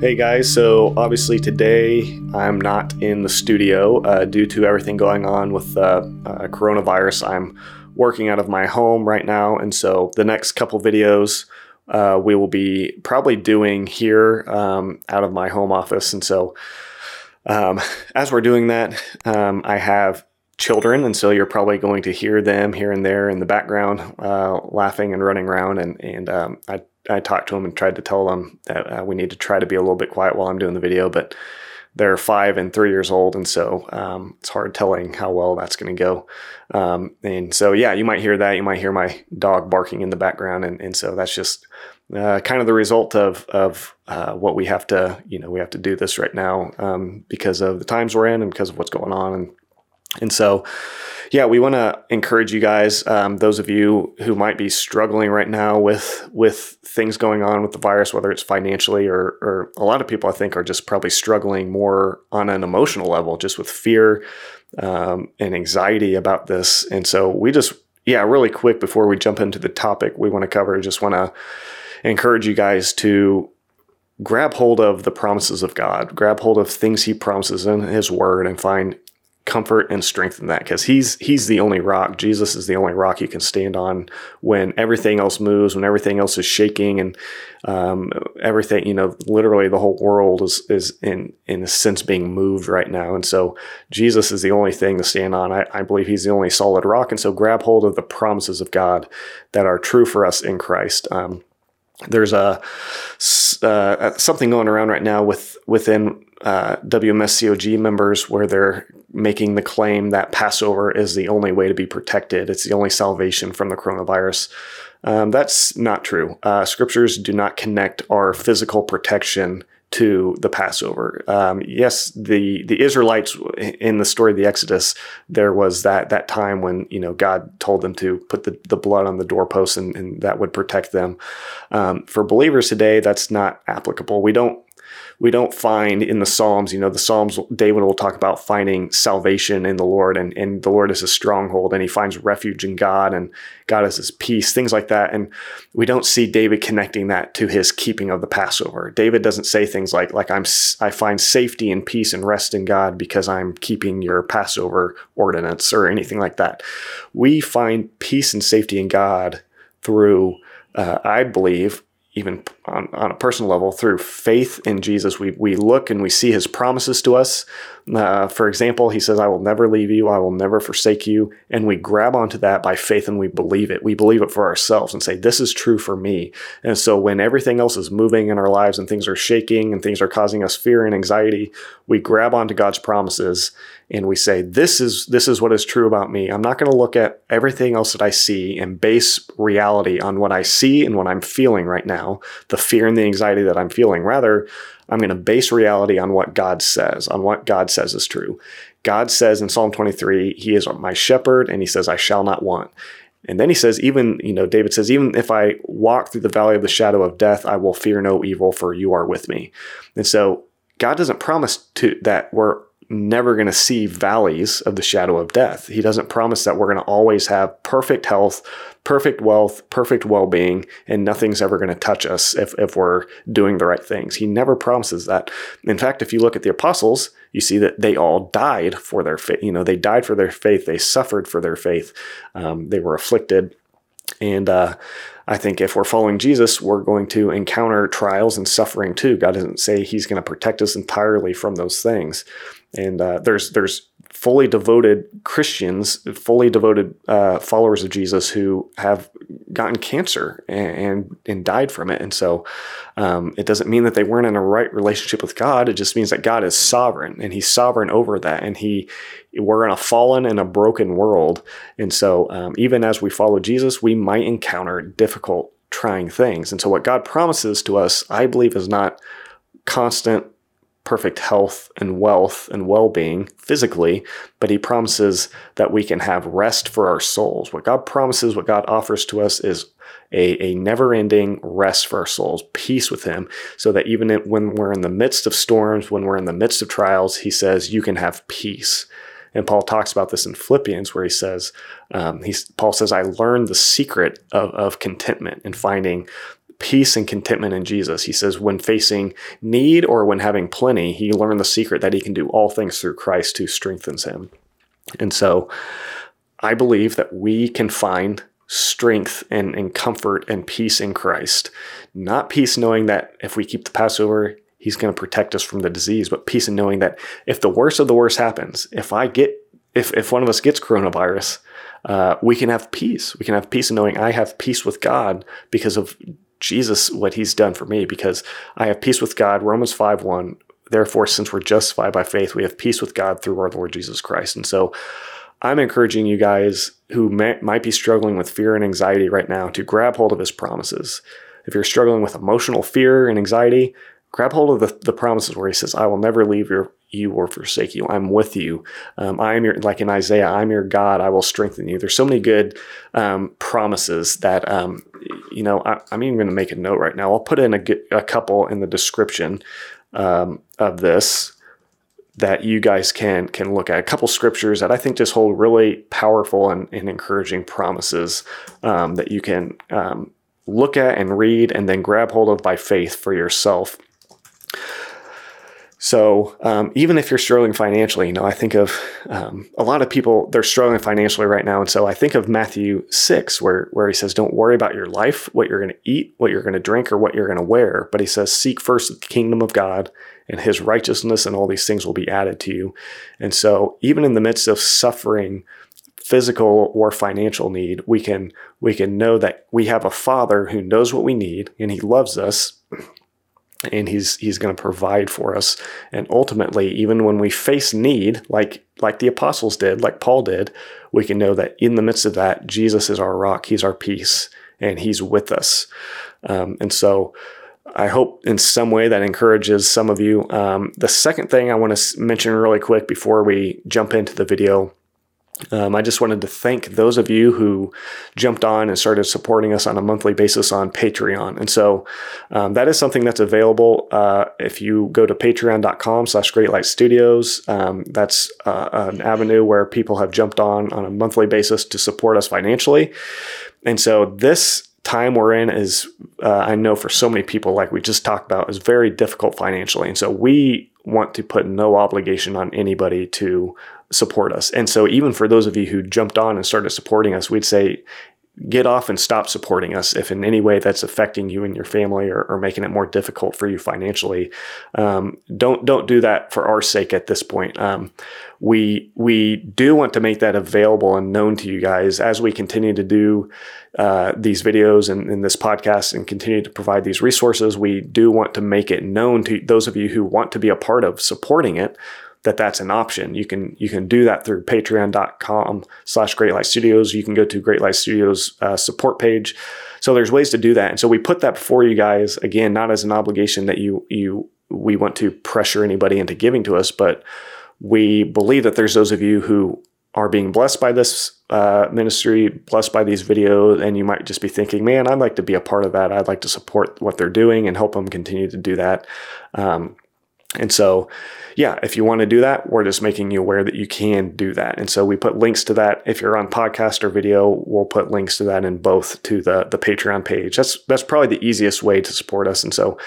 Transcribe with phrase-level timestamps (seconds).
[0.00, 5.24] Hey guys, so obviously today I'm not in the studio uh, due to everything going
[5.24, 7.28] on with uh, uh, coronavirus.
[7.28, 7.58] I'm
[7.94, 11.46] working out of my home right now, and so the next couple videos
[11.88, 16.12] uh, we will be probably doing here um, out of my home office.
[16.12, 16.56] And so
[17.46, 17.80] um,
[18.16, 20.26] as we're doing that, um, I have
[20.58, 24.00] children, and so you're probably going to hear them here and there in the background
[24.18, 27.96] uh, laughing and running around, and and um, I I talked to them and tried
[27.96, 30.36] to tell them that uh, we need to try to be a little bit quiet
[30.36, 31.34] while I'm doing the video, but
[31.96, 35.76] they're five and three years old, and so um, it's hard telling how well that's
[35.76, 36.26] going to go.
[36.72, 38.56] Um, and so, yeah, you might hear that.
[38.56, 41.66] You might hear my dog barking in the background, and, and so that's just
[42.14, 45.60] uh, kind of the result of of uh, what we have to, you know, we
[45.60, 48.70] have to do this right now um, because of the times we're in and because
[48.70, 49.52] of what's going on, and
[50.20, 50.64] and so,
[51.32, 55.30] yeah, we want to encourage you guys, um, those of you who might be struggling
[55.30, 59.72] right now with with things going on with the virus, whether it's financially or, or
[59.76, 63.36] a lot of people I think are just probably struggling more on an emotional level,
[63.36, 64.24] just with fear
[64.78, 66.86] um, and anxiety about this.
[66.90, 67.72] And so we just,
[68.06, 71.14] yeah, really quick before we jump into the topic we want to cover, just want
[71.14, 71.32] to
[72.08, 73.50] encourage you guys to
[74.22, 78.10] grab hold of the promises of God, grab hold of things He promises in His
[78.10, 78.96] Word, and find
[79.46, 82.16] comfort and strength in that because he's he's the only rock.
[82.16, 84.08] Jesus is the only rock you can stand on.
[84.40, 87.16] When everything else moves when everything else is shaking and
[87.64, 88.10] um,
[88.42, 92.68] everything you know literally the whole world is is in in a sense being moved
[92.68, 93.14] right now.
[93.14, 93.56] And so
[93.90, 95.52] jesus is the only thing to stand on.
[95.52, 97.12] I, I believe he's the only solid rock.
[97.12, 99.06] And so grab hold of the promises of god
[99.52, 101.06] that are true for us in christ.
[101.10, 101.44] Um,
[102.08, 102.60] there's a
[103.62, 109.62] uh, something going around right now with within uh, WMSCOG members where they're making the
[109.62, 112.50] claim that Passover is the only way to be protected.
[112.50, 114.52] It's the only salvation from the coronavirus.
[115.04, 116.38] Um, that's not true.
[116.42, 121.22] Uh, scriptures do not connect our physical protection to the Passover.
[121.28, 124.96] Um, yes, the the Israelites in the story of the Exodus,
[125.28, 128.76] there was that that time when you know God told them to put the, the
[128.76, 131.16] blood on the doorposts and, and that would protect them.
[131.70, 134.20] Um, for believers today, that's not applicable.
[134.20, 134.63] We don't
[135.18, 138.90] we don't find in the Psalms, you know, the Psalms, David will talk about finding
[138.90, 142.64] salvation in the Lord and, and the Lord is his stronghold and he finds refuge
[142.64, 143.30] in God and
[143.66, 145.14] God is his peace, things like that.
[145.14, 145.30] And
[145.72, 148.90] we don't see David connecting that to his keeping of the Passover.
[148.90, 150.44] David doesn't say things like, like I'm,
[150.80, 155.72] I find safety and peace and rest in God because I'm keeping your Passover ordinance
[155.72, 156.62] or anything like that.
[157.12, 159.42] We find peace and safety in God
[159.82, 160.38] through,
[160.74, 161.82] uh, I believe,
[162.16, 166.08] even on, on a personal level, through faith in Jesus, we, we look and we
[166.08, 167.44] see his promises to us.
[167.92, 171.32] Uh, for example, he says, I will never leave you, I will never forsake you.
[171.50, 173.82] And we grab onto that by faith and we believe it.
[173.82, 176.30] We believe it for ourselves and say, This is true for me.
[176.62, 179.82] And so when everything else is moving in our lives and things are shaking and
[179.82, 181.52] things are causing us fear and anxiety,
[181.88, 183.50] we grab onto God's promises
[183.90, 186.28] and we say this is this is what is true about me.
[186.28, 190.20] I'm not going to look at everything else that i see and base reality on
[190.20, 193.56] what i see and what i'm feeling right now the fear and the anxiety that
[193.56, 194.02] i'm feeling.
[194.02, 194.48] Rather
[194.88, 198.38] i'm going to base reality on what god says on what god says is true.
[198.82, 202.42] God says in psalm 23 he is my shepherd and he says i shall not
[202.42, 202.70] want
[203.26, 206.28] and then he says, even, you know, David says, even if I walk through the
[206.28, 209.28] valley of the shadow of death, I will fear no evil, for you are with
[209.28, 209.50] me.
[209.96, 210.44] And so
[210.78, 215.32] God doesn't promise to that we're never going to see valleys of the shadow of
[215.32, 215.66] death.
[215.68, 218.42] He doesn't promise that we're going to always have perfect health,
[218.84, 223.04] perfect wealth, perfect well being, and nothing's ever going to touch us if, if we're
[223.30, 224.16] doing the right things.
[224.16, 225.30] He never promises that.
[225.64, 229.02] In fact, if you look at the apostles, you see that they all died for
[229.02, 229.42] their faith.
[229.42, 231.92] You know, they died for their faith, they suffered for their faith,
[232.34, 233.56] um, they were afflicted.
[234.20, 234.76] And uh,
[235.26, 239.16] I think if we're following Jesus, we're going to encounter trials and suffering too.
[239.16, 242.24] God doesn't say He's going to protect us entirely from those things.
[242.76, 249.10] And uh, there's there's fully devoted Christians, fully devoted uh, followers of Jesus who have
[249.52, 252.00] gotten cancer and, and, and died from it.
[252.00, 252.46] And so
[252.96, 255.68] um, it doesn't mean that they weren't in a right relationship with God.
[255.68, 258.42] It just means that God is sovereign and He's sovereign over that.
[258.42, 258.88] And He
[259.36, 261.42] we're in a fallen and a broken world.
[261.76, 266.52] And so um, even as we follow Jesus, we might encounter difficult, trying things.
[266.52, 269.00] And so what God promises to us, I believe, is not
[269.64, 270.26] constant
[270.84, 274.04] perfect health and wealth and well being physically,
[274.38, 277.52] but He promises that we can have rest for our souls.
[277.52, 279.66] What God promises, what God offers to us is
[280.12, 284.54] a, a never ending rest for our souls, peace with Him, so that even when
[284.54, 287.72] we're in the midst of storms, when we're in the midst of trials, He says,
[287.72, 288.86] You can have peace.
[289.34, 291.52] And Paul talks about this in Philippians, where he says,
[291.92, 292.22] um,
[292.56, 296.08] Paul says, I learned the secret of, of contentment and finding
[296.64, 298.04] peace and contentment in Jesus.
[298.04, 299.12] He says, when facing
[299.42, 302.80] need or when having plenty, he learned the secret that he can do all things
[302.80, 304.30] through Christ who strengthens him.
[304.98, 305.50] And so
[306.40, 311.50] I believe that we can find strength and, and comfort and peace in Christ.
[311.92, 315.60] Not peace knowing that if we keep the Passover, he's going to protect us from
[315.60, 318.90] the disease, but peace in knowing that if the worst of the worst happens, if
[318.90, 319.36] I get,
[319.74, 321.40] if, if one of us gets coronavirus,
[321.84, 323.14] uh, we can have peace.
[323.18, 325.94] We can have peace in knowing I have peace with God because of
[326.40, 328.22] Jesus, what he's done for me, because
[328.56, 329.42] I have peace with God.
[329.42, 330.36] Romans 5 1.
[330.70, 334.00] Therefore, since we're justified by faith, we have peace with God through our Lord Jesus
[334.00, 334.34] Christ.
[334.34, 334.72] And so
[335.42, 339.48] I'm encouraging you guys who may, might be struggling with fear and anxiety right now
[339.50, 341.02] to grab hold of his promises.
[341.46, 343.74] If you're struggling with emotional fear and anxiety,
[344.10, 347.12] grab hold of the, the promises where he says, I will never leave your, you
[347.12, 347.86] or forsake you.
[347.90, 348.64] I'm with you.
[348.96, 351.02] Um, I am your, like in Isaiah, I'm your God.
[351.02, 351.78] I will strengthen you.
[351.78, 352.58] There's so many good
[352.94, 354.82] um, promises that, um,
[355.30, 357.12] you know, I, am even going to make a note right now.
[357.12, 359.42] I'll put in a, a couple in the description
[359.92, 361.32] um, of this
[362.16, 365.38] that you guys can can look at a couple scriptures that I think just hold
[365.38, 368.22] really powerful and, and encouraging promises
[368.62, 370.12] um, that you can um,
[370.46, 373.76] look at and read and then grab hold of by faith for yourself.
[375.84, 378.72] So um, even if you're struggling financially, you know, I think of
[379.10, 382.26] um, a lot of people they're struggling financially right now, and so I think of
[382.26, 385.90] Matthew six, where where he says, "Don't worry about your life, what you're going to
[385.90, 388.32] eat, what you're going to drink, or what you're going to wear," but he says,
[388.32, 389.90] "Seek first the kingdom of God
[390.26, 392.74] and His righteousness, and all these things will be added to you."
[393.20, 395.44] And so even in the midst of suffering,
[396.02, 400.62] physical or financial need, we can we can know that we have a Father who
[400.62, 402.62] knows what we need, and He loves us
[403.72, 405.56] and he's he's going to provide for us.
[405.92, 410.52] And ultimately even when we face need like like the apostles did like paul did
[410.92, 413.74] we can know that in the midst of that jesus is our rock he's our
[413.74, 414.28] peace
[414.60, 415.66] and he's with us.
[416.28, 417.14] Um, and so
[417.76, 420.28] i hope in some way that encourages some of you.
[420.30, 424.24] Um, the second thing i want to mention really quick before we jump into the
[424.24, 424.72] video
[425.50, 427.72] um, I just wanted to thank those of you who
[428.14, 431.38] jumped on and started supporting us on a monthly basis on Patreon.
[431.38, 431.86] And so
[432.30, 437.42] um, that is something that's available uh, if you go to patreon.com slash greatlight studios.
[437.48, 441.78] Um, that's uh, an avenue where people have jumped on on a monthly basis to
[441.78, 442.92] support us financially.
[443.64, 445.88] And so this time we're in is,
[446.22, 449.36] uh, I know for so many people, like we just talked about, is very difficult
[449.36, 449.88] financially.
[449.88, 453.56] And so we want to put no obligation on anybody to
[453.94, 454.50] support us.
[454.50, 457.44] And so, even for those of you who jumped on and started supporting us, we'd
[457.44, 457.82] say,
[458.48, 461.64] get off and stop supporting us if in any way that's affecting you and your
[461.64, 464.30] family or, or making it more difficult for you financially.
[464.74, 467.56] Um, don't don't do that for our sake at this point.
[467.58, 467.92] Um,
[468.40, 472.32] we we do want to make that available and known to you guys as we
[472.32, 473.30] continue to do
[473.78, 477.56] uh, these videos and, and this podcast and continue to provide these resources.
[477.56, 480.48] We do want to make it known to those of you who want to be
[480.48, 481.78] a part of supporting it
[482.24, 483.14] that that's an option.
[483.14, 486.92] You can you can do that through patreon.com slash Great Light Studios.
[486.94, 489.36] You can go to Great Light Studios uh, support page.
[489.80, 490.70] So there's ways to do that.
[490.70, 493.86] And so we put that before you guys, again, not as an obligation that you
[493.88, 497.02] you we want to pressure anybody into giving to us, but
[497.60, 499.62] we believe that there's those of you who
[499.94, 504.20] are being blessed by this uh, ministry, blessed by these videos, and you might just
[504.20, 505.92] be thinking, man, I'd like to be a part of that.
[505.92, 508.86] I'd like to support what they're doing and help them continue to do that.
[509.34, 509.76] Um,
[510.38, 510.88] and so,
[511.36, 514.14] yeah, if you want to do that, we're just making you aware that you can
[514.14, 514.58] do that.
[514.58, 515.82] And so we put links to that.
[515.84, 519.44] If you're on podcast or video, we'll put links to that in both to the
[519.44, 520.36] the Patreon page.
[520.36, 522.44] That's that's probably the easiest way to support us.
[522.44, 522.78] And so,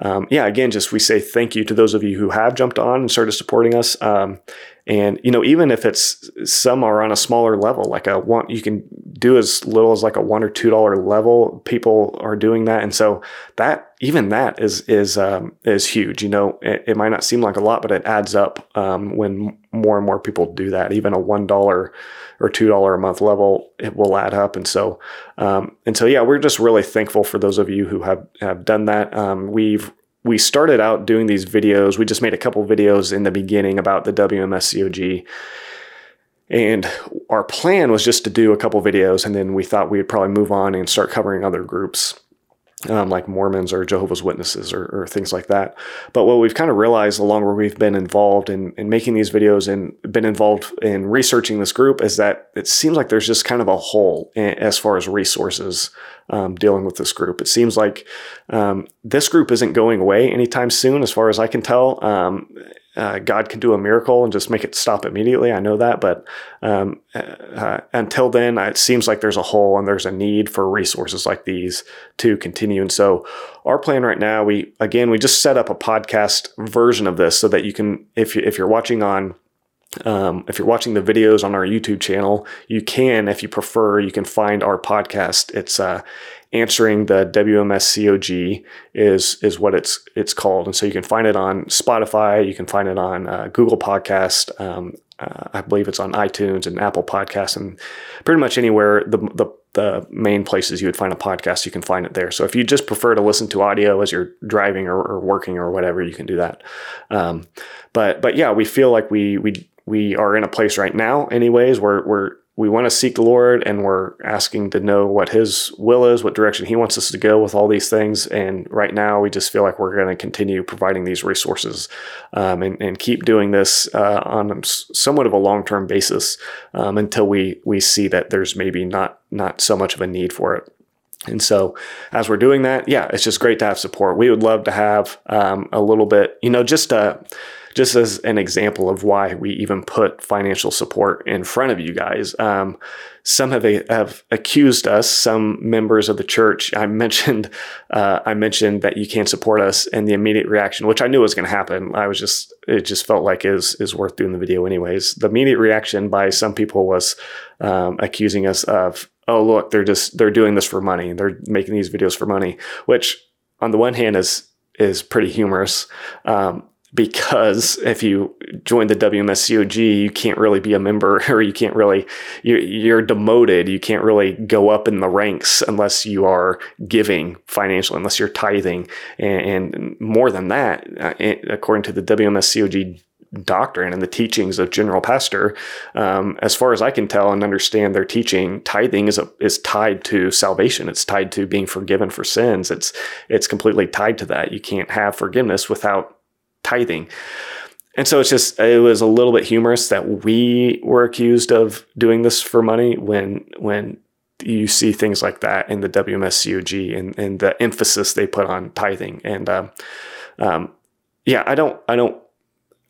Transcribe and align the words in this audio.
um, 0.00 0.26
yeah, 0.30 0.46
again, 0.46 0.70
just 0.70 0.92
we 0.92 0.98
say 0.98 1.20
thank 1.20 1.54
you 1.54 1.64
to 1.64 1.74
those 1.74 1.94
of 1.94 2.02
you 2.02 2.18
who 2.18 2.30
have 2.30 2.54
jumped 2.54 2.78
on 2.78 3.00
and 3.00 3.10
started 3.10 3.32
supporting 3.32 3.74
us. 3.74 4.00
Um, 4.02 4.40
and 4.86 5.20
you 5.22 5.30
know, 5.30 5.44
even 5.44 5.70
if 5.70 5.84
it's 5.84 6.28
some 6.44 6.82
are 6.82 7.02
on 7.02 7.12
a 7.12 7.16
smaller 7.16 7.56
level, 7.56 7.84
like 7.84 8.08
a 8.08 8.18
one, 8.18 8.48
you 8.48 8.60
can 8.60 8.82
do 9.16 9.38
as 9.38 9.64
little 9.64 9.92
as 9.92 10.02
like 10.02 10.16
a 10.16 10.20
one 10.20 10.42
or 10.42 10.50
two 10.50 10.70
dollar 10.70 10.96
level. 10.96 11.62
People 11.64 12.18
are 12.20 12.34
doing 12.34 12.64
that, 12.64 12.82
and 12.82 12.92
so 12.92 13.22
that 13.56 13.94
even 14.00 14.30
that 14.30 14.60
is 14.60 14.80
is 14.82 15.16
um, 15.16 15.52
is 15.64 15.86
huge. 15.86 16.20
You 16.22 16.28
know, 16.28 16.58
it, 16.62 16.82
it, 16.88 16.96
might 16.96 17.10
not 17.10 17.22
seem 17.22 17.40
like 17.40 17.56
a 17.56 17.60
lot, 17.60 17.80
but 17.80 17.92
it 17.92 18.04
adds 18.04 18.34
up 18.34 18.68
um, 18.76 19.16
when 19.16 19.56
more 19.70 19.98
and 19.98 20.04
more 20.04 20.18
people 20.18 20.52
do 20.52 20.70
that. 20.70 20.92
Even 20.92 21.14
a 21.14 21.18
one 21.18 21.46
dollar 21.46 21.92
or 22.40 22.48
two 22.48 22.66
dollar 22.66 22.94
a 22.94 22.98
month 22.98 23.20
level, 23.20 23.70
it 23.78 23.94
will 23.94 24.16
add 24.16 24.34
up. 24.34 24.56
And 24.56 24.66
so, 24.66 24.98
um, 25.38 25.76
and 25.86 25.96
so, 25.96 26.06
yeah, 26.06 26.22
we're 26.22 26.40
just 26.40 26.58
really 26.58 26.82
thankful 26.82 27.22
for 27.22 27.38
those 27.38 27.58
of 27.58 27.70
you 27.70 27.86
who 27.86 28.02
have 28.02 28.26
have 28.40 28.64
done 28.64 28.86
that. 28.86 29.16
Um, 29.16 29.52
we've 29.52 29.92
we 30.24 30.38
started 30.38 30.80
out 30.80 31.06
doing 31.06 31.26
these 31.26 31.44
videos. 31.44 31.98
We 31.98 32.04
just 32.04 32.22
made 32.22 32.34
a 32.34 32.38
couple 32.38 32.64
videos 32.64 33.12
in 33.12 33.24
the 33.24 33.30
beginning 33.30 33.78
about 33.78 34.04
the 34.04 34.12
WMSCOG. 34.12 35.26
And 36.48 36.86
our 37.30 37.44
plan 37.44 37.90
was 37.90 38.04
just 38.04 38.24
to 38.24 38.30
do 38.30 38.52
a 38.52 38.56
couple 38.56 38.82
videos, 38.82 39.24
and 39.24 39.34
then 39.34 39.54
we 39.54 39.64
thought 39.64 39.90
we 39.90 39.98
would 39.98 40.08
probably 40.08 40.28
move 40.28 40.52
on 40.52 40.74
and 40.74 40.88
start 40.88 41.10
covering 41.10 41.44
other 41.44 41.62
groups. 41.62 42.20
Um, 42.88 43.10
like 43.10 43.28
Mormons 43.28 43.72
or 43.72 43.84
Jehovah's 43.84 44.24
Witnesses 44.24 44.72
or, 44.72 44.86
or, 44.86 45.06
things 45.06 45.32
like 45.32 45.46
that. 45.46 45.78
But 46.12 46.24
what 46.24 46.40
we've 46.40 46.54
kind 46.54 46.68
of 46.68 46.76
realized 46.76 47.20
the 47.20 47.22
longer 47.22 47.54
we've 47.54 47.78
been 47.78 47.94
involved 47.94 48.50
in, 48.50 48.72
in 48.76 48.88
making 48.88 49.14
these 49.14 49.30
videos 49.30 49.72
and 49.72 49.94
been 50.12 50.24
involved 50.24 50.66
in 50.82 51.06
researching 51.06 51.60
this 51.60 51.70
group 51.70 52.02
is 52.02 52.16
that 52.16 52.50
it 52.56 52.66
seems 52.66 52.96
like 52.96 53.08
there's 53.08 53.26
just 53.26 53.44
kind 53.44 53.62
of 53.62 53.68
a 53.68 53.76
hole 53.76 54.32
as 54.34 54.78
far 54.78 54.96
as 54.96 55.06
resources 55.06 55.90
um, 56.30 56.56
dealing 56.56 56.84
with 56.84 56.96
this 56.96 57.12
group. 57.12 57.40
It 57.40 57.46
seems 57.46 57.76
like 57.76 58.04
um, 58.50 58.88
this 59.04 59.28
group 59.28 59.52
isn't 59.52 59.74
going 59.74 60.00
away 60.00 60.28
anytime 60.32 60.70
soon, 60.70 61.04
as 61.04 61.12
far 61.12 61.28
as 61.28 61.38
I 61.38 61.46
can 61.46 61.62
tell. 61.62 62.02
Uh, 62.94 63.18
God 63.18 63.48
can 63.48 63.58
do 63.58 63.72
a 63.72 63.78
miracle 63.78 64.22
and 64.22 64.32
just 64.32 64.50
make 64.50 64.64
it 64.64 64.74
stop 64.74 65.06
immediately. 65.06 65.50
I 65.50 65.60
know 65.60 65.78
that, 65.78 66.00
but 66.00 66.26
um, 66.60 67.00
uh, 67.14 67.80
until 67.92 68.28
then, 68.28 68.58
it 68.58 68.76
seems 68.76 69.08
like 69.08 69.20
there's 69.20 69.38
a 69.38 69.42
hole 69.42 69.78
and 69.78 69.88
there's 69.88 70.04
a 70.04 70.12
need 70.12 70.50
for 70.50 70.68
resources 70.68 71.24
like 71.24 71.44
these 71.44 71.84
to 72.18 72.36
continue. 72.36 72.82
And 72.82 72.92
so, 72.92 73.26
our 73.64 73.78
plan 73.78 74.02
right 74.02 74.18
now, 74.18 74.44
we 74.44 74.74
again, 74.78 75.08
we 75.08 75.18
just 75.18 75.40
set 75.40 75.56
up 75.56 75.70
a 75.70 75.74
podcast 75.74 76.48
version 76.68 77.06
of 77.06 77.16
this 77.16 77.38
so 77.38 77.48
that 77.48 77.64
you 77.64 77.72
can, 77.72 78.06
if 78.14 78.36
you, 78.36 78.42
if 78.44 78.58
you're 78.58 78.68
watching 78.68 79.02
on 79.02 79.34
um, 80.04 80.44
if 80.48 80.58
you're 80.58 80.66
watching 80.66 80.94
the 80.94 81.02
videos 81.02 81.44
on 81.44 81.54
our 81.54 81.66
YouTube 81.66 82.00
channel, 82.00 82.46
you 82.66 82.80
can, 82.80 83.28
if 83.28 83.42
you 83.42 83.48
prefer, 83.48 84.00
you 84.00 84.10
can 84.10 84.24
find 84.24 84.62
our 84.62 84.78
podcast. 84.78 85.54
It's 85.54 85.78
uh, 85.78 86.02
answering 86.52 87.06
the 87.06 87.24
WMS 87.32 87.94
COG 87.94 88.64
is 88.94 89.42
is 89.42 89.58
what 89.58 89.74
it's 89.74 90.00
it's 90.14 90.34
called, 90.34 90.66
and 90.66 90.76
so 90.76 90.86
you 90.86 90.92
can 90.92 91.02
find 91.02 91.26
it 91.26 91.36
on 91.36 91.64
Spotify, 91.66 92.46
you 92.46 92.54
can 92.54 92.66
find 92.66 92.88
it 92.88 92.98
on 92.98 93.28
uh, 93.28 93.48
Google 93.52 93.78
Podcast, 93.78 94.58
um, 94.60 94.94
uh, 95.18 95.48
I 95.52 95.60
believe 95.60 95.88
it's 95.88 96.00
on 96.00 96.12
iTunes 96.12 96.66
and 96.66 96.80
Apple 96.80 97.02
Podcasts, 97.02 97.56
and 97.56 97.78
pretty 98.24 98.40
much 98.40 98.58
anywhere 98.58 99.04
the 99.06 99.18
the 99.34 99.46
the 99.74 100.06
main 100.10 100.44
places 100.44 100.82
you 100.82 100.88
would 100.88 100.96
find 100.96 101.12
a 101.12 101.16
podcast, 101.16 101.64
you 101.64 101.72
can 101.72 101.80
find 101.80 102.04
it 102.04 102.12
there. 102.12 102.30
So 102.30 102.44
if 102.44 102.54
you 102.54 102.62
just 102.62 102.86
prefer 102.86 103.14
to 103.14 103.22
listen 103.22 103.48
to 103.48 103.62
audio 103.62 104.02
as 104.02 104.12
you're 104.12 104.32
driving 104.46 104.86
or, 104.86 105.00
or 105.00 105.18
working 105.18 105.56
or 105.56 105.70
whatever, 105.70 106.02
you 106.02 106.14
can 106.14 106.26
do 106.26 106.36
that. 106.36 106.62
Um, 107.10 107.46
but 107.92 108.20
but 108.20 108.36
yeah, 108.36 108.52
we 108.52 108.64
feel 108.64 108.90
like 108.90 109.10
we 109.10 109.38
we 109.38 109.68
we 109.86 110.14
are 110.16 110.36
in 110.36 110.44
a 110.44 110.48
place 110.48 110.76
right 110.76 110.94
now, 110.94 111.26
anyways, 111.26 111.80
where 111.80 112.02
we're 112.04 112.32
we 112.54 112.68
want 112.68 112.84
to 112.84 112.90
seek 112.90 113.14
the 113.14 113.22
Lord 113.22 113.62
and 113.64 113.82
we're 113.82 114.12
asking 114.22 114.70
to 114.70 114.80
know 114.80 115.06
what 115.06 115.30
His 115.30 115.72
will 115.78 116.04
is, 116.04 116.22
what 116.22 116.34
direction 116.34 116.66
He 116.66 116.76
wants 116.76 116.98
us 116.98 117.10
to 117.10 117.18
go 117.18 117.42
with 117.42 117.54
all 117.54 117.66
these 117.66 117.88
things. 117.88 118.26
And 118.26 118.66
right 118.70 118.92
now, 118.92 119.20
we 119.20 119.30
just 119.30 119.50
feel 119.50 119.62
like 119.62 119.78
we're 119.78 119.96
going 119.96 120.08
to 120.08 120.16
continue 120.16 120.62
providing 120.62 121.04
these 121.04 121.24
resources 121.24 121.88
um, 122.34 122.62
and, 122.62 122.80
and, 122.80 122.98
keep 122.98 123.24
doing 123.24 123.52
this 123.52 123.88
uh, 123.94 124.22
on 124.26 124.62
somewhat 124.64 125.26
of 125.26 125.32
a 125.32 125.38
long 125.38 125.64
term 125.64 125.86
basis 125.86 126.36
um, 126.74 126.98
until 126.98 127.26
we 127.26 127.60
we 127.64 127.80
see 127.80 128.06
that 128.08 128.30
there's 128.30 128.54
maybe 128.54 128.84
not 128.84 129.20
not 129.30 129.60
so 129.62 129.76
much 129.76 129.94
of 129.94 130.02
a 130.02 130.06
need 130.06 130.32
for 130.32 130.54
it. 130.54 130.70
And 131.26 131.40
so, 131.40 131.76
as 132.10 132.28
we're 132.28 132.36
doing 132.36 132.62
that, 132.62 132.88
yeah, 132.88 133.08
it's 133.12 133.24
just 133.24 133.40
great 133.40 133.58
to 133.60 133.64
have 133.64 133.78
support. 133.78 134.18
We 134.18 134.28
would 134.28 134.42
love 134.42 134.64
to 134.64 134.72
have 134.72 135.18
um, 135.26 135.68
a 135.72 135.80
little 135.80 136.06
bit, 136.06 136.36
you 136.42 136.50
know, 136.50 136.64
just 136.64 136.92
a 136.92 137.24
just 137.74 137.94
as 137.94 138.18
an 138.20 138.38
example 138.38 138.90
of 138.90 139.02
why 139.02 139.34
we 139.34 139.50
even 139.54 139.82
put 139.82 140.22
financial 140.22 140.70
support 140.70 141.26
in 141.26 141.44
front 141.44 141.72
of 141.72 141.80
you 141.80 141.94
guys. 141.94 142.34
Um, 142.38 142.78
some 143.24 143.52
have, 143.52 143.62
have 143.88 144.24
accused 144.30 144.86
us, 144.86 145.08
some 145.08 145.58
members 145.60 146.08
of 146.08 146.16
the 146.16 146.24
church. 146.24 146.74
I 146.76 146.86
mentioned, 146.86 147.50
uh, 147.90 148.20
I 148.26 148.34
mentioned 148.34 148.82
that 148.82 148.96
you 148.96 149.06
can't 149.06 149.28
support 149.28 149.60
us, 149.60 149.86
and 149.86 150.08
the 150.08 150.12
immediate 150.12 150.48
reaction, 150.48 150.86
which 150.86 151.00
I 151.00 151.06
knew 151.06 151.20
was 151.20 151.34
going 151.34 151.44
to 151.44 151.50
happen. 151.50 151.94
I 151.94 152.08
was 152.08 152.18
just, 152.18 152.52
it 152.66 152.82
just 152.82 153.06
felt 153.06 153.22
like 153.24 153.44
is 153.44 153.74
is 153.76 153.94
worth 153.94 154.16
doing 154.16 154.32
the 154.32 154.38
video 154.38 154.66
anyways. 154.66 155.14
The 155.14 155.28
immediate 155.28 155.58
reaction 155.58 156.08
by 156.08 156.30
some 156.30 156.52
people 156.52 156.86
was 156.86 157.16
um, 157.60 157.96
accusing 158.00 158.46
us 158.46 158.64
of, 158.64 159.08
oh 159.28 159.44
look, 159.44 159.70
they're 159.70 159.84
just 159.84 160.18
they're 160.18 160.30
doing 160.30 160.56
this 160.56 160.66
for 160.66 160.80
money. 160.80 161.12
They're 161.12 161.38
making 161.46 161.74
these 161.74 161.90
videos 161.90 162.16
for 162.16 162.26
money, 162.26 162.58
which 162.86 163.18
on 163.60 163.70
the 163.70 163.78
one 163.78 163.94
hand 163.94 164.16
is 164.16 164.48
is 164.78 165.02
pretty 165.02 165.30
humorous. 165.30 165.86
Um, 166.24 166.64
because 166.94 167.78
if 167.78 168.02
you 168.02 168.34
join 168.64 168.86
the 168.86 168.96
WMSCOG, 168.96 169.76
you 169.76 170.10
can't 170.10 170.38
really 170.38 170.60
be 170.60 170.74
a 170.74 170.78
member 170.78 171.22
or 171.28 171.40
you 171.42 171.52
can't 171.52 171.74
really, 171.74 172.06
you're, 172.42 172.58
you're, 172.58 173.02
demoted. 173.02 173.68
You 173.68 173.80
can't 173.80 174.04
really 174.04 174.32
go 174.32 174.68
up 174.68 174.86
in 174.86 175.00
the 175.00 175.08
ranks 175.08 175.62
unless 175.62 176.06
you 176.06 176.24
are 176.24 176.60
giving 176.86 177.36
financially, 177.46 177.96
unless 177.96 178.18
you're 178.18 178.28
tithing. 178.28 178.88
And, 179.18 179.74
and 179.74 180.00
more 180.00 180.30
than 180.30 180.48
that, 180.48 180.86
uh, 181.00 181.14
according 181.50 181.82
to 181.84 181.92
the 181.92 182.02
WMSCOG 182.02 183.00
doctrine 183.44 183.92
and 183.92 184.02
the 184.02 184.06
teachings 184.06 184.58
of 184.58 184.70
general 184.70 185.00
pastor, 185.00 185.56
um, 185.94 186.38
as 186.42 186.54
far 186.54 186.72
as 186.72 186.82
I 186.82 186.90
can 186.90 187.08
tell 187.08 187.32
and 187.32 187.42
understand 187.42 187.94
their 187.94 188.04
teaching, 188.04 188.62
tithing 188.62 189.08
is 189.08 189.18
a, 189.18 189.28
is 189.40 189.58
tied 189.58 190.04
to 190.04 190.30
salvation. 190.30 190.88
It's 190.88 191.04
tied 191.04 191.32
to 191.32 191.46
being 191.46 191.66
forgiven 191.66 192.10
for 192.10 192.24
sins. 192.24 192.70
It's 192.70 192.92
it's 193.28 193.46
completely 193.46 193.86
tied 193.86 194.18
to 194.18 194.26
that. 194.26 194.52
You 194.52 194.60
can't 194.60 194.90
have 194.90 195.16
forgiveness 195.16 195.70
without 195.70 196.18
tithing. 196.62 197.08
And 197.96 198.08
so 198.08 198.20
it's 198.20 198.30
just 198.30 198.58
it 198.58 198.80
was 198.80 199.00
a 199.00 199.06
little 199.06 199.32
bit 199.32 199.44
humorous 199.44 199.88
that 199.90 200.24
we 200.24 200.80
were 200.82 201.04
accused 201.04 201.52
of 201.52 201.86
doing 201.98 202.22
this 202.22 202.40
for 202.40 202.62
money 202.62 202.96
when 202.96 203.44
when 203.58 203.98
you 204.42 204.66
see 204.66 204.92
things 204.92 205.22
like 205.22 205.40
that 205.40 205.70
in 205.70 205.80
the 205.80 205.88
WMSCOG 205.88 206.98
and, 206.98 207.18
and 207.18 207.38
the 207.38 207.60
emphasis 207.62 208.14
they 208.14 208.26
put 208.26 208.46
on 208.46 208.70
tithing. 208.70 209.20
And 209.24 209.48
um, 209.48 209.70
um, 210.38 210.72
yeah, 211.24 211.44
I 211.46 211.54
don't 211.54 211.80
I 211.88 211.96
don't 211.96 212.20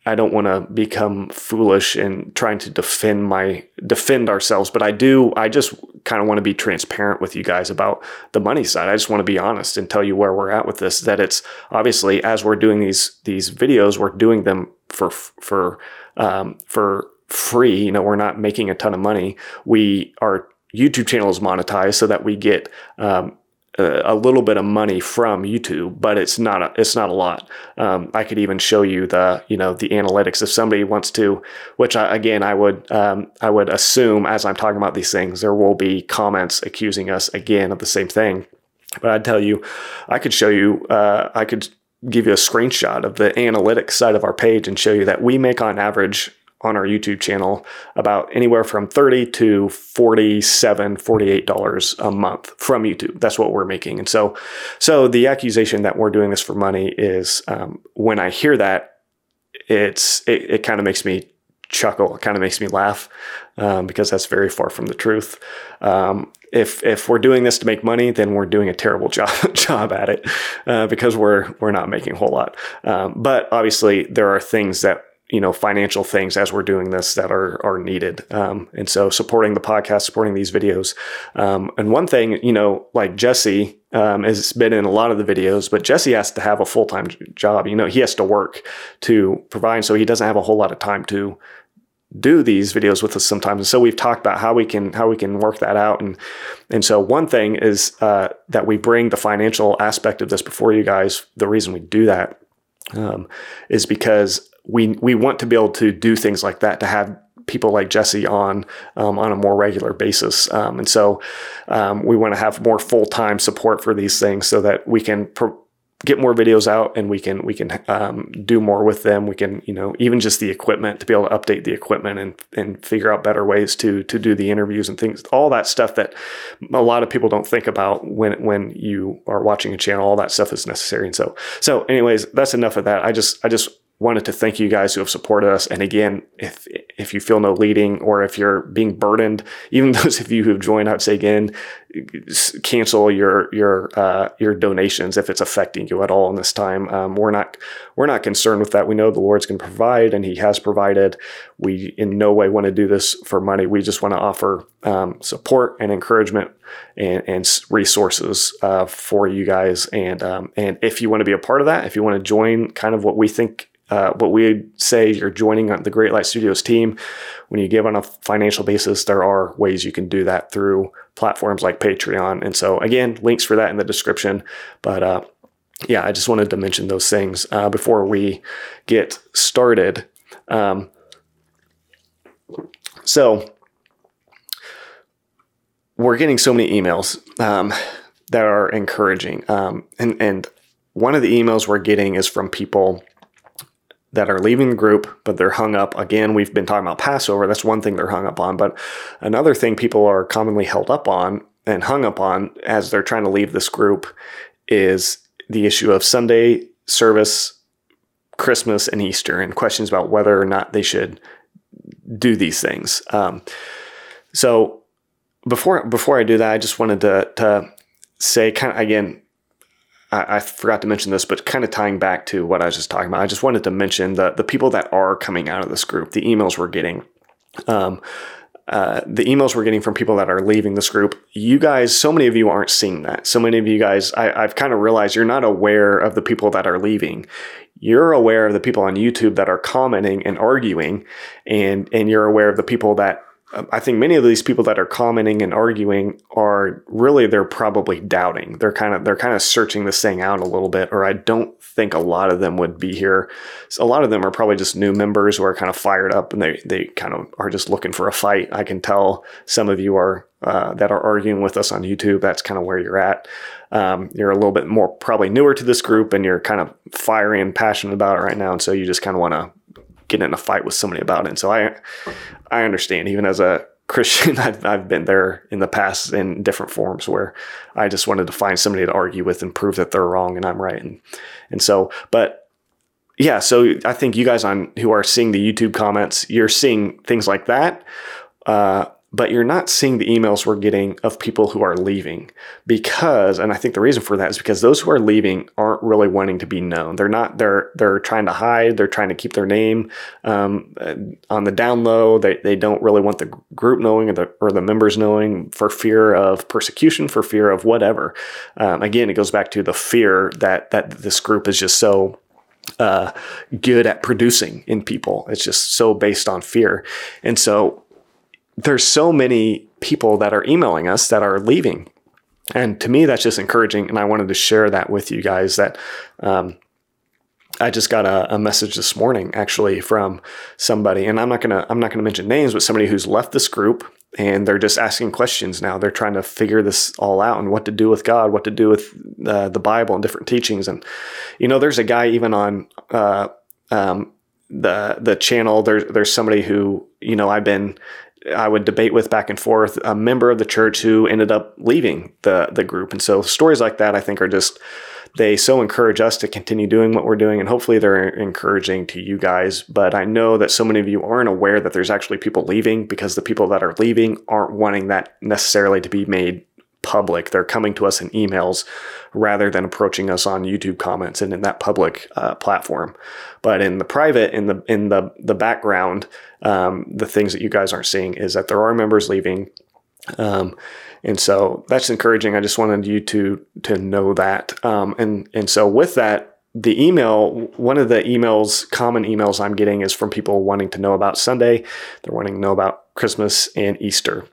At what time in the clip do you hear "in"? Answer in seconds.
1.94-2.32, 84.72-84.84, 146.30-146.36, 151.96-152.18, 173.68-173.76, 270.24-270.34, 275.50-275.58, 276.12-276.42, 314.66-314.82, 368.00-368.10, 371.32-371.42, 373.60-373.78, 374.32-374.46, 374.68-374.88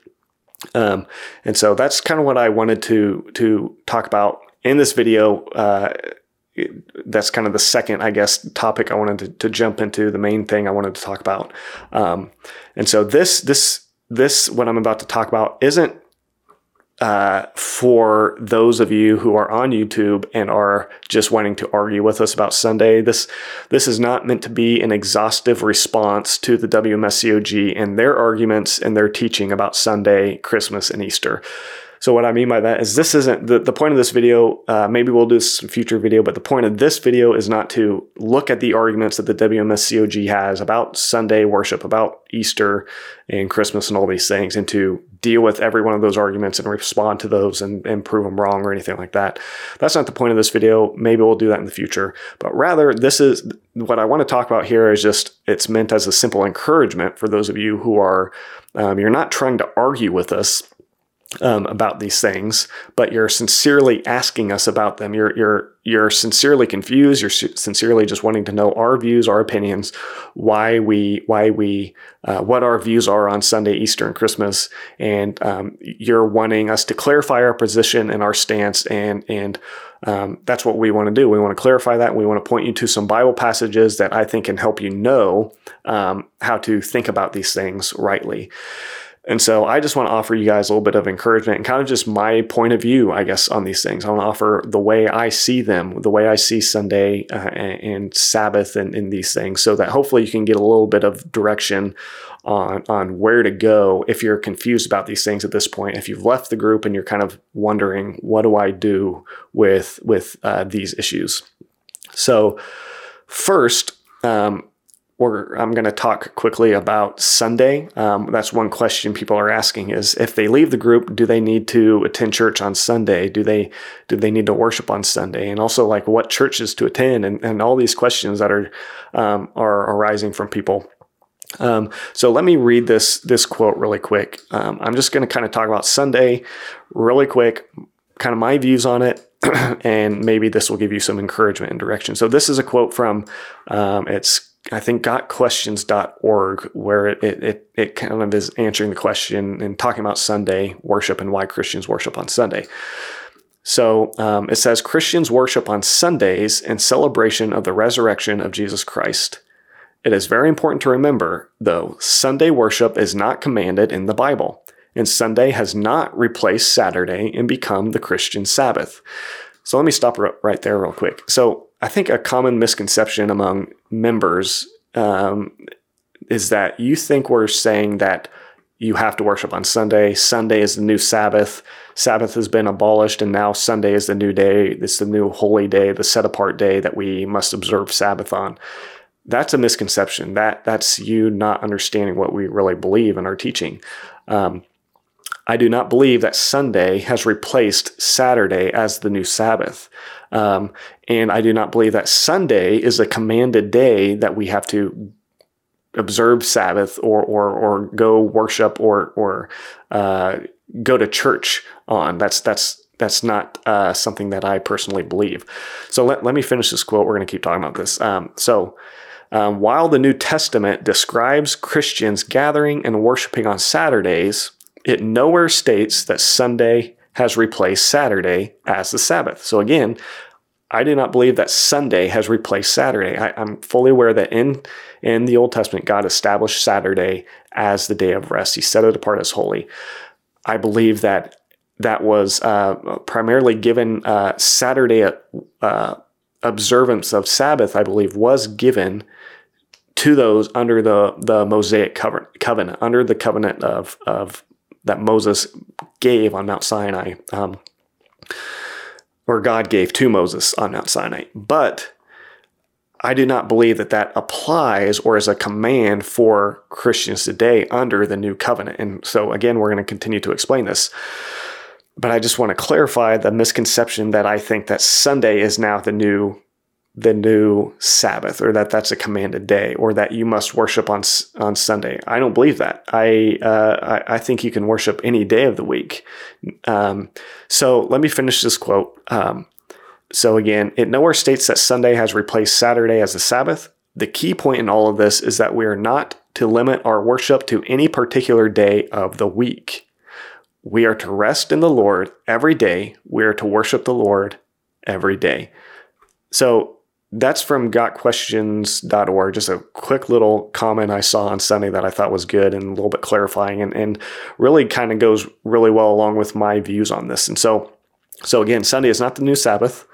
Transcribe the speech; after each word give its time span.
Um, 0.74 1.06
and 1.44 1.56
so 1.56 1.74
that's 1.74 2.00
kind 2.00 2.20
of 2.20 2.26
what 2.26 2.36
I 2.36 2.48
wanted 2.48 2.82
to 2.82 3.30
to 3.34 3.76
talk 3.86 4.06
about 4.06 4.40
in 4.62 4.76
this 4.76 4.92
video. 4.92 5.44
Uh, 5.46 5.94
that's 7.06 7.30
kind 7.30 7.46
of 7.46 7.52
the 7.52 7.58
second, 7.58 8.02
I 8.02 8.10
guess, 8.10 8.48
topic 8.52 8.90
I 8.90 8.94
wanted 8.94 9.18
to, 9.18 9.28
to, 9.28 9.50
jump 9.50 9.80
into. 9.80 10.10
The 10.10 10.18
main 10.18 10.44
thing 10.44 10.66
I 10.66 10.70
wanted 10.70 10.94
to 10.94 11.00
talk 11.00 11.20
about. 11.20 11.52
Um, 11.92 12.30
and 12.76 12.88
so 12.88 13.04
this 13.04 13.40
this 13.40 13.86
this 14.08 14.48
what 14.50 14.68
I'm 14.68 14.78
about 14.78 14.98
to 15.00 15.06
talk 15.06 15.28
about 15.28 15.58
isn't 15.60 15.94
uh, 17.00 17.46
for 17.54 18.36
those 18.38 18.78
of 18.78 18.92
you 18.92 19.18
who 19.18 19.34
are 19.34 19.50
on 19.50 19.70
YouTube 19.70 20.26
and 20.34 20.50
are 20.50 20.90
just 21.08 21.30
wanting 21.30 21.56
to 21.56 21.70
argue 21.72 22.02
with 22.02 22.20
us 22.20 22.34
about 22.34 22.52
Sunday. 22.52 23.00
This 23.00 23.26
this 23.70 23.88
is 23.88 23.98
not 23.98 24.26
meant 24.26 24.42
to 24.42 24.50
be 24.50 24.80
an 24.82 24.92
exhaustive 24.92 25.62
response 25.62 26.36
to 26.38 26.58
the 26.58 26.68
WMSCOG 26.68 27.72
and 27.74 27.98
their 27.98 28.16
arguments 28.16 28.78
and 28.78 28.94
their 28.96 29.08
teaching 29.08 29.50
about 29.50 29.74
Sunday, 29.74 30.36
Christmas, 30.38 30.90
and 30.90 31.02
Easter. 31.02 31.42
So 32.00 32.14
what 32.14 32.24
I 32.24 32.32
mean 32.32 32.48
by 32.48 32.60
that 32.60 32.80
is 32.80 32.94
this 32.94 33.14
isn't 33.14 33.46
the, 33.46 33.58
the 33.58 33.74
point 33.74 33.92
of 33.92 33.98
this 33.98 34.10
video. 34.10 34.62
Uh, 34.66 34.88
maybe 34.88 35.12
we'll 35.12 35.26
do 35.26 35.38
some 35.38 35.68
future 35.68 35.98
video, 35.98 36.22
but 36.22 36.34
the 36.34 36.40
point 36.40 36.64
of 36.64 36.78
this 36.78 36.98
video 36.98 37.34
is 37.34 37.46
not 37.46 37.68
to 37.70 38.06
look 38.16 38.48
at 38.48 38.60
the 38.60 38.72
arguments 38.72 39.18
that 39.18 39.26
the 39.26 39.34
WMSCOG 39.34 40.26
has 40.28 40.62
about 40.62 40.96
Sunday 40.96 41.44
worship, 41.44 41.84
about 41.84 42.22
Easter 42.30 42.88
and 43.28 43.50
Christmas 43.50 43.88
and 43.88 43.98
all 43.98 44.06
these 44.06 44.26
things, 44.26 44.56
and 44.56 44.66
to 44.68 45.02
deal 45.20 45.42
with 45.42 45.60
every 45.60 45.82
one 45.82 45.92
of 45.92 46.00
those 46.00 46.16
arguments 46.16 46.58
and 46.58 46.66
respond 46.66 47.20
to 47.20 47.28
those 47.28 47.60
and, 47.60 47.86
and 47.86 48.02
prove 48.02 48.24
them 48.24 48.40
wrong 48.40 48.62
or 48.62 48.72
anything 48.72 48.96
like 48.96 49.12
that. 49.12 49.38
That's 49.78 49.94
not 49.94 50.06
the 50.06 50.12
point 50.12 50.30
of 50.30 50.38
this 50.38 50.48
video. 50.48 50.94
Maybe 50.96 51.20
we'll 51.20 51.34
do 51.34 51.48
that 51.48 51.58
in 51.58 51.66
the 51.66 51.70
future, 51.70 52.14
but 52.38 52.54
rather 52.56 52.94
this 52.94 53.20
is 53.20 53.46
what 53.74 53.98
I 53.98 54.06
want 54.06 54.20
to 54.20 54.24
talk 54.24 54.46
about 54.46 54.64
here 54.64 54.90
is 54.90 55.02
just 55.02 55.32
it's 55.46 55.68
meant 55.68 55.92
as 55.92 56.06
a 56.06 56.12
simple 56.12 56.46
encouragement 56.46 57.18
for 57.18 57.28
those 57.28 57.50
of 57.50 57.58
you 57.58 57.76
who 57.76 57.98
are 57.98 58.32
um, 58.74 58.98
you're 58.98 59.10
not 59.10 59.30
trying 59.30 59.58
to 59.58 59.68
argue 59.76 60.12
with 60.12 60.32
us 60.32 60.62
um, 61.40 61.64
about 61.66 62.00
these 62.00 62.20
things, 62.20 62.66
but 62.96 63.12
you're 63.12 63.28
sincerely 63.28 64.04
asking 64.04 64.50
us 64.50 64.66
about 64.66 64.96
them. 64.96 65.14
You're 65.14 65.36
you're 65.36 65.72
you're 65.84 66.10
sincerely 66.10 66.66
confused. 66.66 67.22
You're 67.22 67.30
sincerely 67.30 68.04
just 68.04 68.24
wanting 68.24 68.44
to 68.46 68.52
know 68.52 68.72
our 68.72 68.98
views, 68.98 69.28
our 69.28 69.38
opinions, 69.38 69.94
why 70.34 70.80
we 70.80 71.22
why 71.26 71.50
we 71.50 71.94
uh, 72.24 72.40
what 72.40 72.64
our 72.64 72.78
views 72.80 73.06
are 73.06 73.28
on 73.28 73.42
Sunday, 73.42 73.74
Easter, 73.74 74.06
and 74.06 74.14
Christmas, 74.14 74.68
and 74.98 75.40
um, 75.42 75.78
you're 75.80 76.26
wanting 76.26 76.68
us 76.68 76.84
to 76.86 76.94
clarify 76.94 77.42
our 77.42 77.54
position 77.54 78.10
and 78.10 78.22
our 78.24 78.34
stance, 78.34 78.84
and 78.86 79.24
and 79.28 79.58
um, 80.06 80.38
that's 80.46 80.64
what 80.64 80.78
we 80.78 80.90
want 80.90 81.06
to 81.06 81.14
do. 81.14 81.28
We 81.28 81.38
want 81.38 81.56
to 81.56 81.60
clarify 81.60 81.96
that. 81.98 82.16
We 82.16 82.26
want 82.26 82.44
to 82.44 82.48
point 82.48 82.66
you 82.66 82.72
to 82.72 82.86
some 82.88 83.06
Bible 83.06 83.34
passages 83.34 83.98
that 83.98 84.12
I 84.12 84.24
think 84.24 84.46
can 84.46 84.56
help 84.56 84.80
you 84.80 84.90
know 84.90 85.52
um, 85.84 86.26
how 86.40 86.58
to 86.58 86.80
think 86.80 87.06
about 87.06 87.34
these 87.34 87.54
things 87.54 87.94
rightly. 87.94 88.50
And 89.28 89.40
so 89.40 89.66
I 89.66 89.80
just 89.80 89.96
want 89.96 90.08
to 90.08 90.12
offer 90.12 90.34
you 90.34 90.46
guys 90.46 90.70
a 90.70 90.72
little 90.72 90.82
bit 90.82 90.94
of 90.94 91.06
encouragement 91.06 91.58
and 91.58 91.64
kind 91.66 91.82
of 91.82 91.86
just 91.86 92.06
my 92.06 92.40
point 92.42 92.72
of 92.72 92.80
view, 92.80 93.12
I 93.12 93.22
guess, 93.22 93.48
on 93.48 93.64
these 93.64 93.82
things. 93.82 94.04
I 94.04 94.08
want 94.08 94.22
to 94.22 94.26
offer 94.26 94.62
the 94.66 94.78
way 94.78 95.08
I 95.08 95.28
see 95.28 95.60
them, 95.60 96.00
the 96.00 96.08
way 96.08 96.26
I 96.26 96.36
see 96.36 96.62
Sunday 96.62 97.26
uh, 97.30 97.50
and, 97.50 97.82
and, 97.82 98.14
Sabbath 98.14 98.76
and, 98.76 98.94
and 98.94 99.12
these 99.12 99.34
things, 99.34 99.60
so 99.60 99.76
that 99.76 99.90
hopefully 99.90 100.24
you 100.24 100.30
can 100.30 100.46
get 100.46 100.56
a 100.56 100.64
little 100.64 100.86
bit 100.86 101.04
of 101.04 101.30
direction 101.32 101.94
on, 102.44 102.82
on 102.88 103.18
where 103.18 103.42
to 103.42 103.50
go 103.50 104.06
if 104.08 104.22
you're 104.22 104.38
confused 104.38 104.86
about 104.86 105.06
these 105.06 105.22
things 105.22 105.44
at 105.44 105.52
this 105.52 105.68
point. 105.68 105.98
If 105.98 106.08
you've 106.08 106.24
left 106.24 106.48
the 106.48 106.56
group 106.56 106.86
and 106.86 106.94
you're 106.94 107.04
kind 107.04 107.22
of 107.22 107.38
wondering, 107.52 108.18
what 108.22 108.42
do 108.42 108.56
I 108.56 108.70
do 108.70 109.26
with, 109.52 110.00
with 110.02 110.36
uh, 110.42 110.64
these 110.64 110.94
issues? 110.94 111.42
So, 112.12 112.58
first, 113.26 113.92
um, 114.24 114.69
or 115.20 115.54
I'm 115.58 115.72
going 115.72 115.84
to 115.84 115.92
talk 115.92 116.34
quickly 116.34 116.72
about 116.72 117.20
Sunday. 117.20 117.88
Um, 117.94 118.32
that's 118.32 118.54
one 118.54 118.70
question 118.70 119.12
people 119.12 119.36
are 119.36 119.50
asking: 119.50 119.90
is 119.90 120.14
if 120.14 120.34
they 120.34 120.48
leave 120.48 120.70
the 120.70 120.78
group, 120.78 121.14
do 121.14 121.26
they 121.26 121.40
need 121.42 121.68
to 121.68 122.02
attend 122.04 122.32
church 122.32 122.62
on 122.62 122.74
Sunday? 122.74 123.28
Do 123.28 123.44
they 123.44 123.70
do 124.08 124.16
they 124.16 124.30
need 124.30 124.46
to 124.46 124.54
worship 124.54 124.90
on 124.90 125.04
Sunday? 125.04 125.50
And 125.50 125.60
also, 125.60 125.86
like 125.86 126.08
what 126.08 126.30
churches 126.30 126.74
to 126.76 126.86
attend, 126.86 127.26
and, 127.26 127.44
and 127.44 127.60
all 127.60 127.76
these 127.76 127.94
questions 127.94 128.38
that 128.38 128.50
are 128.50 128.70
um, 129.12 129.50
are 129.54 129.94
arising 129.94 130.32
from 130.32 130.48
people. 130.48 130.90
Um, 131.58 131.90
so 132.14 132.32
let 132.32 132.44
me 132.44 132.56
read 132.56 132.86
this 132.86 133.18
this 133.18 133.44
quote 133.44 133.76
really 133.76 133.98
quick. 133.98 134.40
Um, 134.52 134.78
I'm 134.80 134.94
just 134.94 135.12
going 135.12 135.26
to 135.26 135.32
kind 135.32 135.44
of 135.44 135.52
talk 135.52 135.68
about 135.68 135.84
Sunday 135.84 136.44
really 136.94 137.26
quick, 137.26 137.68
kind 138.18 138.32
of 138.32 138.38
my 138.38 138.56
views 138.56 138.86
on 138.86 139.02
it, 139.02 139.20
and 139.84 140.24
maybe 140.24 140.48
this 140.48 140.70
will 140.70 140.78
give 140.78 140.92
you 140.92 141.00
some 141.00 141.18
encouragement 141.18 141.72
and 141.72 141.78
direction. 141.78 142.14
So 142.14 142.26
this 142.26 142.48
is 142.48 142.58
a 142.58 142.62
quote 142.62 142.94
from 142.94 143.26
um, 143.68 144.08
it's 144.08 144.49
I 144.72 144.80
think 144.80 145.02
gotquestions.org, 145.02 146.70
where 146.74 147.08
it, 147.08 147.24
it, 147.24 147.70
it 147.74 147.94
kind 147.96 148.22
of 148.22 148.34
is 148.34 148.50
answering 148.50 148.90
the 148.90 148.96
question 148.96 149.62
and 149.62 149.78
talking 149.78 150.00
about 150.00 150.18
Sunday 150.18 150.74
worship 150.82 151.20
and 151.20 151.32
why 151.32 151.46
Christians 151.46 151.88
worship 151.88 152.18
on 152.18 152.28
Sunday. 152.28 152.66
So 153.62 154.12
um, 154.18 154.48
it 154.50 154.56
says 154.56 154.80
Christians 154.80 155.30
worship 155.30 155.68
on 155.68 155.82
Sundays 155.82 156.60
in 156.60 156.78
celebration 156.78 157.52
of 157.52 157.64
the 157.64 157.72
resurrection 157.72 158.40
of 158.40 158.52
Jesus 158.52 158.84
Christ. 158.84 159.40
It 160.04 160.12
is 160.12 160.26
very 160.26 160.48
important 160.48 160.80
to 160.82 160.90
remember, 160.90 161.50
though, 161.60 161.96
Sunday 162.00 162.50
worship 162.50 162.96
is 162.96 163.14
not 163.14 163.42
commanded 163.42 163.92
in 163.92 164.06
the 164.06 164.14
Bible, 164.14 164.62
and 164.94 165.08
Sunday 165.08 165.50
has 165.50 165.74
not 165.74 166.16
replaced 166.18 166.72
Saturday 166.72 167.30
and 167.34 167.46
become 167.46 167.90
the 167.90 167.98
Christian 167.98 168.46
Sabbath. 168.46 169.02
So 169.62 169.76
let 169.76 169.84
me 169.84 169.92
stop 169.92 170.18
right 170.42 170.62
there, 170.62 170.78
real 170.78 170.92
quick. 170.92 171.22
So 171.28 171.68
I 171.82 171.88
think 171.88 172.08
a 172.08 172.18
common 172.18 172.58
misconception 172.58 173.30
among 173.30 173.68
members 173.90 174.68
um, 174.94 175.52
is 176.30 176.50
that 176.50 176.78
you 176.78 176.96
think 176.96 177.30
we're 177.30 177.46
saying 177.48 177.98
that 177.98 178.28
you 178.78 178.94
have 178.94 179.16
to 179.16 179.24
worship 179.24 179.52
on 179.52 179.62
Sunday. 179.62 180.14
Sunday 180.14 180.60
is 180.62 180.76
the 180.76 180.82
new 180.82 180.98
Sabbath. 180.98 181.62
Sabbath 181.94 182.34
has 182.34 182.48
been 182.48 182.66
abolished, 182.66 183.20
and 183.20 183.30
now 183.30 183.52
Sunday 183.52 183.92
is 183.92 184.06
the 184.06 184.14
new 184.14 184.32
day. 184.32 184.68
It's 184.68 184.98
the 184.98 185.06
new 185.06 185.28
holy 185.30 185.68
day, 185.68 185.92
the 185.92 186.02
set 186.02 186.24
apart 186.24 186.56
day 186.56 186.80
that 186.80 186.96
we 186.96 187.26
must 187.26 187.52
observe 187.52 187.92
Sabbath 187.92 188.32
on. 188.32 188.58
That's 189.26 189.52
a 189.52 189.58
misconception. 189.58 190.32
That 190.32 190.64
that's 190.64 190.98
you 190.98 191.28
not 191.28 191.62
understanding 191.62 192.16
what 192.16 192.32
we 192.32 192.46
really 192.46 192.74
believe 192.74 193.18
in 193.18 193.26
our 193.26 193.36
teaching. 193.36 193.82
Um, 194.28 194.62
I 195.50 195.56
do 195.56 195.68
not 195.68 195.90
believe 195.90 196.20
that 196.20 196.36
Sunday 196.36 197.00
has 197.00 197.26
replaced 197.26 198.00
Saturday 198.00 198.72
as 198.72 199.00
the 199.00 199.10
new 199.10 199.24
Sabbath. 199.24 199.90
Um, 200.30 200.72
and 201.08 201.32
I 201.32 201.40
do 201.40 201.52
not 201.52 201.72
believe 201.72 201.92
that 201.92 202.08
Sunday 202.08 202.76
is 202.76 203.00
a 203.00 203.06
commanded 203.06 203.72
day 203.72 204.14
that 204.14 204.36
we 204.36 204.46
have 204.46 204.64
to 204.68 205.12
observe 205.94 206.44
Sabbath 206.44 207.00
or, 207.02 207.20
or, 207.24 207.50
or 207.50 207.86
go 207.86 208.20
worship 208.20 208.78
or, 208.78 209.08
or 209.16 209.48
uh, 209.90 210.38
go 210.84 210.96
to 210.96 211.08
church 211.08 211.64
on. 211.88 212.16
That's, 212.16 212.40
that's, 212.40 212.86
that's 212.98 213.24
not 213.24 213.58
uh, 213.66 213.92
something 213.92 214.30
that 214.30 214.44
I 214.44 214.60
personally 214.60 215.02
believe. 215.02 215.44
So 215.88 216.04
let, 216.04 216.22
let 216.22 216.36
me 216.36 216.42
finish 216.42 216.70
this 216.70 216.84
quote. 216.84 217.06
We're 217.06 217.16
going 217.16 217.26
to 217.26 217.30
keep 217.30 217.42
talking 217.42 217.60
about 217.60 217.74
this. 217.74 218.00
Um, 218.00 218.30
so, 218.36 218.76
um, 219.32 219.58
while 219.58 219.88
the 219.88 219.98
New 219.98 220.12
Testament 220.12 220.84
describes 220.84 221.56
Christians 221.56 222.22
gathering 222.22 222.86
and 222.86 223.02
worshiping 223.02 223.46
on 223.46 223.58
Saturdays, 223.58 224.52
it 224.84 225.02
nowhere 225.02 225.48
states 225.48 226.04
that 226.04 226.20
Sunday 226.20 226.96
has 227.14 227.36
replaced 227.36 227.88
Saturday 227.88 228.54
as 228.66 228.90
the 228.90 228.98
Sabbath. 228.98 229.42
So 229.44 229.60
again, 229.60 229.96
I 230.70 230.84
do 230.84 230.94
not 230.94 231.12
believe 231.12 231.36
that 231.36 231.50
Sunday 231.50 232.06
has 232.06 232.28
replaced 232.28 232.72
Saturday. 232.72 233.18
I, 233.18 233.40
am 233.40 233.60
fully 233.60 233.90
aware 233.90 234.14
that 234.14 234.32
in 234.32 234.62
in 235.02 235.24
the 235.24 235.36
Old 235.36 235.52
Testament, 235.52 235.84
God 235.84 236.04
established 236.04 236.62
Saturday 236.62 237.26
as 237.52 237.86
the 237.86 237.94
day 237.94 238.12
of 238.12 238.30
rest. 238.30 238.54
He 238.54 238.60
set 238.60 238.84
it 238.84 238.94
apart 238.94 239.18
as 239.20 239.32
holy. 239.32 239.66
I 240.46 240.56
believe 240.58 241.00
that 241.00 241.36
that 241.78 242.04
was 242.04 242.40
uh, 242.42 242.74
primarily 243.06 243.54
given 243.54 244.04
uh, 244.04 244.36
Saturday 244.38 245.10
uh, 245.60 245.94
observance 246.42 247.12
of 247.12 247.26
Sabbath. 247.26 247.74
I 247.74 247.82
believe 247.82 248.14
was 248.14 248.46
given 248.46 249.02
to 249.96 250.14
those 250.14 250.48
under 250.54 250.80
the 250.80 251.14
the 251.18 251.44
Mosaic 251.46 251.94
covenant, 251.94 252.78
under 252.80 253.02
the 253.02 253.14
covenant 253.16 253.64
of 253.64 253.98
of 254.06 254.44
that 254.84 255.00
Moses 255.00 255.46
gave 256.00 256.34
on 256.34 256.46
Mount 256.46 256.64
Sinai, 256.64 257.14
um, 257.32 257.58
or 259.26 259.40
God 259.40 259.70
gave 259.70 259.92
to 259.94 260.08
Moses 260.08 260.54
on 260.54 260.72
Mount 260.72 260.88
Sinai. 260.88 261.24
But 261.34 261.92
I 263.02 263.14
do 263.14 263.24
not 263.24 263.48
believe 263.48 263.78
that 263.78 263.90
that 263.90 264.12
applies 264.14 264.98
or 265.00 265.16
is 265.16 265.28
a 265.28 265.34
command 265.34 266.04
for 266.04 266.62
Christians 266.68 267.24
today 267.24 267.66
under 267.68 268.06
the 268.06 268.16
new 268.16 268.34
covenant. 268.34 268.78
And 268.78 269.04
so, 269.04 269.32
again, 269.32 269.58
we're 269.58 269.70
going 269.70 269.84
to 269.84 269.88
continue 269.88 270.20
to 270.20 270.32
explain 270.32 270.66
this. 270.66 270.90
But 271.96 272.10
I 272.10 272.18
just 272.18 272.38
want 272.38 272.50
to 272.50 272.54
clarify 272.54 273.16
the 273.16 273.30
misconception 273.30 274.10
that 274.10 274.26
I 274.26 274.38
think 274.38 274.66
that 274.66 274.80
Sunday 274.80 275.40
is 275.40 275.58
now 275.58 275.80
the 275.80 275.92
new 275.92 276.40
the 276.94 277.14
new 277.14 277.72
Sabbath 277.78 278.42
or 278.42 278.52
that 278.52 278.70
that's 278.70 278.90
a 278.90 278.96
commanded 278.96 279.46
day 279.46 279.74
or 279.74 279.94
that 279.94 280.12
you 280.12 280.26
must 280.26 280.54
worship 280.54 280.90
on 280.90 281.02
on 281.36 281.54
Sunday. 281.54 282.00
I 282.06 282.18
don't 282.18 282.34
believe 282.34 282.58
that. 282.58 282.84
I 282.88 283.38
uh, 283.40 284.02
I, 284.08 284.14
I, 284.14 284.18
think 284.18 284.42
you 284.42 284.50
can 284.50 284.66
worship 284.66 285.00
any 285.04 285.24
day 285.24 285.44
of 285.44 285.56
the 285.56 285.64
week. 285.64 286.04
Um, 286.66 287.10
so 287.48 287.82
let 287.82 288.00
me 288.00 288.08
finish 288.08 288.42
this 288.42 288.58
quote. 288.58 289.00
Um, 289.08 289.46
so 290.12 290.36
again, 290.36 290.72
it 290.76 290.88
nowhere 290.88 291.14
states 291.14 291.46
that 291.46 291.58
Sunday 291.58 291.94
has 291.94 292.12
replaced 292.12 292.58
Saturday 292.58 293.00
as 293.00 293.12
the 293.12 293.20
Sabbath. 293.20 293.72
The 293.94 294.08
key 294.08 294.34
point 294.34 294.60
in 294.60 294.68
all 294.68 294.88
of 294.88 294.96
this 294.96 295.20
is 295.20 295.38
that 295.38 295.54
we 295.54 295.66
are 295.66 295.76
not 295.76 296.16
to 296.34 296.46
limit 296.46 296.82
our 296.84 297.02
worship 297.02 297.46
to 297.46 297.62
any 297.68 297.86
particular 297.86 298.48
day 298.48 298.88
of 298.88 299.18
the 299.18 299.28
week. 299.28 299.86
We 300.62 300.84
are 300.84 300.94
to 300.96 301.10
rest 301.10 301.52
in 301.52 301.60
the 301.60 301.70
Lord 301.70 302.10
every 302.26 302.54
day. 302.54 302.96
We 303.08 303.24
are 303.24 303.34
to 303.34 303.46
worship 303.46 303.84
the 303.84 303.94
Lord 303.94 304.38
every 304.86 305.16
day. 305.16 305.52
So 306.32 306.79
that's 307.12 307.42
from 307.42 307.70
gotquestions.org. 307.70 309.34
Just 309.34 309.48
a 309.48 309.58
quick 309.72 310.08
little 310.08 310.42
comment 310.50 310.90
I 310.90 311.00
saw 311.00 311.26
on 311.26 311.40
Sunday 311.40 311.68
that 311.70 311.84
I 311.84 311.90
thought 311.90 312.12
was 312.12 312.24
good 312.24 312.54
and 312.54 312.62
a 312.62 312.68
little 312.70 312.88
bit 312.88 313.00
clarifying 313.00 313.60
and, 313.60 313.74
and 313.74 313.98
really 314.38 314.64
kind 314.64 314.92
of 314.92 314.98
goes 314.98 315.26
really 315.44 315.70
well 315.70 315.90
along 315.90 316.16
with 316.16 316.34
my 316.34 316.60
views 316.60 316.90
on 316.90 317.08
this. 317.08 317.26
And 317.26 317.38
so, 317.38 317.72
so 318.22 318.42
again, 318.42 318.62
Sunday 318.62 318.90
is 318.90 319.00
not 319.00 319.16
the 319.16 319.24
new 319.24 319.34
Sabbath. 319.34 319.88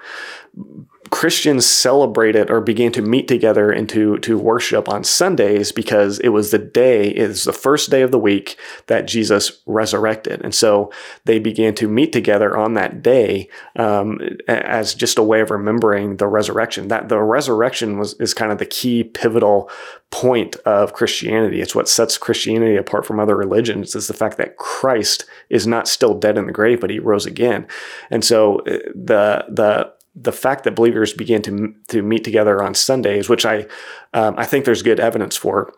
Christians 1.16 1.64
celebrated 1.64 2.50
or 2.50 2.60
began 2.60 2.92
to 2.92 3.00
meet 3.00 3.26
together 3.26 3.70
and 3.70 3.88
to, 3.88 4.18
to 4.18 4.36
worship 4.36 4.86
on 4.86 5.02
Sundays 5.02 5.72
because 5.72 6.18
it 6.18 6.28
was 6.28 6.50
the 6.50 6.58
day, 6.58 7.08
it 7.08 7.28
was 7.28 7.44
the 7.44 7.54
first 7.54 7.88
day 7.88 8.02
of 8.02 8.10
the 8.10 8.18
week 8.18 8.58
that 8.88 9.06
Jesus 9.06 9.62
resurrected. 9.64 10.42
And 10.44 10.54
so 10.54 10.92
they 11.24 11.38
began 11.38 11.74
to 11.76 11.88
meet 11.88 12.12
together 12.12 12.54
on 12.54 12.74
that 12.74 13.02
day 13.02 13.48
um, 13.76 14.20
as 14.46 14.92
just 14.92 15.16
a 15.16 15.22
way 15.22 15.40
of 15.40 15.50
remembering 15.50 16.18
the 16.18 16.26
resurrection. 16.26 16.88
That 16.88 17.08
the 17.08 17.22
resurrection 17.22 17.98
was 17.98 18.12
is 18.20 18.34
kind 18.34 18.52
of 18.52 18.58
the 18.58 18.66
key 18.66 19.02
pivotal 19.02 19.70
point 20.10 20.56
of 20.66 20.92
Christianity. 20.92 21.62
It's 21.62 21.74
what 21.74 21.88
sets 21.88 22.18
Christianity 22.18 22.76
apart 22.76 23.06
from 23.06 23.20
other 23.20 23.36
religions 23.36 23.94
is 23.94 24.06
the 24.06 24.12
fact 24.12 24.36
that 24.36 24.58
Christ 24.58 25.24
is 25.48 25.66
not 25.66 25.88
still 25.88 26.12
dead 26.12 26.36
in 26.36 26.44
the 26.44 26.52
grave, 26.52 26.82
but 26.82 26.90
he 26.90 26.98
rose 26.98 27.24
again. 27.24 27.66
And 28.10 28.22
so 28.22 28.58
uh, 28.58 28.80
the 28.94 29.46
the 29.48 29.96
the 30.16 30.32
fact 30.32 30.64
that 30.64 30.74
believers 30.74 31.12
began 31.12 31.42
to 31.42 31.74
to 31.88 32.02
meet 32.02 32.24
together 32.24 32.62
on 32.62 32.74
Sundays, 32.74 33.28
which 33.28 33.44
I 33.44 33.66
um, 34.14 34.34
I 34.38 34.46
think 34.46 34.64
there's 34.64 34.82
good 34.82 34.98
evidence 34.98 35.36
for, 35.36 35.72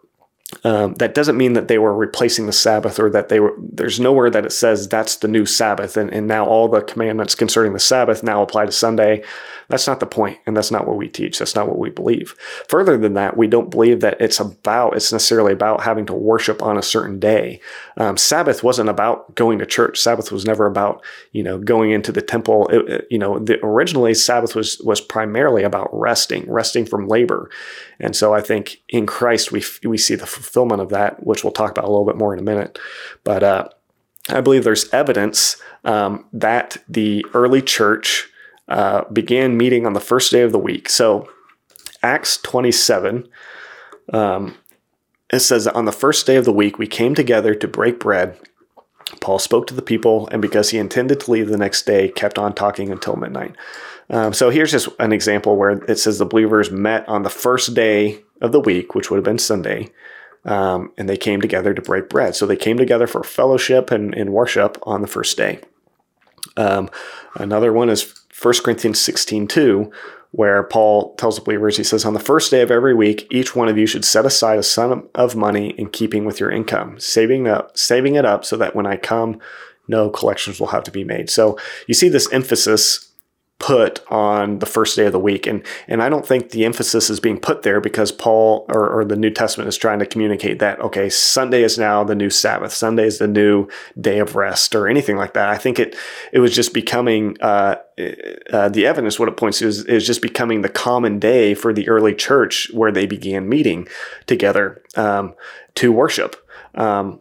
um, 0.65 0.95
that 0.95 1.15
doesn't 1.15 1.37
mean 1.37 1.53
that 1.53 1.69
they 1.69 1.79
were 1.79 1.95
replacing 1.95 2.47
the 2.47 2.53
Sabbath 2.53 2.99
or 2.99 3.11
that 3.11 3.29
they 3.29 3.39
were, 3.39 3.55
there's 3.59 4.01
nowhere 4.01 4.31
that 4.31 4.47
it 4.47 4.53
says 4.53 4.89
that's 4.89 5.17
the 5.17 5.29
new 5.29 5.45
Sabbath 5.45 5.97
and, 5.97 6.11
and 6.11 6.27
now 6.27 6.47
all 6.47 6.69
the 6.69 6.81
commandments 6.81 7.35
concerning 7.35 7.75
the 7.75 7.79
Sabbath 7.79 8.23
now 8.23 8.43
apply 8.43 8.65
to 8.65 8.73
Sunday. 8.73 9.23
That's 9.69 9.87
not 9.87 10.01
the 10.01 10.07
point, 10.07 10.39
and 10.47 10.57
that's 10.57 10.71
not 10.71 10.87
what 10.87 10.97
we 10.97 11.09
teach. 11.09 11.39
That's 11.39 11.55
not 11.55 11.69
what 11.69 11.79
we 11.79 11.91
believe. 11.91 12.35
Further 12.69 12.97
than 12.97 13.13
that, 13.15 13.37
we 13.37 13.47
don't 13.47 13.71
believe 13.71 14.01
that 14.01 14.19
it's 14.19 14.41
about, 14.41 14.97
it's 14.97 15.13
necessarily 15.13 15.53
about 15.53 15.83
having 15.83 16.07
to 16.07 16.15
worship 16.15 16.63
on 16.63 16.79
a 16.79 16.83
certain 16.83 17.21
day. 17.21 17.61
Um, 17.99 18.17
Sabbath 18.17 18.63
wasn't 18.63 18.89
about 18.89 19.35
going 19.35 19.59
to 19.59 19.67
church. 19.67 20.01
Sabbath 20.01 20.33
was 20.33 20.47
never 20.47 20.65
about, 20.65 21.05
you 21.33 21.43
know, 21.43 21.59
going 21.59 21.91
into 21.91 22.13
the 22.13 22.23
temple. 22.23 22.67
It, 22.69 22.91
it, 22.91 23.07
you 23.11 23.19
know, 23.19 23.39
the, 23.39 23.63
originally 23.63 24.15
Sabbath 24.15 24.55
was, 24.55 24.79
was 24.81 25.03
primarily 25.03 25.63
about 25.63 25.91
resting, 25.93 26.51
resting 26.51 26.87
from 26.87 27.07
labor. 27.07 27.51
And 28.01 28.15
so 28.15 28.33
I 28.33 28.41
think 28.41 28.83
in 28.89 29.07
Christ, 29.07 29.51
we, 29.51 29.63
we 29.85 29.99
see 29.99 30.15
the 30.15 30.27
fulfillment 30.27 30.81
of 30.81 30.91
that, 30.91 31.25
which 31.27 31.43
we'll 31.43 31.53
talk 31.53 31.71
about 31.71 31.85
a 31.85 31.91
little 31.91 32.07
bit 32.07 32.17
more 32.17 32.33
in 32.33 32.39
a 32.39 32.43
minute. 32.43 32.79
But, 33.25 33.43
uh, 33.43 33.69
I 34.29 34.41
believe 34.41 34.65
there's 34.65 34.93
evidence 34.93 35.57
um, 35.85 36.27
that 36.33 36.77
the 36.89 37.25
early 37.35 37.63
church 37.63 38.29
uh, 38.69 39.05
began 39.11 39.57
meeting 39.57 39.87
on 39.87 39.95
the 39.95 40.01
first 40.01 40.31
day 40.31 40.43
of 40.43 40.53
the 40.53 40.59
week. 40.59 40.89
So, 40.89 41.29
Acts 42.03 42.37
27, 42.39 43.29
um, 44.13 44.57
it 45.33 45.41
says 45.41 45.65
that 45.65 45.75
on 45.75 45.85
the 45.85 45.93
first 45.93 46.27
day 46.27 46.37
of 46.37 46.45
the 46.45 46.53
week, 46.53 46.79
we 46.79 46.87
came 46.87 47.15
together 47.15 47.55
to 47.55 47.67
break 47.67 47.99
bread. 47.99 48.39
Paul 49.21 49.39
spoke 49.39 49.67
to 49.69 49.75
the 49.75 49.83
people, 49.83 50.29
and 50.29 50.43
because 50.43 50.71
he 50.71 50.79
intended 50.79 51.21
to 51.21 51.31
leave 51.31 51.49
the 51.49 51.57
next 51.57 51.87
day, 51.87 52.09
kept 52.09 52.39
on 52.39 52.55
talking 52.55 52.93
until 52.93 53.17
midnight. 53.17 53.57
Um, 54.11 54.33
so 54.33 54.51
here's 54.51 54.71
just 54.71 54.89
an 54.99 55.13
example 55.13 55.57
where 55.57 55.71
it 55.85 55.99
says 55.99 56.19
the 56.19 56.25
believers 56.25 56.71
met 56.71 57.07
on 57.09 57.23
the 57.23 57.31
first 57.31 57.75
day 57.75 58.23
of 58.41 58.53
the 58.53 58.61
week, 58.61 58.95
which 58.95 59.11
would 59.11 59.17
have 59.17 59.25
been 59.25 59.39
Sunday, 59.39 59.91
um, 60.45 60.93
and 60.97 61.09
they 61.09 61.17
came 61.17 61.41
together 61.41 61.75
to 61.75 61.83
break 61.83 62.09
bread. 62.09 62.35
So 62.35 62.47
they 62.47 62.57
came 62.57 62.79
together 62.79 63.07
for 63.07 63.23
fellowship 63.23 63.91
and, 63.91 64.15
and 64.15 64.33
worship 64.33 64.79
on 64.85 65.03
the 65.03 65.09
first 65.09 65.37
day. 65.37 65.61
Um, 66.57 66.89
another 67.35 67.73
one 67.73 67.91
is 67.91 68.15
1 68.41 68.55
Corinthians 68.65 69.01
16 69.01 69.47
2, 69.49 69.93
where 70.31 70.63
Paul 70.63 71.15
tells 71.17 71.37
the 71.37 71.43
believers, 71.43 71.77
he 71.77 71.85
says, 71.85 72.05
On 72.05 72.15
the 72.15 72.21
first 72.21 72.51
day 72.51 72.63
of 72.63 72.71
every 72.71 72.95
week, 72.95 73.27
each 73.31 73.57
one 73.57 73.69
of 73.69 73.79
you 73.79 73.87
should 73.87 74.05
set 74.05 74.27
aside 74.27 74.59
a 74.59 74.63
sum 74.63 75.09
of 75.15 75.37
money 75.37 75.71
in 75.71 75.91
keeping 75.91 76.25
with 76.25 76.41
your 76.41 76.51
income, 76.51 76.99
saving 76.99 77.49
up, 77.49 77.77
saving 77.77 78.15
it 78.15 78.25
up 78.25 78.45
so 78.45 78.57
that 78.57 78.75
when 78.75 78.87
I 78.87 78.97
come, 78.97 79.41
no 79.87 80.11
collections 80.11 80.61
will 80.61 80.69
have 80.69 80.85
to 80.85 80.91
be 80.91 81.05
made. 81.05 81.31
So 81.31 81.59
you 81.87 81.95
see 81.95 82.09
this 82.09 82.31
emphasis 82.33 83.08
put 83.59 84.01
on 84.09 84.61
the 84.61 84.67
first 84.67 84.95
day 84.95 85.07
of 85.07 85.13
the 85.13 85.19
week. 85.19 85.47
And 85.47 85.65
and 85.89 86.03
I 86.03 86.09
don't 86.09 86.27
think 86.27 86.51
the 86.51 86.65
emphasis 86.65 87.11
is 87.11 87.19
being 87.19 87.41
put 87.41 87.63
there 87.63 87.81
because 87.81 88.13
Paul 88.13 88.65
or, 88.69 88.89
or, 88.89 89.05
the 89.05 89.17
New 89.17 89.31
Testament 89.31 89.69
is 89.69 89.77
trying 89.77 89.99
to 89.99 90.07
communicate 90.07 90.61
that, 90.61 90.79
okay, 90.81 91.09
Sunday 91.09 91.63
is 91.65 91.77
now 91.77 92.05
the 92.05 92.15
new 92.15 92.31
Sabbath. 92.31 92.73
Sunday 92.73 93.07
is 93.07 93.19
the 93.19 93.27
new 93.27 93.69
day 94.01 94.21
of 94.21 94.37
rest 94.37 94.75
or 94.75 94.87
anything 94.87 95.17
like 95.17 95.35
that. 95.35 95.49
I 95.49 95.59
think 95.59 95.79
it 95.81 95.97
it 96.33 96.39
was 96.39 96.55
just 96.55 96.73
becoming 96.73 97.37
uh, 97.41 97.77
uh, 98.53 98.69
the 98.69 98.87
evidence, 98.87 99.19
what 99.19 99.29
it 99.29 99.37
points 99.37 99.59
to 99.59 99.67
is, 99.67 99.85
is 99.87 100.07
just 100.07 100.23
becoming 100.23 100.63
the 100.63 100.69
common 100.69 101.19
day 101.19 101.55
for 101.55 101.73
the 101.73 101.89
early 101.89 102.15
church 102.15 102.71
where 102.73 102.93
they 102.93 103.07
began 103.07 103.49
meeting 103.49 103.89
together 104.27 104.83
um, 104.97 105.35
to 105.75 105.91
worship. 105.91 106.37
Um, 106.77 107.21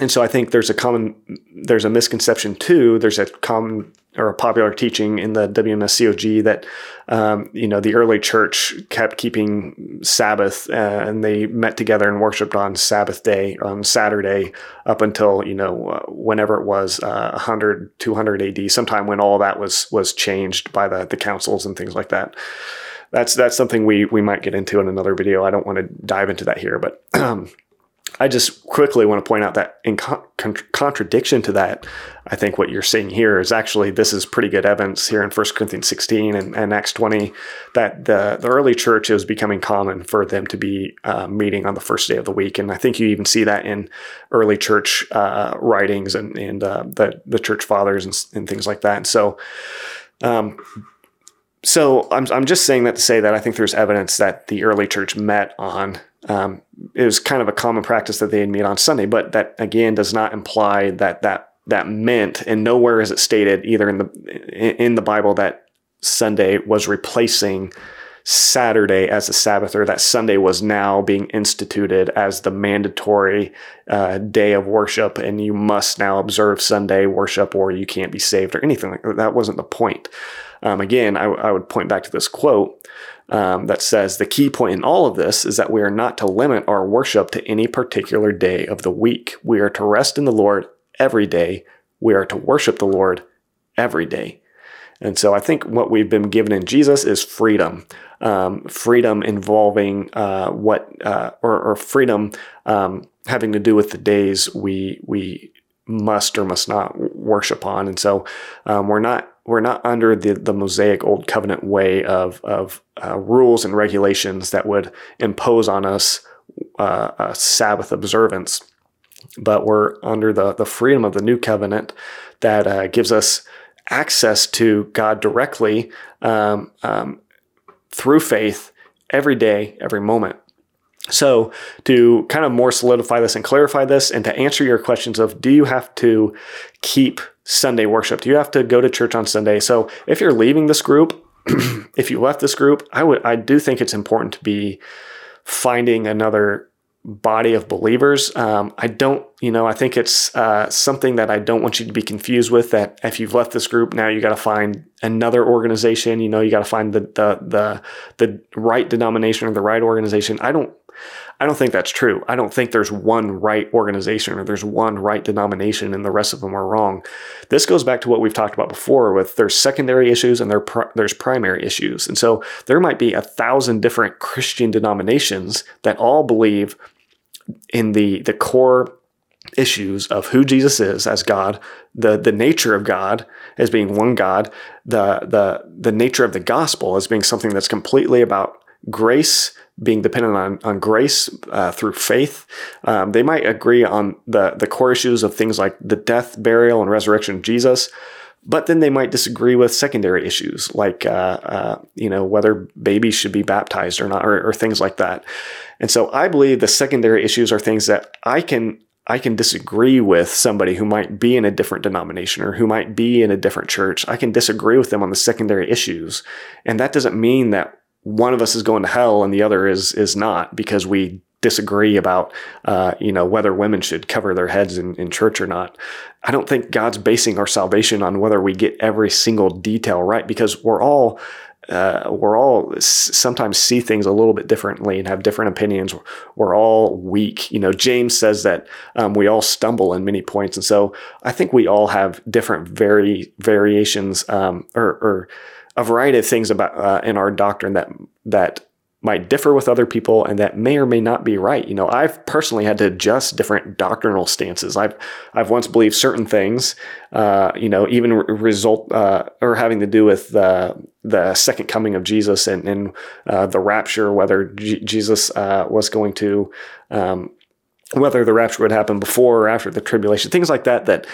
and 0.00 0.10
so 0.10 0.22
I 0.22 0.26
think 0.26 0.50
there's 0.50 0.70
a 0.70 0.74
common, 0.74 1.14
there's 1.54 1.84
a 1.84 1.90
misconception 1.90 2.56
too. 2.56 2.98
There's 2.98 3.18
a 3.18 3.26
common 3.26 3.92
or 4.16 4.28
a 4.28 4.34
popular 4.34 4.72
teaching 4.72 5.18
in 5.18 5.32
the 5.32 5.48
WMSCOG 5.48 6.44
that 6.44 6.66
um, 7.08 7.50
you 7.52 7.66
know 7.66 7.80
the 7.80 7.94
early 7.94 8.18
church 8.18 8.74
kept 8.88 9.16
keeping 9.16 10.00
Sabbath 10.02 10.68
uh, 10.70 11.04
and 11.06 11.24
they 11.24 11.46
met 11.46 11.76
together 11.76 12.08
and 12.08 12.20
worshipped 12.20 12.54
on 12.54 12.76
Sabbath 12.76 13.22
day 13.22 13.56
on 13.62 13.82
Saturday 13.82 14.52
up 14.86 15.02
until 15.02 15.44
you 15.46 15.54
know 15.54 15.88
uh, 15.88 16.02
whenever 16.08 16.60
it 16.60 16.64
was 16.64 17.00
uh, 17.00 17.30
100 17.32 17.98
200 17.98 18.42
AD 18.42 18.70
sometime 18.70 19.06
when 19.06 19.20
all 19.20 19.38
that 19.38 19.58
was 19.58 19.88
was 19.90 20.12
changed 20.12 20.72
by 20.72 20.88
the 20.88 21.04
the 21.04 21.16
councils 21.16 21.66
and 21.66 21.76
things 21.76 21.94
like 21.94 22.10
that. 22.10 22.34
That's 23.10 23.34
that's 23.34 23.56
something 23.56 23.84
we 23.84 24.06
we 24.06 24.22
might 24.22 24.42
get 24.42 24.54
into 24.54 24.80
in 24.80 24.88
another 24.88 25.14
video. 25.14 25.44
I 25.44 25.50
don't 25.50 25.66
want 25.66 25.78
to 25.78 26.06
dive 26.06 26.30
into 26.30 26.44
that 26.46 26.58
here, 26.58 26.78
but 26.78 27.04
I 28.20 28.28
just 28.28 28.64
quickly 28.66 29.04
want 29.06 29.24
to 29.24 29.28
point 29.28 29.42
out 29.42 29.54
that 29.54 29.80
in 29.82 29.96
con- 29.96 30.22
contradiction 30.36 31.42
to 31.42 31.52
that, 31.52 31.84
I 32.28 32.36
think 32.36 32.58
what 32.58 32.70
you're 32.70 32.80
seeing 32.80 33.10
here 33.10 33.40
is 33.40 33.50
actually 33.50 33.90
this 33.90 34.12
is 34.12 34.24
pretty 34.24 34.48
good 34.48 34.64
evidence 34.64 35.08
here 35.08 35.22
in 35.22 35.30
1 35.30 35.46
Corinthians 35.56 35.88
16 35.88 36.34
and, 36.34 36.54
and 36.54 36.72
Acts 36.72 36.92
20 36.92 37.32
that 37.74 38.04
the, 38.04 38.38
the 38.40 38.48
early 38.48 38.74
church 38.74 39.10
is 39.10 39.24
becoming 39.24 39.60
common 39.60 40.04
for 40.04 40.24
them 40.24 40.46
to 40.46 40.56
be 40.56 40.96
uh, 41.02 41.26
meeting 41.26 41.66
on 41.66 41.74
the 41.74 41.80
first 41.80 42.06
day 42.06 42.16
of 42.16 42.24
the 42.24 42.32
week. 42.32 42.58
And 42.58 42.70
I 42.70 42.76
think 42.76 43.00
you 43.00 43.08
even 43.08 43.24
see 43.24 43.42
that 43.44 43.66
in 43.66 43.90
early 44.30 44.56
church 44.56 45.04
uh, 45.10 45.54
writings 45.60 46.14
and, 46.14 46.38
and 46.38 46.62
uh, 46.62 46.84
the, 46.86 47.20
the 47.26 47.40
church 47.40 47.64
fathers 47.64 48.04
and, 48.04 48.26
and 48.32 48.48
things 48.48 48.66
like 48.66 48.82
that. 48.82 48.96
And 48.96 49.06
so, 49.06 49.38
um, 50.22 50.58
so 51.64 52.08
I'm, 52.10 52.26
I'm 52.30 52.44
just 52.44 52.66
saying 52.66 52.84
that 52.84 52.96
to 52.96 53.02
say 53.02 53.20
that 53.20 53.34
I 53.34 53.38
think 53.38 53.56
there's 53.56 53.74
evidence 53.74 54.16
that 54.18 54.48
the 54.48 54.64
early 54.64 54.86
church 54.86 55.16
met 55.16 55.54
on 55.58 55.98
um, 56.28 56.62
it 56.94 57.04
was 57.04 57.20
kind 57.20 57.42
of 57.42 57.48
a 57.48 57.52
common 57.52 57.82
practice 57.82 58.18
that 58.18 58.30
they'd 58.30 58.48
meet 58.48 58.62
on 58.62 58.78
Sunday, 58.78 59.06
but 59.06 59.32
that 59.32 59.54
again 59.58 59.94
does 59.94 60.14
not 60.14 60.32
imply 60.32 60.90
that 60.92 61.22
that 61.22 61.50
that 61.66 61.88
meant, 61.88 62.42
and 62.42 62.62
nowhere 62.62 63.00
is 63.00 63.10
it 63.10 63.18
stated 63.18 63.64
either 63.64 63.88
in 63.88 63.98
the 63.98 64.82
in 64.82 64.94
the 64.94 65.02
Bible 65.02 65.34
that 65.34 65.66
Sunday 66.00 66.58
was 66.58 66.88
replacing 66.88 67.72
Saturday 68.24 69.08
as 69.08 69.26
the 69.26 69.32
Sabbath, 69.34 69.74
or 69.74 69.84
that 69.84 70.00
Sunday 70.00 70.38
was 70.38 70.62
now 70.62 71.02
being 71.02 71.26
instituted 71.26 72.08
as 72.10 72.40
the 72.40 72.50
mandatory 72.50 73.52
uh, 73.88 74.18
day 74.18 74.52
of 74.52 74.66
worship, 74.66 75.18
and 75.18 75.44
you 75.44 75.52
must 75.52 75.98
now 75.98 76.18
observe 76.18 76.60
Sunday 76.60 77.04
worship, 77.04 77.54
or 77.54 77.70
you 77.70 77.84
can't 77.84 78.12
be 78.12 78.18
saved, 78.18 78.54
or 78.54 78.64
anything 78.64 78.90
like 78.90 79.02
that. 79.02 79.16
That 79.16 79.34
wasn't 79.34 79.58
the 79.58 79.62
point. 79.62 80.08
Um, 80.64 80.80
again, 80.80 81.16
I, 81.16 81.24
I 81.24 81.52
would 81.52 81.68
point 81.68 81.88
back 81.88 82.02
to 82.02 82.10
this 82.10 82.26
quote 82.26 82.88
um, 83.28 83.66
that 83.66 83.82
says 83.82 84.16
the 84.16 84.26
key 84.26 84.50
point 84.50 84.74
in 84.74 84.84
all 84.84 85.06
of 85.06 85.16
this 85.16 85.44
is 85.44 85.56
that 85.58 85.70
we 85.70 85.82
are 85.82 85.90
not 85.90 86.18
to 86.18 86.26
limit 86.26 86.64
our 86.66 86.86
worship 86.86 87.30
to 87.32 87.46
any 87.46 87.66
particular 87.66 88.32
day 88.32 88.66
of 88.66 88.82
the 88.82 88.90
week. 88.90 89.36
We 89.42 89.60
are 89.60 89.70
to 89.70 89.84
rest 89.84 90.18
in 90.18 90.24
the 90.24 90.32
Lord 90.32 90.66
every 90.98 91.26
day. 91.26 91.64
We 92.00 92.14
are 92.14 92.26
to 92.26 92.36
worship 92.36 92.78
the 92.78 92.86
Lord 92.86 93.22
every 93.76 94.06
day. 94.06 94.40
And 95.00 95.18
so 95.18 95.34
I 95.34 95.40
think 95.40 95.64
what 95.64 95.90
we've 95.90 96.08
been 96.08 96.30
given 96.30 96.52
in 96.52 96.64
Jesus 96.64 97.04
is 97.04 97.22
freedom. 97.22 97.86
Um, 98.20 98.64
freedom 98.64 99.22
involving 99.22 100.08
uh, 100.14 100.50
what, 100.50 100.90
uh, 101.04 101.32
or, 101.42 101.60
or, 101.60 101.76
freedom 101.76 102.30
um, 102.64 103.02
having 103.26 103.52
to 103.52 103.58
do 103.58 103.74
with 103.74 103.90
the 103.90 103.98
days 103.98 104.54
we 104.54 105.00
we 105.04 105.52
must 105.86 106.38
or 106.38 106.44
must 106.44 106.68
not 106.68 107.14
worship 107.14 107.66
on. 107.66 107.86
And 107.86 107.98
so 107.98 108.24
um, 108.64 108.88
we're 108.88 109.00
not 109.00 109.33
we're 109.46 109.60
not 109.60 109.84
under 109.84 110.16
the, 110.16 110.34
the 110.34 110.54
Mosaic 110.54 111.04
Old 111.04 111.26
Covenant 111.26 111.64
way 111.64 112.02
of, 112.04 112.40
of 112.44 112.82
uh, 113.02 113.18
rules 113.18 113.64
and 113.64 113.76
regulations 113.76 114.50
that 114.50 114.66
would 114.66 114.90
impose 115.18 115.68
on 115.68 115.84
us 115.84 116.20
uh, 116.78 117.10
a 117.18 117.34
Sabbath 117.34 117.92
observance, 117.92 118.60
but 119.38 119.66
we're 119.66 119.96
under 120.02 120.32
the, 120.32 120.54
the 120.54 120.66
freedom 120.66 121.04
of 121.04 121.12
the 121.12 121.22
New 121.22 121.38
Covenant 121.38 121.92
that 122.40 122.66
uh, 122.66 122.86
gives 122.88 123.12
us 123.12 123.46
access 123.90 124.46
to 124.46 124.84
God 124.92 125.20
directly 125.20 125.90
um, 126.22 126.70
um, 126.82 127.20
through 127.90 128.20
faith 128.20 128.72
every 129.10 129.34
day, 129.34 129.76
every 129.80 130.00
moment. 130.00 130.36
So, 131.10 131.52
to 131.84 132.24
kind 132.30 132.46
of 132.46 132.52
more 132.52 132.72
solidify 132.72 133.20
this 133.20 133.36
and 133.36 133.44
clarify 133.44 133.84
this, 133.84 134.10
and 134.10 134.24
to 134.24 134.34
answer 134.38 134.64
your 134.64 134.78
questions 134.78 135.18
of 135.18 135.38
do 135.38 135.50
you 135.50 135.64
have 135.64 135.94
to 135.96 136.34
keep 136.80 137.20
Sunday 137.44 137.86
worship? 137.86 138.20
Do 138.20 138.30
you 138.30 138.36
have 138.36 138.50
to 138.52 138.62
go 138.62 138.80
to 138.80 138.90
church 138.90 139.14
on 139.14 139.26
Sunday? 139.26 139.60
So, 139.60 139.88
if 140.06 140.20
you're 140.20 140.32
leaving 140.32 140.66
this 140.66 140.82
group, 140.82 141.24
if 141.96 142.10
you 142.10 142.20
left 142.20 142.40
this 142.40 142.54
group, 142.54 142.86
I 142.92 143.02
would 143.02 143.24
I 143.24 143.36
do 143.36 143.58
think 143.58 143.80
it's 143.80 143.94
important 143.94 144.32
to 144.34 144.44
be 144.44 144.80
finding 145.44 146.06
another 146.06 146.70
body 147.04 147.52
of 147.52 147.68
believers. 147.68 148.34
Um, 148.34 148.72
I 148.78 148.86
don't, 148.86 149.26
you 149.42 149.50
know, 149.50 149.66
I 149.66 149.74
think 149.74 149.96
it's 149.96 150.34
uh, 150.34 150.70
something 150.70 151.16
that 151.16 151.30
I 151.30 151.38
don't 151.38 151.60
want 151.60 151.78
you 151.78 151.84
to 151.86 151.92
be 151.92 152.00
confused 152.00 152.50
with. 152.50 152.70
That 152.70 152.98
if 153.04 153.20
you've 153.20 153.34
left 153.34 153.52
this 153.52 153.66
group, 153.66 153.92
now 153.92 154.08
you 154.08 154.20
got 154.20 154.30
to 154.30 154.36
find 154.36 154.86
another 155.02 155.46
organization. 155.46 156.20
You 156.20 156.30
know, 156.30 156.40
you 156.40 156.50
got 156.50 156.60
to 156.60 156.64
find 156.64 156.92
the 156.92 157.00
the 157.00 157.38
the 157.42 157.82
the 158.16 158.42
right 158.56 158.88
denomination 158.88 159.48
or 159.48 159.52
the 159.52 159.60
right 159.60 159.82
organization. 159.82 160.38
I 160.40 160.52
don't. 160.52 160.72
I 161.44 161.46
don't 161.46 161.56
think 161.56 161.72
that's 161.72 161.90
true. 161.90 162.24
I 162.26 162.36
don't 162.36 162.54
think 162.54 162.70
there's 162.70 162.90
one 162.90 163.38
right 163.38 163.68
organization 163.74 164.38
or 164.38 164.44
there's 164.44 164.64
one 164.64 164.98
right 164.98 165.22
denomination 165.22 165.92
and 165.92 166.02
the 166.02 166.10
rest 166.10 166.32
of 166.32 166.40
them 166.40 166.56
are 166.56 166.66
wrong. 166.66 167.04
This 167.50 167.66
goes 167.66 167.84
back 167.84 168.00
to 168.00 168.08
what 168.08 168.22
we've 168.22 168.32
talked 168.32 168.54
about 168.54 168.70
before 168.70 169.12
with 169.12 169.36
there's 169.36 169.54
secondary 169.54 170.10
issues 170.10 170.40
and 170.40 170.50
there 170.50 170.64
there's 170.94 171.12
primary 171.12 171.62
issues. 171.62 172.08
And 172.08 172.16
so 172.16 172.42
there 172.64 172.80
might 172.80 172.98
be 172.98 173.12
a 173.12 173.20
thousand 173.20 173.82
different 173.82 174.20
Christian 174.20 174.70
denominations 174.70 175.64
that 175.82 175.98
all 175.98 176.22
believe 176.22 176.76
in 177.74 177.92
the 177.92 178.22
the 178.22 178.32
core 178.32 178.96
issues 179.58 180.06
of 180.06 180.28
who 180.28 180.46
Jesus 180.46 180.80
is 180.80 181.06
as 181.06 181.22
God, 181.22 181.60
the 181.94 182.16
the 182.16 182.32
nature 182.32 182.74
of 182.74 182.84
God 182.84 183.26
as 183.58 183.68
being 183.68 183.94
one 183.94 184.14
God, 184.14 184.50
the 184.86 185.18
the 185.20 185.62
the 185.78 185.92
nature 185.92 186.24
of 186.24 186.32
the 186.32 186.40
gospel 186.40 186.96
as 186.96 187.06
being 187.06 187.22
something 187.22 187.50
that's 187.50 187.68
completely 187.68 188.22
about 188.22 188.63
grace 188.90 189.56
being 189.82 190.02
dependent 190.02 190.36
on, 190.36 190.58
on 190.62 190.78
grace 190.78 191.28
uh, 191.50 191.72
through 191.72 191.92
faith. 191.92 192.46
Um, 192.84 193.12
they 193.12 193.22
might 193.22 193.44
agree 193.46 193.84
on 193.84 194.16
the, 194.26 194.50
the 194.52 194.66
core 194.66 194.92
issues 194.92 195.22
of 195.22 195.34
things 195.34 195.58
like 195.58 195.76
the 195.80 195.96
death, 195.96 196.40
burial, 196.40 196.80
and 196.80 196.90
resurrection 196.90 197.36
of 197.36 197.42
Jesus, 197.42 197.90
but 198.46 198.66
then 198.66 198.80
they 198.80 198.90
might 198.90 199.10
disagree 199.10 199.56
with 199.56 199.74
secondary 199.74 200.26
issues 200.26 200.72
like, 200.74 201.06
uh, 201.06 201.40
uh, 201.42 201.82
you 201.94 202.10
know, 202.10 202.24
whether 202.24 202.68
babies 202.80 203.14
should 203.14 203.32
be 203.32 203.42
baptized 203.42 204.00
or 204.00 204.08
not, 204.08 204.24
or, 204.24 204.46
or 204.46 204.52
things 204.52 204.80
like 204.80 204.98
that. 204.98 205.24
And 205.80 205.90
so 205.90 206.12
I 206.12 206.28
believe 206.28 206.60
the 206.60 206.68
secondary 206.68 207.24
issues 207.24 207.50
are 207.50 207.58
things 207.58 207.86
that 207.86 208.16
I 208.22 208.42
can 208.42 208.78
I 209.06 209.18
can 209.18 209.36
disagree 209.36 210.00
with 210.00 210.30
somebody 210.30 210.76
who 210.76 210.86
might 210.86 211.18
be 211.20 211.36
in 211.36 211.44
a 211.44 211.50
different 211.50 211.82
denomination 211.82 212.42
or 212.42 212.52
who 212.52 212.66
might 212.66 212.96
be 212.96 213.22
in 213.22 213.30
a 213.30 213.36
different 213.36 213.68
church. 213.68 214.08
I 214.08 214.16
can 214.16 214.32
disagree 214.32 214.78
with 214.78 214.88
them 214.88 215.02
on 215.02 215.10
the 215.10 215.16
secondary 215.16 215.70
issues. 215.70 216.22
And 216.64 216.80
that 216.80 216.92
doesn't 216.92 217.20
mean 217.20 217.50
that 217.50 217.80
one 218.04 218.32
of 218.32 218.40
us 218.40 218.54
is 218.54 218.62
going 218.62 218.82
to 218.82 218.88
hell 218.88 219.24
and 219.24 219.34
the 219.34 219.42
other 219.42 219.66
is 219.66 219.92
is 219.94 220.14
not 220.14 220.54
because 220.54 220.86
we 220.86 221.20
disagree 221.40 221.98
about 221.98 222.32
uh, 222.64 222.94
you 223.00 223.12
know 223.12 223.26
whether 223.26 223.52
women 223.52 223.80
should 223.80 224.08
cover 224.08 224.34
their 224.34 224.48
heads 224.48 224.78
in, 224.78 224.94
in 224.94 225.10
church 225.10 225.40
or 225.40 225.46
not. 225.46 225.76
I 226.22 226.30
don't 226.30 226.48
think 226.48 226.70
God's 226.70 226.96
basing 226.96 227.38
our 227.38 227.46
salvation 227.46 228.02
on 228.02 228.20
whether 228.20 228.40
we 228.40 228.54
get 228.54 228.76
every 228.80 229.10
single 229.10 229.50
detail 229.50 230.02
right 230.02 230.26
because 230.26 230.62
we're 230.62 230.82
all 230.82 231.20
uh, 231.68 232.10
we're 232.10 232.38
all 232.38 232.74
sometimes 232.78 233.58
see 233.58 233.80
things 233.80 234.06
a 234.06 234.12
little 234.12 234.34
bit 234.34 234.46
differently 234.46 234.98
and 234.98 235.08
have 235.08 235.22
different 235.22 235.50
opinions. 235.50 235.94
We're 236.36 236.56
all 236.56 236.96
weak. 236.96 237.50
You 237.50 237.58
know, 237.58 237.72
James 237.72 238.16
says 238.16 238.42
that 238.42 238.66
um, 238.96 239.14
we 239.14 239.26
all 239.26 239.42
stumble 239.42 239.94
in 239.94 240.04
many 240.04 240.22
points, 240.22 240.56
and 240.56 240.64
so 240.64 240.94
I 241.22 241.32
think 241.32 241.52
we 241.52 241.66
all 241.66 241.88
have 241.88 242.20
different 242.30 242.68
vari- 242.68 243.32
variations 243.38 244.28
um, 244.28 244.66
or, 244.74 244.98
or, 245.00 245.28
a 245.76 245.84
variety 245.84 246.18
of 246.18 246.26
things 246.26 246.50
about 246.50 246.76
uh, 246.76 247.00
in 247.04 247.16
our 247.16 247.30
doctrine 247.30 247.72
that 247.74 247.90
that 248.26 248.66
might 249.04 249.28
differ 249.28 249.52
with 249.52 249.68
other 249.68 249.84
people 249.84 250.24
and 250.24 250.38
that 250.38 250.56
may 250.56 250.78
or 250.78 250.86
may 250.86 251.00
not 251.00 251.24
be 251.24 251.36
right. 251.36 251.68
You 251.68 251.74
know, 251.74 251.90
I've 251.90 252.24
personally 252.24 252.64
had 252.64 252.78
to 252.78 252.86
adjust 252.86 253.36
different 253.36 253.76
doctrinal 253.76 254.26
stances. 254.26 254.78
I've 254.78 254.96
I've 255.34 255.50
once 255.50 255.66
believed 255.66 255.94
certain 255.94 256.24
things, 256.24 256.74
uh, 257.12 257.52
you 257.54 257.68
know, 257.68 257.86
even 257.88 258.14
result 258.14 258.90
uh, 258.90 259.24
or 259.42 259.56
having 259.56 259.80
to 259.80 259.86
do 259.86 260.06
with 260.06 260.30
the 260.30 260.74
the 261.02 261.34
second 261.34 261.66
coming 261.66 261.94
of 261.94 262.02
Jesus 262.02 262.46
and, 262.46 262.66
and 262.66 262.92
uh, 263.26 263.46
the 263.46 263.60
rapture, 263.60 264.10
whether 264.10 264.46
G- 264.46 264.80
Jesus 264.80 265.30
uh, 265.36 265.66
was 265.68 265.90
going 265.90 266.14
to, 266.14 266.50
um, 266.90 267.30
whether 267.92 268.24
the 268.24 268.32
rapture 268.32 268.62
would 268.62 268.72
happen 268.72 268.98
before 268.98 269.42
or 269.42 269.48
after 269.48 269.70
the 269.70 269.82
tribulation, 269.82 270.30
things 270.30 270.48
like 270.48 270.64
that. 270.64 270.86
That 270.86 271.06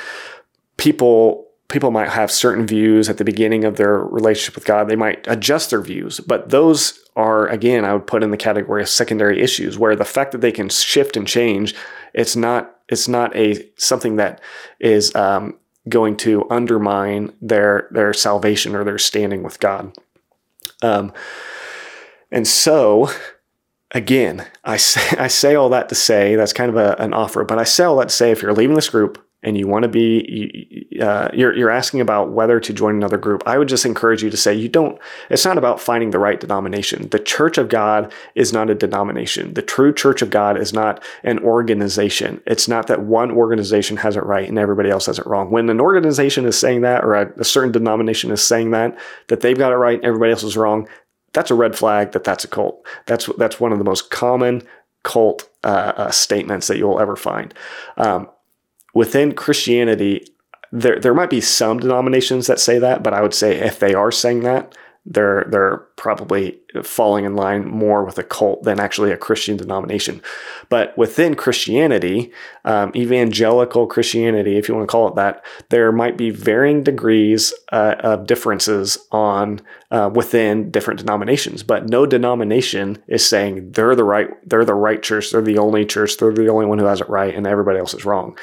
people 0.76 1.49
people 1.70 1.90
might 1.90 2.10
have 2.10 2.30
certain 2.30 2.66
views 2.66 3.08
at 3.08 3.16
the 3.16 3.24
beginning 3.24 3.64
of 3.64 3.76
their 3.76 3.98
relationship 3.98 4.54
with 4.54 4.64
God. 4.64 4.88
They 4.88 4.96
might 4.96 5.26
adjust 5.28 5.70
their 5.70 5.80
views, 5.80 6.20
but 6.20 6.50
those 6.50 7.00
are 7.16 7.46
again, 7.48 7.84
I 7.84 7.92
would 7.92 8.06
put 8.06 8.22
in 8.22 8.30
the 8.30 8.36
category 8.36 8.82
of 8.82 8.88
secondary 8.88 9.40
issues 9.40 9.78
where 9.78 9.96
the 9.96 10.04
fact 10.04 10.32
that 10.32 10.40
they 10.40 10.52
can 10.52 10.68
shift 10.68 11.16
and 11.16 11.26
change, 11.26 11.74
it's 12.12 12.36
not 12.36 12.76
it's 12.88 13.08
not 13.08 13.34
a 13.36 13.70
something 13.76 14.16
that 14.16 14.40
is 14.80 15.14
um, 15.14 15.58
going 15.88 16.16
to 16.18 16.46
undermine 16.50 17.32
their 17.40 17.88
their 17.90 18.12
salvation 18.12 18.74
or 18.74 18.84
their 18.84 18.98
standing 18.98 19.42
with 19.42 19.60
God. 19.60 19.96
Um, 20.82 21.12
and 22.30 22.46
so 22.46 23.10
again, 23.92 24.46
I 24.64 24.76
say, 24.76 25.16
I 25.18 25.28
say 25.28 25.54
all 25.54 25.68
that 25.70 25.88
to 25.88 25.94
say 25.94 26.36
that's 26.36 26.52
kind 26.52 26.70
of 26.70 26.76
a, 26.76 26.96
an 26.98 27.14
offer, 27.14 27.44
but 27.44 27.58
I 27.58 27.64
say 27.64 27.84
all 27.84 27.96
that 27.96 28.08
to 28.08 28.14
say 28.14 28.30
if 28.30 28.42
you're 28.42 28.52
leaving 28.52 28.76
this 28.76 28.90
group, 28.90 29.24
and 29.42 29.56
you 29.56 29.66
want 29.66 29.82
to 29.82 29.88
be 29.88 30.88
uh, 31.00 31.28
you're, 31.32 31.56
you're 31.56 31.70
asking 31.70 32.00
about 32.00 32.32
whether 32.32 32.60
to 32.60 32.72
join 32.72 32.94
another 32.94 33.18
group 33.18 33.42
i 33.46 33.56
would 33.58 33.68
just 33.68 33.86
encourage 33.86 34.22
you 34.22 34.30
to 34.30 34.36
say 34.36 34.54
you 34.54 34.68
don't 34.68 34.98
it's 35.28 35.44
not 35.44 35.58
about 35.58 35.80
finding 35.80 36.10
the 36.10 36.18
right 36.18 36.40
denomination. 36.40 37.08
The 37.08 37.18
church 37.18 37.58
of 37.58 37.68
god 37.68 38.12
is 38.34 38.52
not 38.52 38.70
a 38.70 38.74
denomination. 38.74 39.54
The 39.54 39.62
true 39.62 39.92
church 39.92 40.22
of 40.22 40.30
god 40.30 40.58
is 40.58 40.72
not 40.72 41.02
an 41.22 41.38
organization. 41.40 42.40
It's 42.46 42.68
not 42.68 42.86
that 42.88 43.02
one 43.02 43.30
organization 43.30 43.96
has 43.98 44.16
it 44.16 44.24
right 44.24 44.48
and 44.48 44.58
everybody 44.58 44.90
else 44.90 45.06
has 45.06 45.18
it 45.18 45.26
wrong. 45.26 45.50
When 45.50 45.68
an 45.70 45.80
organization 45.80 46.44
is 46.46 46.58
saying 46.58 46.82
that 46.82 47.04
or 47.04 47.14
a, 47.14 47.32
a 47.40 47.44
certain 47.44 47.72
denomination 47.72 48.30
is 48.30 48.44
saying 48.44 48.70
that 48.72 48.98
that 49.28 49.40
they've 49.40 49.58
got 49.58 49.72
it 49.72 49.76
right 49.76 49.96
and 49.96 50.04
everybody 50.04 50.32
else 50.32 50.42
is 50.42 50.56
wrong 50.56 50.88
that's 51.32 51.52
a 51.52 51.54
red 51.54 51.76
flag 51.76 52.10
that 52.10 52.24
that's 52.24 52.44
a 52.44 52.48
cult. 52.48 52.84
That's 53.06 53.26
that's 53.38 53.60
one 53.60 53.70
of 53.70 53.78
the 53.78 53.84
most 53.84 54.10
common 54.10 54.62
cult 55.04 55.48
uh, 55.62 55.92
uh, 55.96 56.10
statements 56.10 56.66
that 56.66 56.76
you'll 56.76 56.98
ever 56.98 57.14
find. 57.14 57.54
Um, 57.96 58.28
within 58.94 59.34
Christianity, 59.34 60.26
there 60.72 60.98
there 60.98 61.14
might 61.14 61.30
be 61.30 61.40
some 61.40 61.78
denominations 61.78 62.46
that 62.46 62.60
say 62.60 62.78
that, 62.78 63.02
but 63.02 63.14
I 63.14 63.22
would 63.22 63.34
say 63.34 63.58
if 63.58 63.78
they 63.78 63.94
are 63.94 64.12
saying 64.12 64.40
that, 64.40 64.76
they're 65.06 65.46
they're 65.50 65.78
probably 65.96 66.58
falling 66.82 67.24
in 67.24 67.34
line 67.34 67.66
more 67.66 68.04
with 68.04 68.18
a 68.18 68.22
cult 68.22 68.62
than 68.62 68.78
actually 68.78 69.10
a 69.10 69.16
Christian 69.16 69.56
denomination. 69.56 70.22
But 70.68 70.96
within 70.96 71.34
Christianity, 71.34 72.32
um, 72.64 72.92
evangelical 72.94 73.86
Christianity, 73.86 74.56
if 74.56 74.68
you 74.68 74.74
want 74.74 74.86
to 74.86 74.92
call 74.92 75.08
it 75.08 75.14
that, 75.16 75.44
there 75.70 75.90
might 75.90 76.16
be 76.16 76.30
varying 76.30 76.84
degrees 76.84 77.52
uh, 77.72 77.96
of 78.00 78.26
differences 78.26 78.98
on 79.10 79.62
uh, 79.90 80.10
within 80.12 80.70
different 80.70 81.00
denominations. 81.00 81.62
But 81.62 81.88
no 81.88 82.04
denomination 82.06 83.02
is 83.08 83.26
saying 83.26 83.72
they're 83.72 83.96
the 83.96 84.04
right 84.04 84.28
they're 84.48 84.66
the 84.66 84.74
right 84.74 85.02
church, 85.02 85.30
they're 85.30 85.40
the 85.40 85.58
only 85.58 85.86
church, 85.86 86.18
they're 86.18 86.32
the 86.32 86.48
only 86.48 86.66
one 86.66 86.78
who 86.78 86.84
has 86.84 87.00
it 87.00 87.08
right, 87.08 87.34
and 87.34 87.46
everybody 87.46 87.78
else 87.78 87.94
is 87.94 88.04
wrong. 88.04 88.36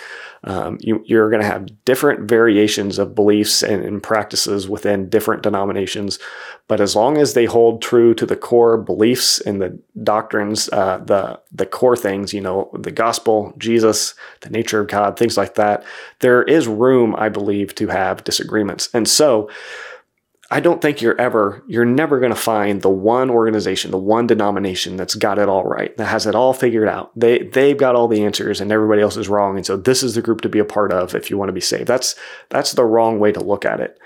Um, 0.44 0.78
you, 0.82 1.04
are 1.20 1.30
going 1.30 1.42
to 1.42 1.48
have 1.48 1.84
different 1.84 2.30
variations 2.30 3.00
of 3.00 3.16
beliefs 3.16 3.64
and, 3.64 3.84
and, 3.84 4.04
practices 4.04 4.70
within 4.70 5.10
different 5.10 5.42
denominations. 5.42 6.20
But 6.68 6.80
as 6.80 6.96
long 6.96 7.18
as 7.18 7.34
they 7.34 7.46
hold 7.46 7.82
true 7.82 8.14
to 8.14 8.26
the 8.26 8.36
core 8.36 8.78
beliefs 8.78 9.40
and 9.40 9.60
the 9.62 9.80
doctrines, 10.04 10.70
uh, 10.72 11.00
the 11.00 11.40
the 11.52 11.66
core 11.66 11.98
things, 11.98 12.34
you 12.34 12.42
know, 12.42 12.70
the 12.74 12.92
gospel, 12.92 13.54
Jesus, 13.58 14.14
the 14.42 14.50
nature 14.50 14.80
of 14.80 14.88
God, 14.88 15.18
things 15.18 15.38
like 15.38 15.56
that, 15.56 15.84
there 16.20 16.44
is 16.44 16.68
room, 16.68 17.16
I 17.18 17.30
believe, 17.30 17.74
to 17.76 17.88
have 17.88 18.24
disagreements. 18.24 18.90
And 18.94 19.08
so 19.08 19.50
I 20.50 20.62
don't 20.62 20.82
think 20.82 21.02
you're 21.02 21.20
ever, 21.20 21.62
you're 21.68 21.84
never 21.84 22.20
going 22.20 22.32
to 22.32 22.40
find 22.40 22.82
the 22.82 22.90
one 22.90 23.30
organization, 23.30 23.92
the 23.92 23.98
one 23.98 24.28
denomination 24.28 24.96
that's 24.96 25.16
got 25.16 25.40
it 25.40 25.50
all 25.50 25.66
right, 25.66 25.96
that 25.98 26.06
has 26.06 26.26
it 26.26 26.36
all 26.36 26.54
figured 26.54 26.88
out. 26.88 27.12
They, 27.20 27.40
they've 27.40 27.78
got 27.78 27.96
all 27.96 28.08
the 28.08 28.24
answers 28.24 28.62
and 28.62 28.72
everybody 28.72 29.02
else 29.02 29.18
is 29.18 29.28
wrong. 29.28 29.58
And 29.58 29.66
so 29.66 29.76
this 29.76 30.04
is 30.04 30.16
the 30.16 30.22
group 30.22 30.42
to 30.42 30.50
be 30.50 30.60
a 30.60 30.66
part 30.66 30.94
of 30.94 31.16
if 31.16 31.30
you 31.30 31.38
want 31.38 31.50
to 31.50 31.54
be 31.54 31.60
saved. 31.60 31.88
That's, 31.88 32.16
that's 32.48 32.72
the 32.72 32.86
wrong 32.86 33.20
way 33.20 33.34
to 33.34 33.44
look 33.44 33.66
at 33.66 33.82
it. 33.82 34.00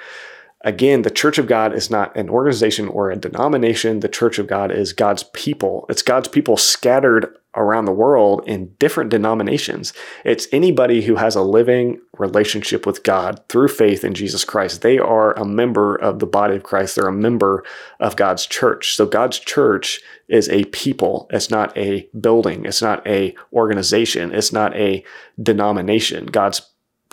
Again, 0.63 1.01
the 1.01 1.09
Church 1.09 1.37
of 1.37 1.47
God 1.47 1.73
is 1.73 1.89
not 1.89 2.15
an 2.15 2.29
organization 2.29 2.87
or 2.87 3.09
a 3.09 3.15
denomination. 3.15 3.99
The 3.99 4.09
Church 4.09 4.37
of 4.37 4.47
God 4.47 4.71
is 4.71 4.93
God's 4.93 5.23
people. 5.33 5.85
It's 5.89 6.03
God's 6.03 6.27
people 6.27 6.55
scattered 6.57 7.35
around 7.55 7.85
the 7.85 7.91
world 7.91 8.43
in 8.47 8.73
different 8.79 9.09
denominations. 9.09 9.91
It's 10.23 10.47
anybody 10.51 11.01
who 11.01 11.15
has 11.15 11.35
a 11.35 11.41
living 11.41 11.99
relationship 12.17 12.85
with 12.85 13.03
God 13.03 13.41
through 13.49 13.67
faith 13.69 14.05
in 14.05 14.13
Jesus 14.13 14.45
Christ. 14.45 14.81
They 14.81 14.99
are 14.99 15.33
a 15.33 15.43
member 15.43 15.95
of 15.95 16.19
the 16.19 16.27
body 16.27 16.55
of 16.55 16.63
Christ. 16.63 16.95
They're 16.95 17.07
a 17.07 17.13
member 17.13 17.65
of 17.99 18.15
God's 18.15 18.45
church. 18.45 18.95
So 18.95 19.05
God's 19.05 19.39
church 19.39 19.99
is 20.29 20.47
a 20.47 20.63
people. 20.65 21.27
It's 21.31 21.49
not 21.49 21.75
a 21.77 22.07
building. 22.19 22.65
It's 22.65 22.81
not 22.81 23.05
a 23.05 23.35
organization. 23.51 24.33
It's 24.33 24.53
not 24.53 24.75
a 24.75 25.03
denomination. 25.41 26.27
God's 26.27 26.61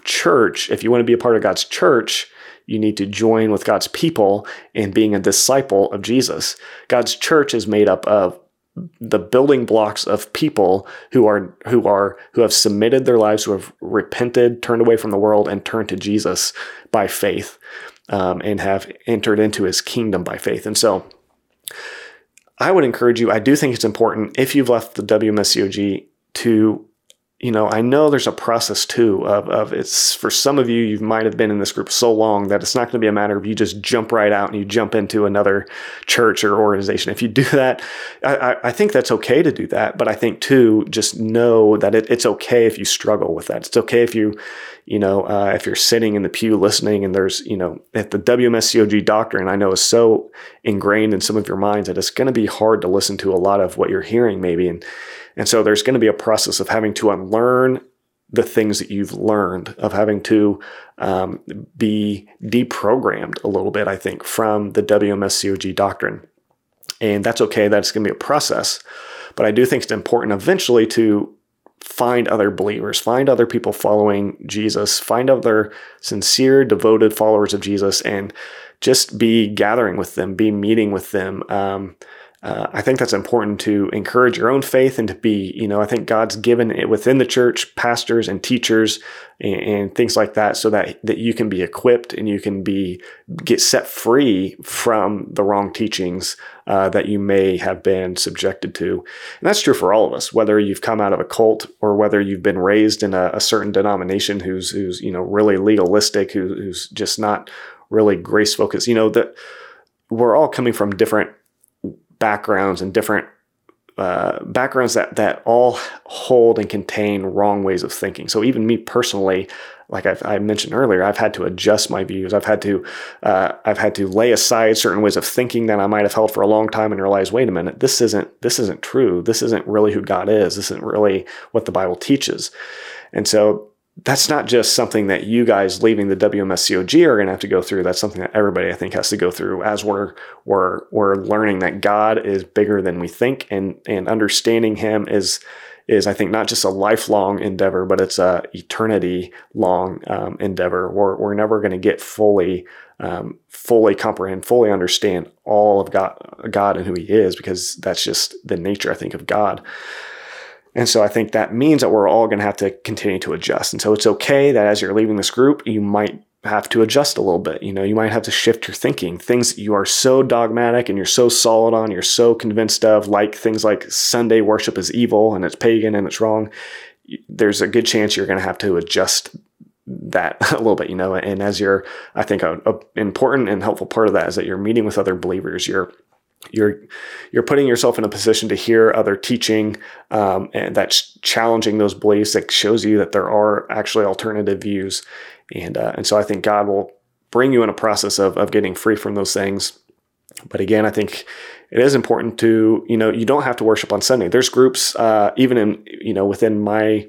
church, 0.04 0.70
if 0.70 0.84
you 0.84 0.90
want 0.90 1.00
to 1.00 1.04
be 1.04 1.12
a 1.14 1.18
part 1.18 1.34
of 1.34 1.42
God's 1.42 1.64
church, 1.64 2.28
you 2.68 2.78
need 2.78 2.98
to 2.98 3.06
join 3.06 3.50
with 3.50 3.64
God's 3.64 3.88
people 3.88 4.46
in 4.74 4.90
being 4.90 5.14
a 5.14 5.18
disciple 5.20 5.90
of 5.90 6.02
Jesus. 6.02 6.54
God's 6.88 7.16
church 7.16 7.54
is 7.54 7.66
made 7.66 7.88
up 7.88 8.06
of 8.06 8.38
the 9.00 9.18
building 9.18 9.64
blocks 9.64 10.06
of 10.06 10.32
people 10.34 10.86
who 11.12 11.26
are 11.26 11.56
who 11.66 11.86
are 11.86 12.18
who 12.32 12.42
have 12.42 12.52
submitted 12.52 13.06
their 13.06 13.16
lives, 13.16 13.44
who 13.44 13.52
have 13.52 13.72
repented, 13.80 14.62
turned 14.62 14.82
away 14.82 14.98
from 14.98 15.10
the 15.10 15.18
world, 15.18 15.48
and 15.48 15.64
turned 15.64 15.88
to 15.88 15.96
Jesus 15.96 16.52
by 16.92 17.06
faith, 17.06 17.58
um, 18.10 18.42
and 18.44 18.60
have 18.60 18.92
entered 19.06 19.40
into 19.40 19.64
His 19.64 19.80
kingdom 19.80 20.22
by 20.22 20.36
faith. 20.36 20.66
And 20.66 20.76
so, 20.76 21.06
I 22.58 22.70
would 22.70 22.84
encourage 22.84 23.18
you. 23.18 23.30
I 23.30 23.38
do 23.38 23.56
think 23.56 23.74
it's 23.74 23.84
important 23.84 24.38
if 24.38 24.54
you've 24.54 24.68
left 24.68 24.94
the 24.94 25.02
WMSCOG 25.02 26.06
to 26.34 26.87
you 27.40 27.52
know, 27.52 27.68
I 27.68 27.82
know 27.82 28.10
there's 28.10 28.26
a 28.26 28.32
process 28.32 28.84
too 28.84 29.24
of, 29.24 29.48
of 29.48 29.72
it's 29.72 30.12
for 30.12 30.28
some 30.28 30.58
of 30.58 30.68
you, 30.68 30.82
you 30.82 30.98
might 30.98 31.24
have 31.24 31.36
been 31.36 31.52
in 31.52 31.60
this 31.60 31.70
group 31.70 31.88
so 31.88 32.12
long 32.12 32.48
that 32.48 32.62
it's 32.62 32.74
not 32.74 32.86
going 32.86 32.94
to 32.94 32.98
be 32.98 33.06
a 33.06 33.12
matter 33.12 33.36
of 33.36 33.46
you 33.46 33.54
just 33.54 33.80
jump 33.80 34.10
right 34.10 34.32
out 34.32 34.50
and 34.50 34.58
you 34.58 34.64
jump 34.64 34.92
into 34.92 35.24
another 35.24 35.64
church 36.06 36.42
or 36.42 36.58
organization. 36.58 37.12
If 37.12 37.22
you 37.22 37.28
do 37.28 37.44
that, 37.44 37.80
I, 38.24 38.56
I 38.64 38.72
think 38.72 38.90
that's 38.90 39.12
okay 39.12 39.44
to 39.44 39.52
do 39.52 39.68
that. 39.68 39.96
But 39.96 40.08
I 40.08 40.14
think 40.14 40.40
too, 40.40 40.84
just 40.90 41.20
know 41.20 41.76
that 41.76 41.94
it, 41.94 42.10
it's 42.10 42.26
okay 42.26 42.66
if 42.66 42.76
you 42.76 42.84
struggle 42.84 43.32
with 43.36 43.46
that. 43.46 43.68
It's 43.68 43.76
okay 43.76 44.02
if 44.02 44.16
you, 44.16 44.36
you 44.86 44.98
know, 44.98 45.22
uh, 45.22 45.52
if 45.54 45.64
you're 45.64 45.76
sitting 45.76 46.16
in 46.16 46.22
the 46.22 46.28
pew 46.28 46.56
listening 46.56 47.04
and 47.04 47.14
there's, 47.14 47.38
you 47.46 47.56
know, 47.56 47.80
if 47.94 48.10
the 48.10 48.18
WMSCOG 48.18 49.04
doctrine 49.04 49.46
I 49.46 49.54
know 49.54 49.70
is 49.70 49.80
so 49.80 50.32
ingrained 50.64 51.14
in 51.14 51.20
some 51.20 51.36
of 51.36 51.46
your 51.46 51.56
minds 51.56 51.86
that 51.86 51.98
it's 51.98 52.10
going 52.10 52.26
to 52.26 52.32
be 52.32 52.46
hard 52.46 52.80
to 52.80 52.88
listen 52.88 53.16
to 53.18 53.32
a 53.32 53.36
lot 53.36 53.60
of 53.60 53.76
what 53.76 53.90
you're 53.90 54.02
hearing 54.02 54.40
maybe. 54.40 54.68
And, 54.68 54.84
and 55.38 55.48
so 55.48 55.62
there's 55.62 55.82
going 55.82 55.94
to 55.94 56.00
be 56.00 56.08
a 56.08 56.12
process 56.12 56.60
of 56.60 56.68
having 56.68 56.92
to 56.94 57.10
unlearn 57.10 57.80
the 58.30 58.42
things 58.42 58.78
that 58.80 58.90
you've 58.90 59.14
learned, 59.14 59.70
of 59.78 59.92
having 59.92 60.20
to 60.24 60.60
um, 60.98 61.40
be 61.76 62.28
deprogrammed 62.42 63.42
a 63.42 63.48
little 63.48 63.70
bit, 63.70 63.88
I 63.88 63.96
think, 63.96 64.24
from 64.24 64.72
the 64.72 64.82
WMSCOG 64.82 65.74
doctrine. 65.74 66.26
And 67.00 67.24
that's 67.24 67.40
okay, 67.40 67.68
that's 67.68 67.92
going 67.92 68.04
to 68.04 68.10
be 68.10 68.14
a 68.14 68.18
process. 68.18 68.82
But 69.36 69.46
I 69.46 69.52
do 69.52 69.64
think 69.64 69.84
it's 69.84 69.92
important 69.92 70.32
eventually 70.32 70.86
to 70.88 71.32
find 71.80 72.26
other 72.28 72.50
believers, 72.50 72.98
find 72.98 73.28
other 73.28 73.46
people 73.46 73.72
following 73.72 74.36
Jesus, 74.46 74.98
find 74.98 75.30
other 75.30 75.72
sincere, 76.00 76.64
devoted 76.64 77.14
followers 77.14 77.54
of 77.54 77.60
Jesus, 77.60 78.00
and 78.02 78.34
just 78.80 79.16
be 79.16 79.46
gathering 79.46 79.96
with 79.96 80.16
them, 80.16 80.34
be 80.34 80.50
meeting 80.50 80.90
with 80.90 81.12
them. 81.12 81.44
Um, 81.48 81.96
uh, 82.40 82.68
I 82.72 82.82
think 82.82 83.00
that's 83.00 83.12
important 83.12 83.58
to 83.60 83.88
encourage 83.92 84.38
your 84.38 84.48
own 84.48 84.62
faith 84.62 85.00
and 85.00 85.08
to 85.08 85.14
be, 85.16 85.52
you 85.56 85.66
know, 85.66 85.80
I 85.80 85.86
think 85.86 86.06
God's 86.06 86.36
given 86.36 86.70
it 86.70 86.88
within 86.88 87.18
the 87.18 87.26
church 87.26 87.74
pastors 87.74 88.28
and 88.28 88.40
teachers 88.40 89.00
and, 89.40 89.60
and, 89.60 89.94
things 89.94 90.16
like 90.16 90.34
that 90.34 90.56
so 90.56 90.70
that, 90.70 91.04
that 91.04 91.18
you 91.18 91.34
can 91.34 91.48
be 91.48 91.62
equipped 91.62 92.12
and 92.12 92.28
you 92.28 92.40
can 92.40 92.62
be 92.62 93.02
get 93.44 93.60
set 93.60 93.88
free 93.88 94.56
from 94.62 95.26
the 95.32 95.42
wrong 95.42 95.72
teachings 95.72 96.36
uh, 96.68 96.88
that 96.90 97.06
you 97.06 97.18
may 97.18 97.56
have 97.56 97.82
been 97.82 98.14
subjected 98.14 98.72
to. 98.76 99.04
And 99.40 99.48
that's 99.48 99.62
true 99.62 99.74
for 99.74 99.92
all 99.92 100.06
of 100.06 100.12
us, 100.12 100.32
whether 100.32 100.60
you've 100.60 100.80
come 100.80 101.00
out 101.00 101.12
of 101.12 101.18
a 101.18 101.24
cult 101.24 101.66
or 101.80 101.96
whether 101.96 102.20
you've 102.20 102.42
been 102.42 102.58
raised 102.58 103.02
in 103.02 103.14
a, 103.14 103.32
a 103.34 103.40
certain 103.40 103.72
denomination 103.72 104.38
who's, 104.38 104.70
who's, 104.70 105.00
you 105.00 105.10
know, 105.10 105.22
really 105.22 105.56
legalistic, 105.56 106.30
who, 106.30 106.54
who's 106.54 106.88
just 106.90 107.18
not 107.18 107.50
really 107.90 108.14
grace 108.14 108.54
focused. 108.54 108.86
You 108.86 108.94
know, 108.94 109.08
that 109.08 109.34
we're 110.08 110.36
all 110.36 110.48
coming 110.48 110.72
from 110.72 110.94
different 110.94 111.30
backgrounds 112.18 112.82
and 112.82 112.92
different 112.92 113.26
uh, 113.98 114.44
backgrounds 114.44 114.94
that 114.94 115.16
that 115.16 115.42
all 115.44 115.76
hold 116.06 116.58
and 116.58 116.70
contain 116.70 117.22
wrong 117.24 117.64
ways 117.64 117.82
of 117.82 117.92
thinking. 117.92 118.28
So 118.28 118.44
even 118.44 118.64
me 118.64 118.76
personally, 118.76 119.48
like 119.88 120.06
I've, 120.06 120.22
i 120.24 120.38
mentioned 120.38 120.72
earlier, 120.72 121.02
I've 121.02 121.18
had 121.18 121.34
to 121.34 121.44
adjust 121.44 121.90
my 121.90 122.04
views. 122.04 122.32
I've 122.32 122.44
had 122.44 122.62
to 122.62 122.84
uh, 123.24 123.52
I've 123.64 123.78
had 123.78 123.96
to 123.96 124.06
lay 124.06 124.30
aside 124.30 124.78
certain 124.78 125.02
ways 125.02 125.16
of 125.16 125.24
thinking 125.24 125.66
that 125.66 125.80
I 125.80 125.88
might 125.88 126.02
have 126.02 126.14
held 126.14 126.32
for 126.32 126.42
a 126.42 126.46
long 126.46 126.68
time 126.68 126.92
and 126.92 127.00
realize, 127.00 127.32
wait 127.32 127.48
a 127.48 127.52
minute, 127.52 127.80
this 127.80 128.00
isn't 128.00 128.40
this 128.40 128.60
isn't 128.60 128.82
true. 128.82 129.20
This 129.22 129.42
isn't 129.42 129.66
really 129.66 129.92
who 129.92 130.02
God 130.02 130.28
is. 130.28 130.54
This 130.54 130.70
isn't 130.70 130.84
really 130.84 131.26
what 131.50 131.64
the 131.64 131.72
Bible 131.72 131.96
teaches. 131.96 132.52
And 133.12 133.26
so 133.26 133.67
that's 134.04 134.28
not 134.28 134.46
just 134.46 134.74
something 134.74 135.08
that 135.08 135.24
you 135.24 135.44
guys 135.44 135.82
leaving 135.82 136.08
the 136.08 136.16
WMSCOG 136.16 137.04
are 137.04 137.16
going 137.16 137.26
to 137.26 137.32
have 137.32 137.40
to 137.40 137.48
go 137.48 137.60
through. 137.60 137.82
That's 137.82 137.98
something 137.98 138.20
that 138.20 138.34
everybody 138.34 138.68
I 138.68 138.74
think 138.74 138.94
has 138.94 139.10
to 139.10 139.16
go 139.16 139.30
through 139.30 139.62
as 139.64 139.84
we're 139.84 140.14
we're 140.44 140.80
we're 140.92 141.16
learning 141.16 141.58
that 141.60 141.80
God 141.80 142.24
is 142.24 142.44
bigger 142.44 142.80
than 142.80 143.00
we 143.00 143.08
think, 143.08 143.46
and 143.50 143.76
and 143.86 144.08
understanding 144.08 144.76
Him 144.76 145.08
is 145.08 145.40
is 145.88 146.06
I 146.06 146.12
think 146.12 146.30
not 146.30 146.46
just 146.46 146.64
a 146.64 146.68
lifelong 146.68 147.40
endeavor, 147.40 147.86
but 147.86 148.00
it's 148.00 148.18
a 148.18 148.44
eternity 148.52 149.32
long 149.54 150.02
um, 150.06 150.36
endeavor. 150.38 150.90
We're 150.90 151.16
we're 151.16 151.34
never 151.34 151.60
going 151.60 151.72
to 151.72 151.78
get 151.78 152.00
fully 152.00 152.66
um, 153.00 153.38
fully 153.48 153.94
comprehend, 153.94 154.44
fully 154.44 154.70
understand 154.70 155.30
all 155.44 155.80
of 155.80 155.90
God 155.90 156.16
God 156.50 156.76
and 156.76 156.86
who 156.86 156.94
He 156.94 157.08
is, 157.08 157.34
because 157.34 157.76
that's 157.76 158.04
just 158.04 158.36
the 158.44 158.56
nature 158.56 158.92
I 158.92 158.96
think 158.96 159.14
of 159.14 159.26
God. 159.26 159.62
And 160.74 160.88
so 160.88 161.02
I 161.02 161.08
think 161.08 161.32
that 161.32 161.54
means 161.54 161.80
that 161.80 161.90
we're 161.90 162.08
all 162.08 162.26
going 162.26 162.38
to 162.38 162.44
have 162.44 162.56
to 162.58 162.70
continue 162.70 163.18
to 163.20 163.32
adjust. 163.32 163.72
And 163.72 163.82
so 163.82 163.92
it's 163.92 164.06
okay 164.06 164.52
that 164.52 164.66
as 164.66 164.80
you're 164.80 164.94
leaving 164.94 165.16
this 165.16 165.30
group, 165.30 165.62
you 165.66 165.80
might 165.80 166.22
have 166.44 166.68
to 166.68 166.82
adjust 166.82 167.18
a 167.18 167.22
little 167.22 167.40
bit. 167.40 167.62
You 167.62 167.72
know, 167.72 167.82
you 167.82 167.94
might 167.94 168.12
have 168.12 168.22
to 168.22 168.30
shift 168.30 168.68
your 168.68 168.74
thinking. 168.74 169.18
Things 169.18 169.58
you 169.58 169.74
are 169.74 169.84
so 169.84 170.22
dogmatic 170.22 170.88
and 170.88 170.96
you're 170.96 171.06
so 171.06 171.28
solid 171.28 171.74
on, 171.74 171.90
you're 171.90 172.02
so 172.02 172.34
convinced 172.34 172.84
of, 172.84 173.08
like 173.08 173.34
things 173.34 173.64
like 173.64 173.90
Sunday 173.90 174.40
worship 174.40 174.78
is 174.78 174.92
evil 174.92 175.34
and 175.34 175.44
it's 175.44 175.56
pagan 175.56 175.94
and 175.94 176.06
it's 176.06 176.20
wrong. 176.20 176.50
There's 177.28 177.60
a 177.60 177.66
good 177.66 177.86
chance 177.86 178.16
you're 178.16 178.26
going 178.26 178.38
to 178.38 178.44
have 178.44 178.58
to 178.58 178.76
adjust 178.76 179.36
that 179.86 180.36
a 180.52 180.58
little 180.58 180.76
bit, 180.76 180.90
you 180.90 180.96
know. 180.96 181.14
And 181.14 181.42
as 181.42 181.58
you're, 181.58 181.84
I 182.14 182.22
think, 182.22 182.42
an 182.42 182.60
important 182.94 183.48
and 183.48 183.62
helpful 183.62 183.86
part 183.86 184.08
of 184.08 184.14
that 184.14 184.28
is 184.28 184.36
that 184.36 184.46
you're 184.46 184.58
meeting 184.58 184.84
with 184.84 184.98
other 184.98 185.14
believers. 185.14 185.66
You're 185.66 185.92
you're 186.50 186.80
you're 187.32 187.42
putting 187.42 187.66
yourself 187.66 187.98
in 187.98 188.04
a 188.04 188.08
position 188.08 188.48
to 188.48 188.54
hear 188.54 188.92
other 188.94 189.16
teaching 189.16 189.76
um, 190.10 190.48
and 190.54 190.74
that's 190.74 191.18
challenging 191.20 191.78
those 191.78 191.94
beliefs 191.94 192.32
that 192.32 192.50
shows 192.50 192.84
you 192.84 192.98
that 192.98 193.12
there 193.12 193.30
are 193.30 193.70
actually 193.70 194.04
alternative 194.04 194.60
views. 194.60 195.02
And 195.54 195.76
uh, 195.76 195.92
and 195.96 196.06
so 196.06 196.16
I 196.16 196.22
think 196.22 196.44
God 196.44 196.68
will 196.68 196.92
bring 197.30 197.52
you 197.52 197.62
in 197.62 197.68
a 197.68 197.74
process 197.74 198.18
of 198.18 198.36
of 198.36 198.50
getting 198.50 198.74
free 198.74 198.96
from 198.96 199.14
those 199.14 199.34
things. 199.34 199.78
But 200.48 200.60
again 200.60 200.86
I 200.86 200.90
think 200.90 201.24
it 201.70 201.80
is 201.80 201.94
important 201.94 202.38
to 202.40 202.84
you 202.88 202.96
know 202.96 203.10
you 203.10 203.24
don't 203.24 203.42
have 203.42 203.56
to 203.56 203.64
worship 203.64 203.92
on 203.92 204.00
Sunday. 204.00 204.28
There's 204.28 204.48
groups 204.48 204.94
uh, 204.96 205.32
even 205.36 205.58
in 205.58 205.84
you 205.86 206.14
know 206.14 206.26
within 206.26 206.60
my 206.60 207.08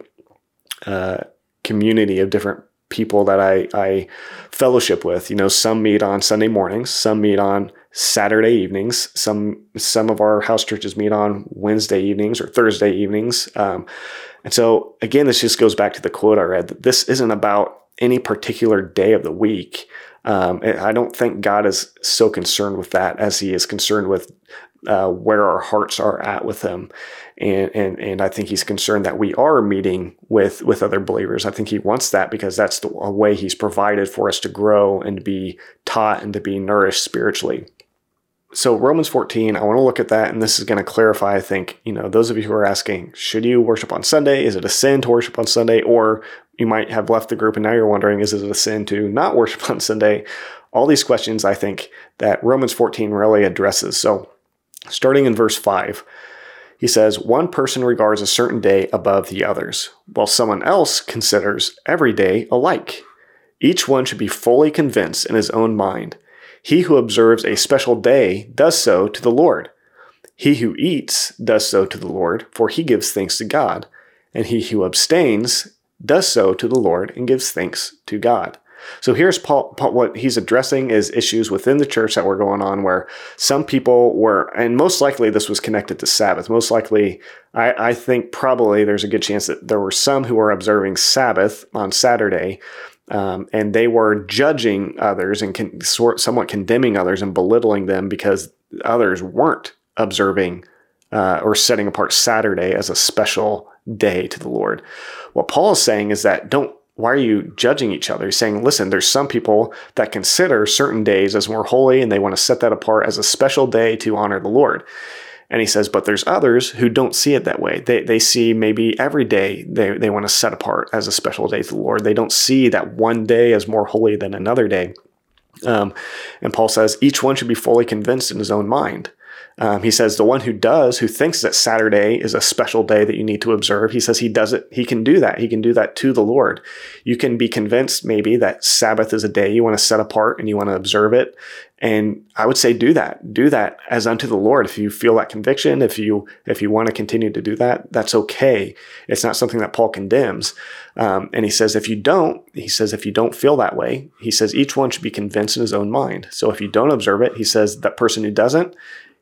uh, 0.85 1.17
community 1.63 2.19
of 2.19 2.29
different 2.29 2.63
people 2.89 3.23
that 3.25 3.39
I, 3.39 3.67
I 3.73 4.07
fellowship 4.51 5.05
with. 5.05 5.29
You 5.29 5.35
know, 5.35 5.47
some 5.47 5.81
meet 5.81 6.03
on 6.03 6.21
Sunday 6.21 6.47
mornings, 6.47 6.89
some 6.89 7.21
meet 7.21 7.39
on 7.39 7.71
Saturday 7.99 8.53
evenings. 8.53 9.09
Some 9.13 9.61
some 9.75 10.09
of 10.09 10.21
our 10.21 10.39
house 10.39 10.63
churches 10.63 10.95
meet 10.95 11.11
on 11.11 11.43
Wednesday 11.49 12.01
evenings 12.01 12.39
or 12.39 12.47
Thursday 12.47 12.95
evenings. 12.95 13.49
Um, 13.57 13.87
and 14.45 14.53
so 14.53 14.95
again, 15.01 15.25
this 15.25 15.41
just 15.41 15.59
goes 15.59 15.75
back 15.75 15.91
to 15.93 16.01
the 16.01 16.09
quote 16.09 16.39
I 16.39 16.43
read 16.43 16.69
that 16.69 16.83
this 16.83 17.03
isn't 17.09 17.29
about 17.29 17.81
any 17.99 18.17
particular 18.17 18.81
day 18.81 19.11
of 19.11 19.23
the 19.23 19.33
week. 19.33 19.89
Um, 20.23 20.61
I 20.63 20.93
don't 20.93 21.13
think 21.13 21.41
God 21.41 21.65
is 21.65 21.93
so 22.01 22.29
concerned 22.29 22.77
with 22.77 22.91
that 22.91 23.19
as 23.19 23.39
He 23.39 23.53
is 23.53 23.65
concerned 23.65 24.07
with 24.07 24.31
uh, 24.87 25.09
where 25.09 25.43
our 25.43 25.59
hearts 25.59 25.99
are 25.99 26.21
at 26.21 26.45
with 26.45 26.61
Him, 26.61 26.89
and 27.37 27.69
and 27.75 27.99
and 27.99 28.21
I 28.21 28.29
think 28.29 28.47
He's 28.47 28.63
concerned 28.63 29.05
that 29.05 29.19
we 29.19 29.33
are 29.33 29.61
meeting 29.61 30.15
with 30.29 30.63
with 30.63 30.81
other 30.81 31.01
believers. 31.01 31.45
I 31.45 31.51
think 31.51 31.67
He 31.67 31.79
wants 31.79 32.11
that 32.11 32.31
because 32.31 32.55
that's 32.55 32.79
the 32.79 32.87
way 32.87 33.35
He's 33.35 33.55
provided 33.55 34.07
for 34.07 34.29
us 34.29 34.39
to 34.39 34.47
grow 34.47 35.01
and 35.01 35.17
to 35.17 35.23
be 35.23 35.59
taught 35.83 36.23
and 36.23 36.31
to 36.31 36.39
be 36.39 36.59
nourished 36.59 37.03
spiritually 37.03 37.65
so 38.53 38.75
Romans 38.75 39.07
14, 39.07 39.55
I 39.55 39.63
want 39.63 39.77
to 39.77 39.81
look 39.81 39.99
at 39.99 40.07
that, 40.07 40.31
and 40.31 40.41
this 40.41 40.57
is 40.57 40.65
going 40.65 40.79
to 40.79 40.83
clarify. 40.83 41.35
I 41.35 41.41
think 41.41 41.79
you 41.83 41.93
know 41.93 42.09
those 42.09 42.29
of 42.29 42.37
you 42.37 42.43
who 42.43 42.53
are 42.53 42.65
asking, 42.65 43.13
should 43.13 43.45
you 43.45 43.61
worship 43.61 43.93
on 43.93 44.03
Sunday? 44.03 44.43
Is 44.43 44.55
it 44.55 44.65
a 44.65 44.69
sin 44.69 45.01
to 45.01 45.09
worship 45.09 45.37
on 45.37 45.45
Sunday? 45.45 45.81
Or 45.81 46.23
you 46.57 46.65
might 46.65 46.89
have 46.91 47.09
left 47.09 47.29
the 47.29 47.35
group 47.35 47.55
and 47.55 47.63
now 47.63 47.73
you're 47.73 47.87
wondering, 47.87 48.19
is 48.19 48.33
it 48.33 48.49
a 48.49 48.53
sin 48.55 48.85
to 48.87 49.07
not 49.07 49.35
worship 49.35 49.69
on 49.69 49.79
Sunday? 49.79 50.25
All 50.71 50.87
these 50.87 51.03
questions, 51.03 51.45
I 51.45 51.53
think 51.53 51.89
that 52.17 52.43
Romans 52.43 52.73
14 52.73 53.11
really 53.11 53.43
addresses. 53.43 53.97
So, 53.97 54.29
starting 54.87 55.25
in 55.25 55.35
verse 55.35 55.55
5, 55.55 56.03
he 56.79 56.87
says, 56.87 57.19
One 57.19 57.49
person 57.49 57.83
regards 57.83 58.21
a 58.21 58.27
certain 58.27 58.61
day 58.61 58.87
above 58.93 59.29
the 59.29 59.43
others, 59.43 59.89
while 60.11 60.27
someone 60.27 60.63
else 60.63 61.01
considers 61.01 61.75
every 61.85 62.13
day 62.13 62.47
alike. 62.51 63.03
Each 63.61 63.87
one 63.87 64.05
should 64.05 64.17
be 64.17 64.27
fully 64.27 64.71
convinced 64.71 65.25
in 65.25 65.35
his 65.35 65.49
own 65.49 65.75
mind. 65.75 66.17
He 66.61 66.81
who 66.81 66.97
observes 66.97 67.45
a 67.45 67.55
special 67.55 67.95
day 67.95 68.49
does 68.53 68.77
so 68.77 69.07
to 69.07 69.21
the 69.21 69.31
Lord. 69.31 69.69
He 70.35 70.55
who 70.55 70.75
eats 70.75 71.35
does 71.37 71.67
so 71.67 71.85
to 71.85 71.97
the 71.97 72.07
Lord, 72.07 72.45
for 72.51 72.69
he 72.69 72.83
gives 72.83 73.11
thanks 73.11 73.37
to 73.37 73.45
God. 73.45 73.87
And 74.33 74.45
he 74.45 74.61
who 74.61 74.85
abstains 74.85 75.67
does 76.03 76.27
so 76.27 76.53
to 76.53 76.67
the 76.67 76.79
Lord 76.79 77.11
and 77.15 77.27
gives 77.27 77.51
thanks 77.51 77.95
to 78.05 78.17
God. 78.17 78.57
So 79.01 79.13
here's 79.13 79.37
Paul, 79.37 79.73
Paul, 79.73 79.91
what 79.91 80.17
he's 80.17 80.37
addressing 80.37 80.91
is 80.91 81.11
issues 81.11 81.51
within 81.51 81.77
the 81.77 81.85
church 81.85 82.15
that 82.15 82.25
were 82.25 82.37
going 82.37 82.61
on 82.61 82.83
where 82.83 83.07
some 83.35 83.63
people 83.63 84.15
were, 84.15 84.47
and 84.57 84.77
most 84.77 85.01
likely 85.01 85.29
this 85.29 85.49
was 85.49 85.59
connected 85.59 85.99
to 85.99 86.05
Sabbath. 86.05 86.49
Most 86.49 86.71
likely, 86.71 87.19
I, 87.53 87.89
I 87.89 87.93
think 87.93 88.31
probably 88.31 88.83
there's 88.83 89.03
a 89.03 89.09
good 89.09 89.21
chance 89.21 89.47
that 89.47 89.67
there 89.67 89.79
were 89.79 89.91
some 89.91 90.23
who 90.23 90.35
were 90.35 90.51
observing 90.51 90.97
Sabbath 90.97 91.65
on 91.73 91.91
Saturday 91.91 92.59
um, 93.09 93.47
and 93.51 93.73
they 93.73 93.87
were 93.87 94.23
judging 94.25 94.95
others 94.99 95.41
and 95.41 95.53
con- 95.55 95.81
sort, 95.81 96.19
somewhat 96.19 96.47
condemning 96.47 96.97
others 96.97 97.21
and 97.21 97.33
belittling 97.33 97.85
them 97.85 98.09
because 98.09 98.51
others 98.85 99.23
weren't 99.23 99.73
observing 99.97 100.63
uh, 101.11 101.41
or 101.43 101.55
setting 101.55 101.87
apart 101.87 102.13
Saturday 102.13 102.73
as 102.73 102.89
a 102.89 102.95
special 102.95 103.67
day 103.97 104.27
to 104.27 104.39
the 104.39 104.49
Lord. 104.49 104.81
What 105.33 105.47
Paul 105.47 105.71
is 105.71 105.81
saying 105.81 106.11
is 106.11 106.23
that 106.23 106.49
don't 106.49 106.75
why 106.99 107.11
are 107.11 107.15
you 107.15 107.53
judging 107.55 107.93
each 107.93 108.09
other? 108.09 108.25
He's 108.25 108.35
saying, 108.35 108.61
listen, 108.61 108.89
there's 108.89 109.07
some 109.07 109.29
people 109.29 109.73
that 109.95 110.11
consider 110.11 110.65
certain 110.65 111.05
days 111.05 111.33
as 111.33 111.47
more 111.47 111.63
holy 111.63 112.01
and 112.01 112.11
they 112.11 112.19
want 112.19 112.35
to 112.35 112.41
set 112.41 112.59
that 112.59 112.73
apart 112.73 113.05
as 113.07 113.17
a 113.17 113.23
special 113.23 113.67
day 113.67 113.95
to 113.95 114.17
honor 114.17 114.41
the 114.41 114.49
Lord. 114.49 114.83
And 115.49 115.61
he 115.61 115.67
says, 115.67 115.89
but 115.89 116.05
there's 116.05 116.27
others 116.27 116.69
who 116.69 116.89
don't 116.89 117.15
see 117.15 117.33
it 117.33 117.43
that 117.45 117.59
way. 117.59 117.79
They, 117.79 118.03
they 118.03 118.19
see 118.19 118.53
maybe 118.53 118.97
every 118.99 119.25
day 119.25 119.63
they, 119.63 119.97
they 119.97 120.11
want 120.11 120.25
to 120.25 120.33
set 120.33 120.53
apart 120.53 120.89
as 120.93 121.07
a 121.07 121.11
special 121.11 121.47
day 121.47 121.63
to 121.63 121.69
the 121.69 121.75
Lord. 121.75 122.03
They 122.03 122.13
don't 122.13 122.31
see 122.31 122.69
that 122.69 122.93
one 122.93 123.25
day 123.25 123.53
as 123.53 123.67
more 123.67 123.85
holy 123.85 124.15
than 124.15 124.35
another 124.35 124.67
day. 124.67 124.93
Um, 125.65 125.93
and 126.41 126.53
Paul 126.53 126.69
says 126.69 126.97
each 127.01 127.23
one 127.23 127.35
should 127.35 127.47
be 127.47 127.55
fully 127.55 127.83
convinced 127.83 128.31
in 128.31 128.37
his 128.37 128.51
own 128.51 128.67
mind. 128.67 129.11
Um, 129.59 129.83
he 129.83 129.91
says 129.91 130.15
the 130.15 130.23
one 130.23 130.41
who 130.41 130.53
does, 130.53 130.99
who 130.99 131.07
thinks 131.07 131.41
that 131.41 131.53
Saturday 131.53 132.15
is 132.15 132.33
a 132.33 132.41
special 132.41 132.81
day 132.81 133.03
that 133.03 133.15
you 133.15 133.23
need 133.23 133.41
to 133.41 133.51
observe, 133.51 133.91
he 133.91 133.99
says 133.99 134.19
he 134.19 134.29
does 134.29 134.53
it. 134.53 134.67
He 134.71 134.85
can 134.85 135.03
do 135.03 135.19
that. 135.19 135.39
He 135.39 135.49
can 135.49 135.61
do 135.61 135.73
that 135.73 135.97
to 135.97 136.13
the 136.13 136.23
Lord. 136.23 136.61
You 137.03 137.17
can 137.17 137.37
be 137.37 137.49
convinced 137.49 138.05
maybe 138.05 138.37
that 138.37 138.63
Sabbath 138.63 139.13
is 139.13 139.25
a 139.25 139.29
day 139.29 139.51
you 139.51 139.63
want 139.63 139.77
to 139.77 139.83
set 139.83 139.99
apart 139.99 140.39
and 140.39 140.47
you 140.47 140.55
want 140.55 140.69
to 140.69 140.75
observe 140.75 141.13
it. 141.13 141.35
And 141.81 142.25
I 142.35 142.45
would 142.45 142.57
say 142.57 142.73
do 142.73 142.93
that. 142.93 143.33
Do 143.33 143.49
that 143.49 143.77
as 143.89 144.05
unto 144.05 144.27
the 144.27 144.37
Lord. 144.37 144.65
If 144.65 144.77
you 144.77 144.89
feel 144.89 145.15
that 145.15 145.29
conviction, 145.29 145.81
if 145.81 145.97
you 145.97 146.27
if 146.45 146.61
you 146.61 146.69
want 146.69 146.87
to 146.87 146.93
continue 146.93 147.31
to 147.31 147.41
do 147.41 147.55
that, 147.55 147.91
that's 147.91 148.13
okay. 148.13 148.75
It's 149.07 149.23
not 149.23 149.37
something 149.37 149.59
that 149.61 149.71
Paul 149.71 149.89
condemns. 149.89 150.53
Um, 150.97 151.29
and 151.31 151.45
he 151.45 151.51
says 151.51 151.77
if 151.77 151.87
you 151.87 151.95
don't, 151.95 152.43
he 152.53 152.67
says 152.67 152.91
if 152.91 153.05
you 153.05 153.13
don't 153.13 153.35
feel 153.35 153.55
that 153.57 153.77
way, 153.77 154.09
he 154.19 154.31
says 154.31 154.53
each 154.53 154.75
one 154.75 154.89
should 154.89 155.03
be 155.03 155.11
convinced 155.11 155.55
in 155.55 155.61
his 155.61 155.73
own 155.73 155.89
mind. 155.89 156.27
So 156.31 156.51
if 156.51 156.59
you 156.59 156.67
don't 156.67 156.91
observe 156.91 157.21
it, 157.21 157.37
he 157.37 157.45
says 157.45 157.79
that 157.79 157.95
person 157.95 158.23
who 158.25 158.31
doesn't 158.31 158.75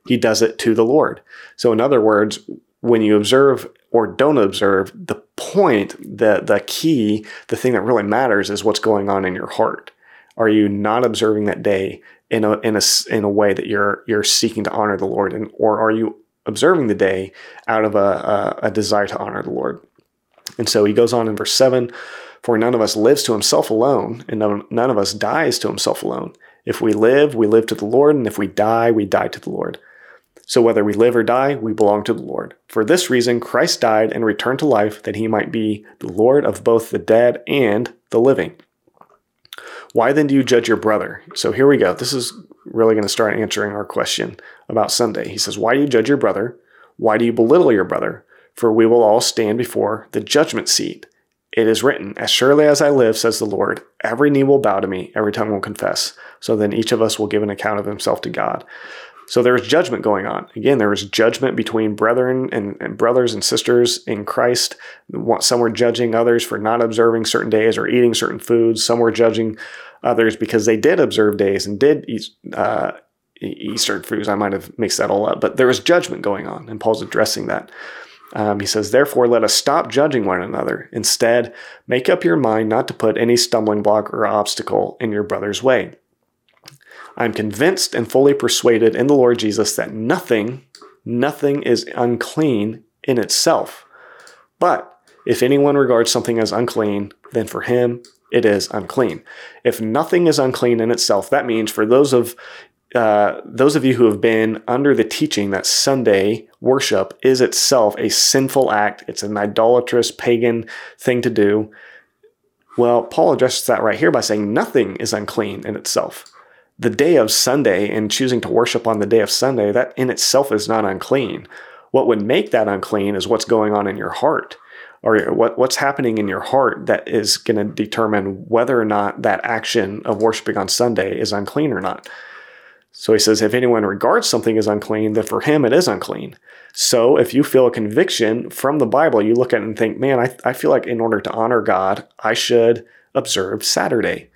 he 0.08 0.18
does 0.18 0.42
it 0.42 0.58
to 0.60 0.74
the 0.74 0.86
Lord. 0.86 1.22
So, 1.56 1.72
in 1.72 1.82
other 1.82 2.02
words, 2.02 2.40
when 2.82 3.02
you 3.02 3.16
observe 3.16 3.68
or 3.92 4.08
don't 4.08 4.38
observe, 4.38 4.92
the 4.94 5.16
point, 5.36 5.96
the, 6.00 6.42
the 6.44 6.64
key, 6.68 7.26
the 7.48 7.56
thing 7.56 7.74
that 7.74 7.82
really 7.82 8.04
matters 8.04 8.50
is 8.50 8.64
what's 8.64 8.80
going 8.80 9.10
on 9.10 9.26
in 9.26 9.36
your 9.36 9.50
heart. 9.50 9.92
Are 10.36 10.50
you 10.50 10.70
not 10.70 11.06
observing 11.06 11.46
that 11.46 11.64
day 11.64 12.02
in 12.30 12.44
a, 12.44 12.60
in 12.60 12.76
a, 12.76 12.82
in 13.10 13.24
a 13.24 13.30
way 13.30 13.54
that 13.54 13.68
you're, 13.68 14.04
you're 14.08 14.24
seeking 14.24 14.64
to 14.66 14.72
honor 14.72 14.98
the 14.98 15.06
Lord? 15.06 15.34
And, 15.34 15.50
or 15.54 15.80
are 15.80 15.92
you 15.92 16.18
observing 16.46 16.88
the 16.88 16.96
day 16.96 17.32
out 17.68 17.86
of 17.86 17.96
a, 17.96 18.60
a, 18.62 18.68
a 18.68 18.72
desire 18.72 19.08
to 19.08 19.18
honor 19.18 19.42
the 19.42 19.52
Lord? 19.52 19.82
And 20.58 20.68
so 20.68 20.86
he 20.86 20.94
goes 20.94 21.14
on 21.14 21.28
in 21.28 21.36
verse 21.36 21.54
7 21.54 21.92
For 22.44 22.58
none 22.58 22.74
of 22.74 22.82
us 22.82 22.96
lives 22.96 23.24
to 23.24 23.34
himself 23.34 23.70
alone, 23.70 24.26
and 24.28 24.40
none, 24.40 24.64
none 24.70 24.90
of 24.90 24.98
us 24.98 25.14
dies 25.14 25.60
to 25.60 25.68
himself 25.68 26.04
alone. 26.04 26.34
If 26.66 26.82
we 26.82 26.94
live, 26.94 27.36
we 27.36 27.48
live 27.48 27.66
to 27.68 27.76
the 27.76 27.86
Lord, 27.86 28.16
and 28.16 28.28
if 28.28 28.38
we 28.38 28.48
die, 28.48 28.92
we 28.92 29.06
die 29.06 29.30
to 29.30 29.40
the 29.40 29.50
Lord. 29.50 29.80
So 30.48 30.62
whether 30.62 30.84
we 30.84 30.94
live 30.94 31.16
or 31.16 31.24
die, 31.24 31.56
we 31.56 31.74
belong 31.74 32.06
to 32.06 32.14
the 32.14 32.24
Lord. 32.24 32.56
For 32.70 32.86
this 32.86 33.10
reason, 33.10 33.42
Christ 33.42 33.82
died 33.82 34.14
and 34.14 34.24
returned 34.24 34.60
to 34.60 34.66
life 34.66 35.04
that 35.04 35.18
he 35.18 35.28
might 35.28 35.52
be 35.52 35.86
the 36.00 36.08
Lord 36.08 36.46
of 36.46 36.64
both 36.64 36.90
the 36.90 36.98
dead 36.98 37.44
and 37.48 37.94
the 38.12 38.20
living. 38.20 38.56
Why 39.92 40.14
then 40.14 40.26
do 40.26 40.34
you 40.34 40.44
judge 40.44 40.70
your 40.70 40.78
brother? 40.78 41.22
So 41.36 41.52
here 41.52 41.68
we 41.68 41.76
go. 41.76 41.94
This 41.94 42.14
is 42.14 42.34
really 42.64 42.96
going 42.96 43.04
to 43.04 43.10
start 43.10 43.38
answering 43.38 43.74
our 43.74 43.84
question 43.84 44.38
about 44.70 44.92
Sunday. 44.92 45.28
He 45.28 45.38
says, 45.38 45.58
Why 45.58 45.74
do 45.74 45.82
you 45.82 45.88
judge 45.88 46.08
your 46.08 46.18
brother? 46.18 46.58
Why 46.96 47.18
do 47.18 47.26
you 47.26 47.34
belittle 47.34 47.74
your 47.74 47.84
brother? 47.84 48.26
For 48.54 48.72
we 48.72 48.86
will 48.86 49.04
all 49.04 49.22
stand 49.22 49.58
before 49.58 50.08
the 50.14 50.22
judgment 50.22 50.70
seat. 50.70 51.08
It 51.52 51.68
is 51.68 51.84
written, 51.84 52.14
As 52.18 52.30
surely 52.30 52.66
as 52.66 52.82
I 52.82 52.90
live, 52.90 53.18
says 53.18 53.40
the 53.40 53.46
Lord, 53.46 53.82
every 54.04 54.30
knee 54.30 54.44
will 54.44 54.60
bow 54.60 54.80
to 54.80 54.88
me, 54.88 55.12
every 55.16 55.32
tongue 55.32 55.52
will 55.52 55.60
confess. 55.60 56.14
So 56.40 56.56
then 56.56 56.72
each 56.72 56.92
of 56.92 57.02
us 57.02 57.18
will 57.18 57.28
give 57.28 57.44
an 57.44 57.50
account 57.50 57.80
of 57.80 57.86
himself 57.86 58.22
to 58.22 58.30
God. 58.30 58.64
So 59.28 59.44
there 59.44 59.54
was 59.54 59.68
judgment 59.68 60.04
going 60.04 60.26
on. 60.26 60.48
Again, 60.56 60.78
there 60.78 60.90
was 60.90 61.04
judgment 61.04 61.58
between 61.58 61.96
brethren 61.96 62.50
and, 62.54 62.78
and, 62.80 62.98
brothers 62.98 63.34
and 63.34 63.44
sisters 63.44 64.02
in 64.08 64.24
Christ. 64.24 64.78
Some 65.42 65.60
were 65.60 65.70
judging 65.70 66.16
others 66.16 66.46
for 66.46 66.58
not 66.58 66.82
observing 66.82 67.26
certain 67.26 67.50
days 67.50 67.78
or 67.78 67.88
eating 67.88 68.14
certain 68.14 68.40
foods. 68.40 68.84
Some 68.84 69.00
were 69.00 69.12
judging 69.12 69.58
others 70.02 70.38
because 70.38 70.66
they 70.66 70.78
did 70.78 71.02
observe 71.02 71.36
days 71.36 71.66
and 71.68 71.78
did 71.78 72.06
eat, 72.08 72.30
uh, 72.54 72.94
eat 73.42 73.80
certain 73.82 74.04
foods. 74.04 74.30
I 74.30 74.36
might 74.36 74.54
have 74.54 74.78
mixed 74.80 74.98
that 74.98 75.12
all 75.12 75.28
up, 75.28 75.42
but 75.42 75.58
there 75.58 75.68
was 75.68 75.82
judgment 75.82 76.22
going 76.22 76.48
on, 76.48 76.70
and 76.70 76.80
Paul's 76.80 77.02
addressing 77.02 77.48
that. 77.48 77.70
Um, 78.34 78.60
he 78.60 78.66
says, 78.66 78.92
Therefore, 78.92 79.28
let 79.28 79.44
us 79.44 79.54
stop 79.54 79.90
judging 79.90 80.26
one 80.26 80.42
another. 80.42 80.90
Instead, 80.92 81.54
make 81.88 82.10
up 82.10 82.24
your 82.24 82.36
mind 82.36 82.70
not 82.70 82.88
to 82.88 82.94
put 82.94 83.18
any 83.18 83.38
stumbling 83.38 83.82
block 83.82 84.14
or 84.14 84.26
obstacle 84.26 84.98
in 85.00 85.12
your 85.12 85.24
brother's 85.24 85.64
way. 85.64 85.96
I'm 87.18 87.34
convinced 87.34 87.96
and 87.96 88.10
fully 88.10 88.36
persuaded 88.36 88.96
in 88.96 89.08
the 89.08 89.16
Lord 89.16 89.40
Jesus 89.40 89.76
that 89.76 89.92
nothing, 89.92 90.64
nothing 91.04 91.64
is 91.64 91.90
unclean 91.96 92.84
in 93.04 93.18
itself. 93.18 93.86
But 94.60 94.94
if 95.26 95.42
anyone 95.42 95.76
regards 95.76 96.12
something 96.12 96.40
as 96.40 96.52
unclean, 96.52 97.12
then 97.34 97.48
for 97.48 97.62
him 97.62 98.04
it 98.32 98.46
is 98.46 98.70
unclean. 98.72 99.24
If 99.64 99.82
nothing 99.82 100.28
is 100.28 100.38
unclean 100.38 100.80
in 100.80 100.92
itself, 100.92 101.30
that 101.32 101.48
means 101.48 101.72
for 101.72 101.86
those 101.86 102.14
of 102.14 102.36
uh, 102.96 103.42
those 103.44 103.76
of 103.76 103.84
you 103.84 103.96
who 103.96 104.06
have 104.06 104.22
been 104.22 104.64
under 104.66 104.96
the 104.96 105.04
teaching 105.04 105.50
that 105.52 105.66
Sunday 105.66 106.48
worship 106.62 107.20
is 107.22 107.42
itself 107.42 107.94
a 107.98 108.10
sinful 108.10 108.72
act, 108.72 109.04
it's 109.10 109.24
an 109.24 109.36
idolatrous 109.36 110.10
pagan 110.10 110.66
thing 110.98 111.22
to 111.22 111.30
do. 111.30 111.70
Well, 112.78 113.04
Paul 113.04 113.34
addresses 113.34 113.66
that 113.66 113.84
right 113.84 114.00
here 114.00 114.10
by 114.10 114.22
saying 114.22 114.54
nothing 114.54 114.96
is 114.98 115.12
unclean 115.12 115.68
in 115.68 115.76
itself 115.76 116.32
the 116.80 116.90
day 116.90 117.16
of 117.16 117.32
Sunday 117.32 117.90
and 117.90 118.12
choosing 118.12 118.42
to 118.42 118.50
worship 118.50 118.88
on 118.88 119.00
the 119.00 119.06
day 119.06 119.20
of 119.20 119.32
Sunday, 119.32 119.72
that 119.72 119.94
in 119.98 120.10
itself 120.10 120.52
is 120.52 120.68
not 120.68 120.86
unclean. 120.86 121.48
What 121.92 122.08
would 122.08 122.22
make 122.22 122.52
that 122.52 122.68
unclean 122.68 123.16
is 123.16 123.28
what's 123.28 123.46
going 123.46 123.74
on 123.74 123.88
in 123.88 123.98
your 123.98 124.12
heart 124.12 124.58
or 125.02 125.32
what, 125.34 125.58
what's 125.58 125.78
happening 125.78 126.18
in 126.18 126.28
your 126.28 126.42
heart 126.42 126.86
that 126.88 127.08
is 127.08 127.38
going 127.38 127.58
to 127.58 127.74
determine 127.74 128.46
whether 128.48 128.80
or 128.80 128.86
not 128.86 129.22
that 129.22 129.42
action 129.44 130.02
of 130.06 130.22
worshiping 130.22 130.58
on 130.58 130.68
Sunday 130.68 131.20
is 131.20 131.32
unclean 131.32 131.72
or 131.72 131.82
not. 131.82 132.08
So 132.92 133.14
he 133.14 133.20
says, 133.20 133.42
if 133.42 133.54
anyone 133.54 133.86
regards 133.86 134.28
something 134.28 134.58
as 134.58 134.68
unclean, 134.68 135.14
then 135.14 135.24
for 135.24 135.42
him 135.42 135.66
it 135.66 135.74
is 135.74 135.88
unclean. 135.88 136.36
So 136.74 137.18
if 137.18 137.34
you 137.34 137.44
feel 137.44 137.68
a 137.68 137.72
conviction 137.72 138.50
from 138.50 138.80
the 138.80 138.88
Bible, 138.88 139.22
you 139.22 139.34
look 139.36 139.54
at 139.54 139.62
it 139.62 139.66
and 139.66 139.78
think, 139.78 140.00
man, 140.00 140.20
I, 140.20 140.36
I 140.44 140.54
feel 140.54 140.72
like 140.72 140.88
in 140.88 141.00
order 141.00 141.22
to 141.22 141.32
honor 141.32 141.62
God, 141.62 142.08
I 142.20 142.34
should 142.34 142.86
observe 143.14 143.64
Saturday. 143.64 144.30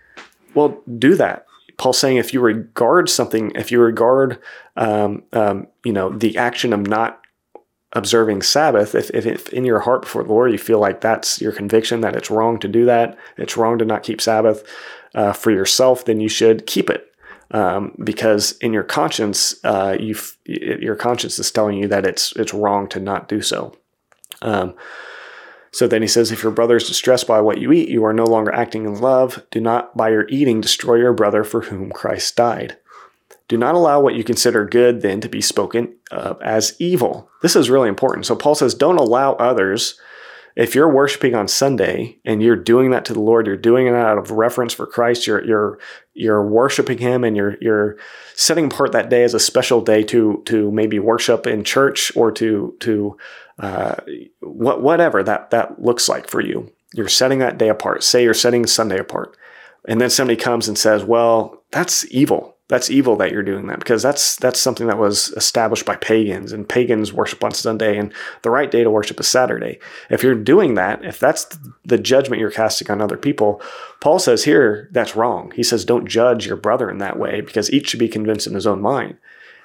Well, 0.53 0.81
do 0.97 1.15
that. 1.15 1.45
Paul's 1.81 1.97
saying 1.97 2.17
if 2.17 2.31
you 2.31 2.41
regard 2.41 3.09
something, 3.09 3.51
if 3.55 3.71
you 3.71 3.81
regard, 3.81 4.37
um, 4.77 5.23
um, 5.33 5.65
you 5.83 5.91
know, 5.91 6.15
the 6.15 6.37
action 6.37 6.73
of 6.73 6.81
not 6.81 7.19
observing 7.93 8.43
Sabbath, 8.43 8.93
if, 8.93 9.09
if, 9.15 9.25
if, 9.25 9.49
in 9.49 9.65
your 9.65 9.79
heart 9.79 10.03
before 10.03 10.23
the 10.23 10.29
Lord 10.31 10.51
you 10.51 10.59
feel 10.59 10.77
like 10.77 11.01
that's 11.01 11.41
your 11.41 11.51
conviction 11.51 12.01
that 12.01 12.15
it's 12.15 12.29
wrong 12.29 12.59
to 12.59 12.67
do 12.67 12.85
that, 12.85 13.17
it's 13.35 13.57
wrong 13.57 13.79
to 13.79 13.85
not 13.85 14.03
keep 14.03 14.21
Sabbath 14.21 14.63
uh, 15.15 15.33
for 15.33 15.49
yourself, 15.49 16.05
then 16.05 16.19
you 16.19 16.29
should 16.29 16.67
keep 16.67 16.87
it. 16.87 17.11
Um, 17.49 17.95
because 18.03 18.51
in 18.59 18.73
your 18.73 18.83
conscience, 18.83 19.55
uh, 19.63 19.97
you 19.99 20.15
your 20.45 20.95
conscience 20.95 21.39
is 21.39 21.49
telling 21.49 21.79
you 21.79 21.87
that 21.87 22.05
it's 22.05 22.31
it's 22.35 22.53
wrong 22.53 22.89
to 22.89 22.99
not 22.99 23.27
do 23.27 23.41
so. 23.41 23.75
Um, 24.43 24.75
so 25.71 25.87
then 25.87 26.01
he 26.01 26.07
says, 26.07 26.31
If 26.31 26.43
your 26.43 26.51
brother 26.51 26.75
is 26.75 26.87
distressed 26.87 27.27
by 27.27 27.41
what 27.41 27.59
you 27.59 27.71
eat, 27.71 27.89
you 27.89 28.03
are 28.05 28.13
no 28.13 28.25
longer 28.25 28.53
acting 28.53 28.85
in 28.85 28.99
love. 28.99 29.45
Do 29.51 29.61
not 29.61 29.95
by 29.95 30.09
your 30.09 30.27
eating 30.27 30.61
destroy 30.61 30.95
your 30.95 31.13
brother 31.13 31.43
for 31.43 31.61
whom 31.61 31.91
Christ 31.91 32.35
died. 32.35 32.77
Do 33.47 33.57
not 33.57 33.75
allow 33.75 33.99
what 33.99 34.15
you 34.15 34.23
consider 34.23 34.65
good 34.65 35.01
then 35.01 35.21
to 35.21 35.29
be 35.29 35.41
spoken 35.41 35.95
of 36.09 36.41
as 36.41 36.75
evil. 36.79 37.29
This 37.41 37.55
is 37.55 37.69
really 37.69 37.89
important. 37.89 38.25
So 38.25 38.35
Paul 38.35 38.55
says, 38.55 38.73
Don't 38.73 38.97
allow 38.97 39.33
others. 39.33 39.99
If 40.53 40.75
you're 40.75 40.91
worshiping 40.91 41.33
on 41.33 41.47
Sunday 41.47 42.17
and 42.25 42.43
you're 42.43 42.57
doing 42.57 42.91
that 42.91 43.05
to 43.05 43.13
the 43.13 43.21
Lord, 43.21 43.47
you're 43.47 43.55
doing 43.55 43.87
it 43.87 43.93
out 43.93 44.17
of 44.17 44.31
reference 44.31 44.73
for 44.73 44.85
Christ. 44.85 45.25
You're 45.25 45.43
you're 45.45 45.79
you're 46.13 46.45
worshiping 46.45 46.97
Him, 46.97 47.23
and 47.23 47.37
you're 47.37 47.55
you're 47.61 47.97
setting 48.35 48.65
apart 48.65 48.91
that 48.91 49.09
day 49.09 49.23
as 49.23 49.33
a 49.33 49.39
special 49.39 49.79
day 49.79 50.03
to 50.03 50.41
to 50.47 50.69
maybe 50.71 50.99
worship 50.99 51.47
in 51.47 51.63
church 51.63 52.11
or 52.17 52.33
to 52.33 52.75
to 52.81 53.17
uh, 53.61 53.95
what, 54.39 54.81
whatever 54.81 55.23
that, 55.23 55.51
that 55.51 55.81
looks 55.81 56.09
like 56.09 56.27
for 56.27 56.41
you. 56.41 56.71
You're 56.93 57.07
setting 57.07 57.39
that 57.39 57.57
day 57.57 57.69
apart. 57.69 58.03
Say 58.03 58.23
you're 58.23 58.33
setting 58.33 58.65
Sunday 58.65 58.99
apart. 58.99 59.37
And 59.87 60.01
then 60.01 60.09
somebody 60.09 60.35
comes 60.35 60.67
and 60.67 60.77
says, 60.77 61.03
well, 61.03 61.63
that's 61.71 62.05
evil. 62.11 62.57
That's 62.67 62.89
evil 62.89 63.17
that 63.17 63.31
you're 63.31 63.43
doing 63.43 63.67
that 63.67 63.79
because 63.79 64.01
that's 64.01 64.37
that's 64.37 64.57
something 64.57 64.87
that 64.87 64.97
was 64.97 65.27
established 65.31 65.85
by 65.85 65.97
pagans 65.97 66.53
and 66.53 66.67
pagans 66.67 67.11
worship 67.11 67.43
on 67.43 67.53
Sunday 67.53 67.97
and 67.97 68.13
the 68.43 68.49
right 68.49 68.71
day 68.71 68.81
to 68.81 68.89
worship 68.89 69.19
is 69.19 69.27
Saturday. 69.27 69.77
If 70.09 70.23
you're 70.23 70.35
doing 70.35 70.75
that, 70.75 71.03
if 71.03 71.19
that's 71.19 71.49
the 71.83 71.97
judgment 71.97 72.39
you're 72.39 72.49
casting 72.49 72.89
on 72.89 73.01
other 73.01 73.17
people, 73.17 73.61
Paul 73.99 74.19
says 74.19 74.45
here 74.45 74.87
that's 74.93 75.17
wrong. 75.17 75.51
He 75.53 75.63
says 75.63 75.83
don't 75.83 76.07
judge 76.07 76.47
your 76.47 76.55
brother 76.55 76.89
in 76.89 76.99
that 76.99 77.19
way 77.19 77.41
because 77.41 77.69
each 77.71 77.89
should 77.89 77.99
be 77.99 78.07
convinced 78.07 78.47
in 78.47 78.53
his 78.53 78.67
own 78.67 78.81
mind. 78.81 79.17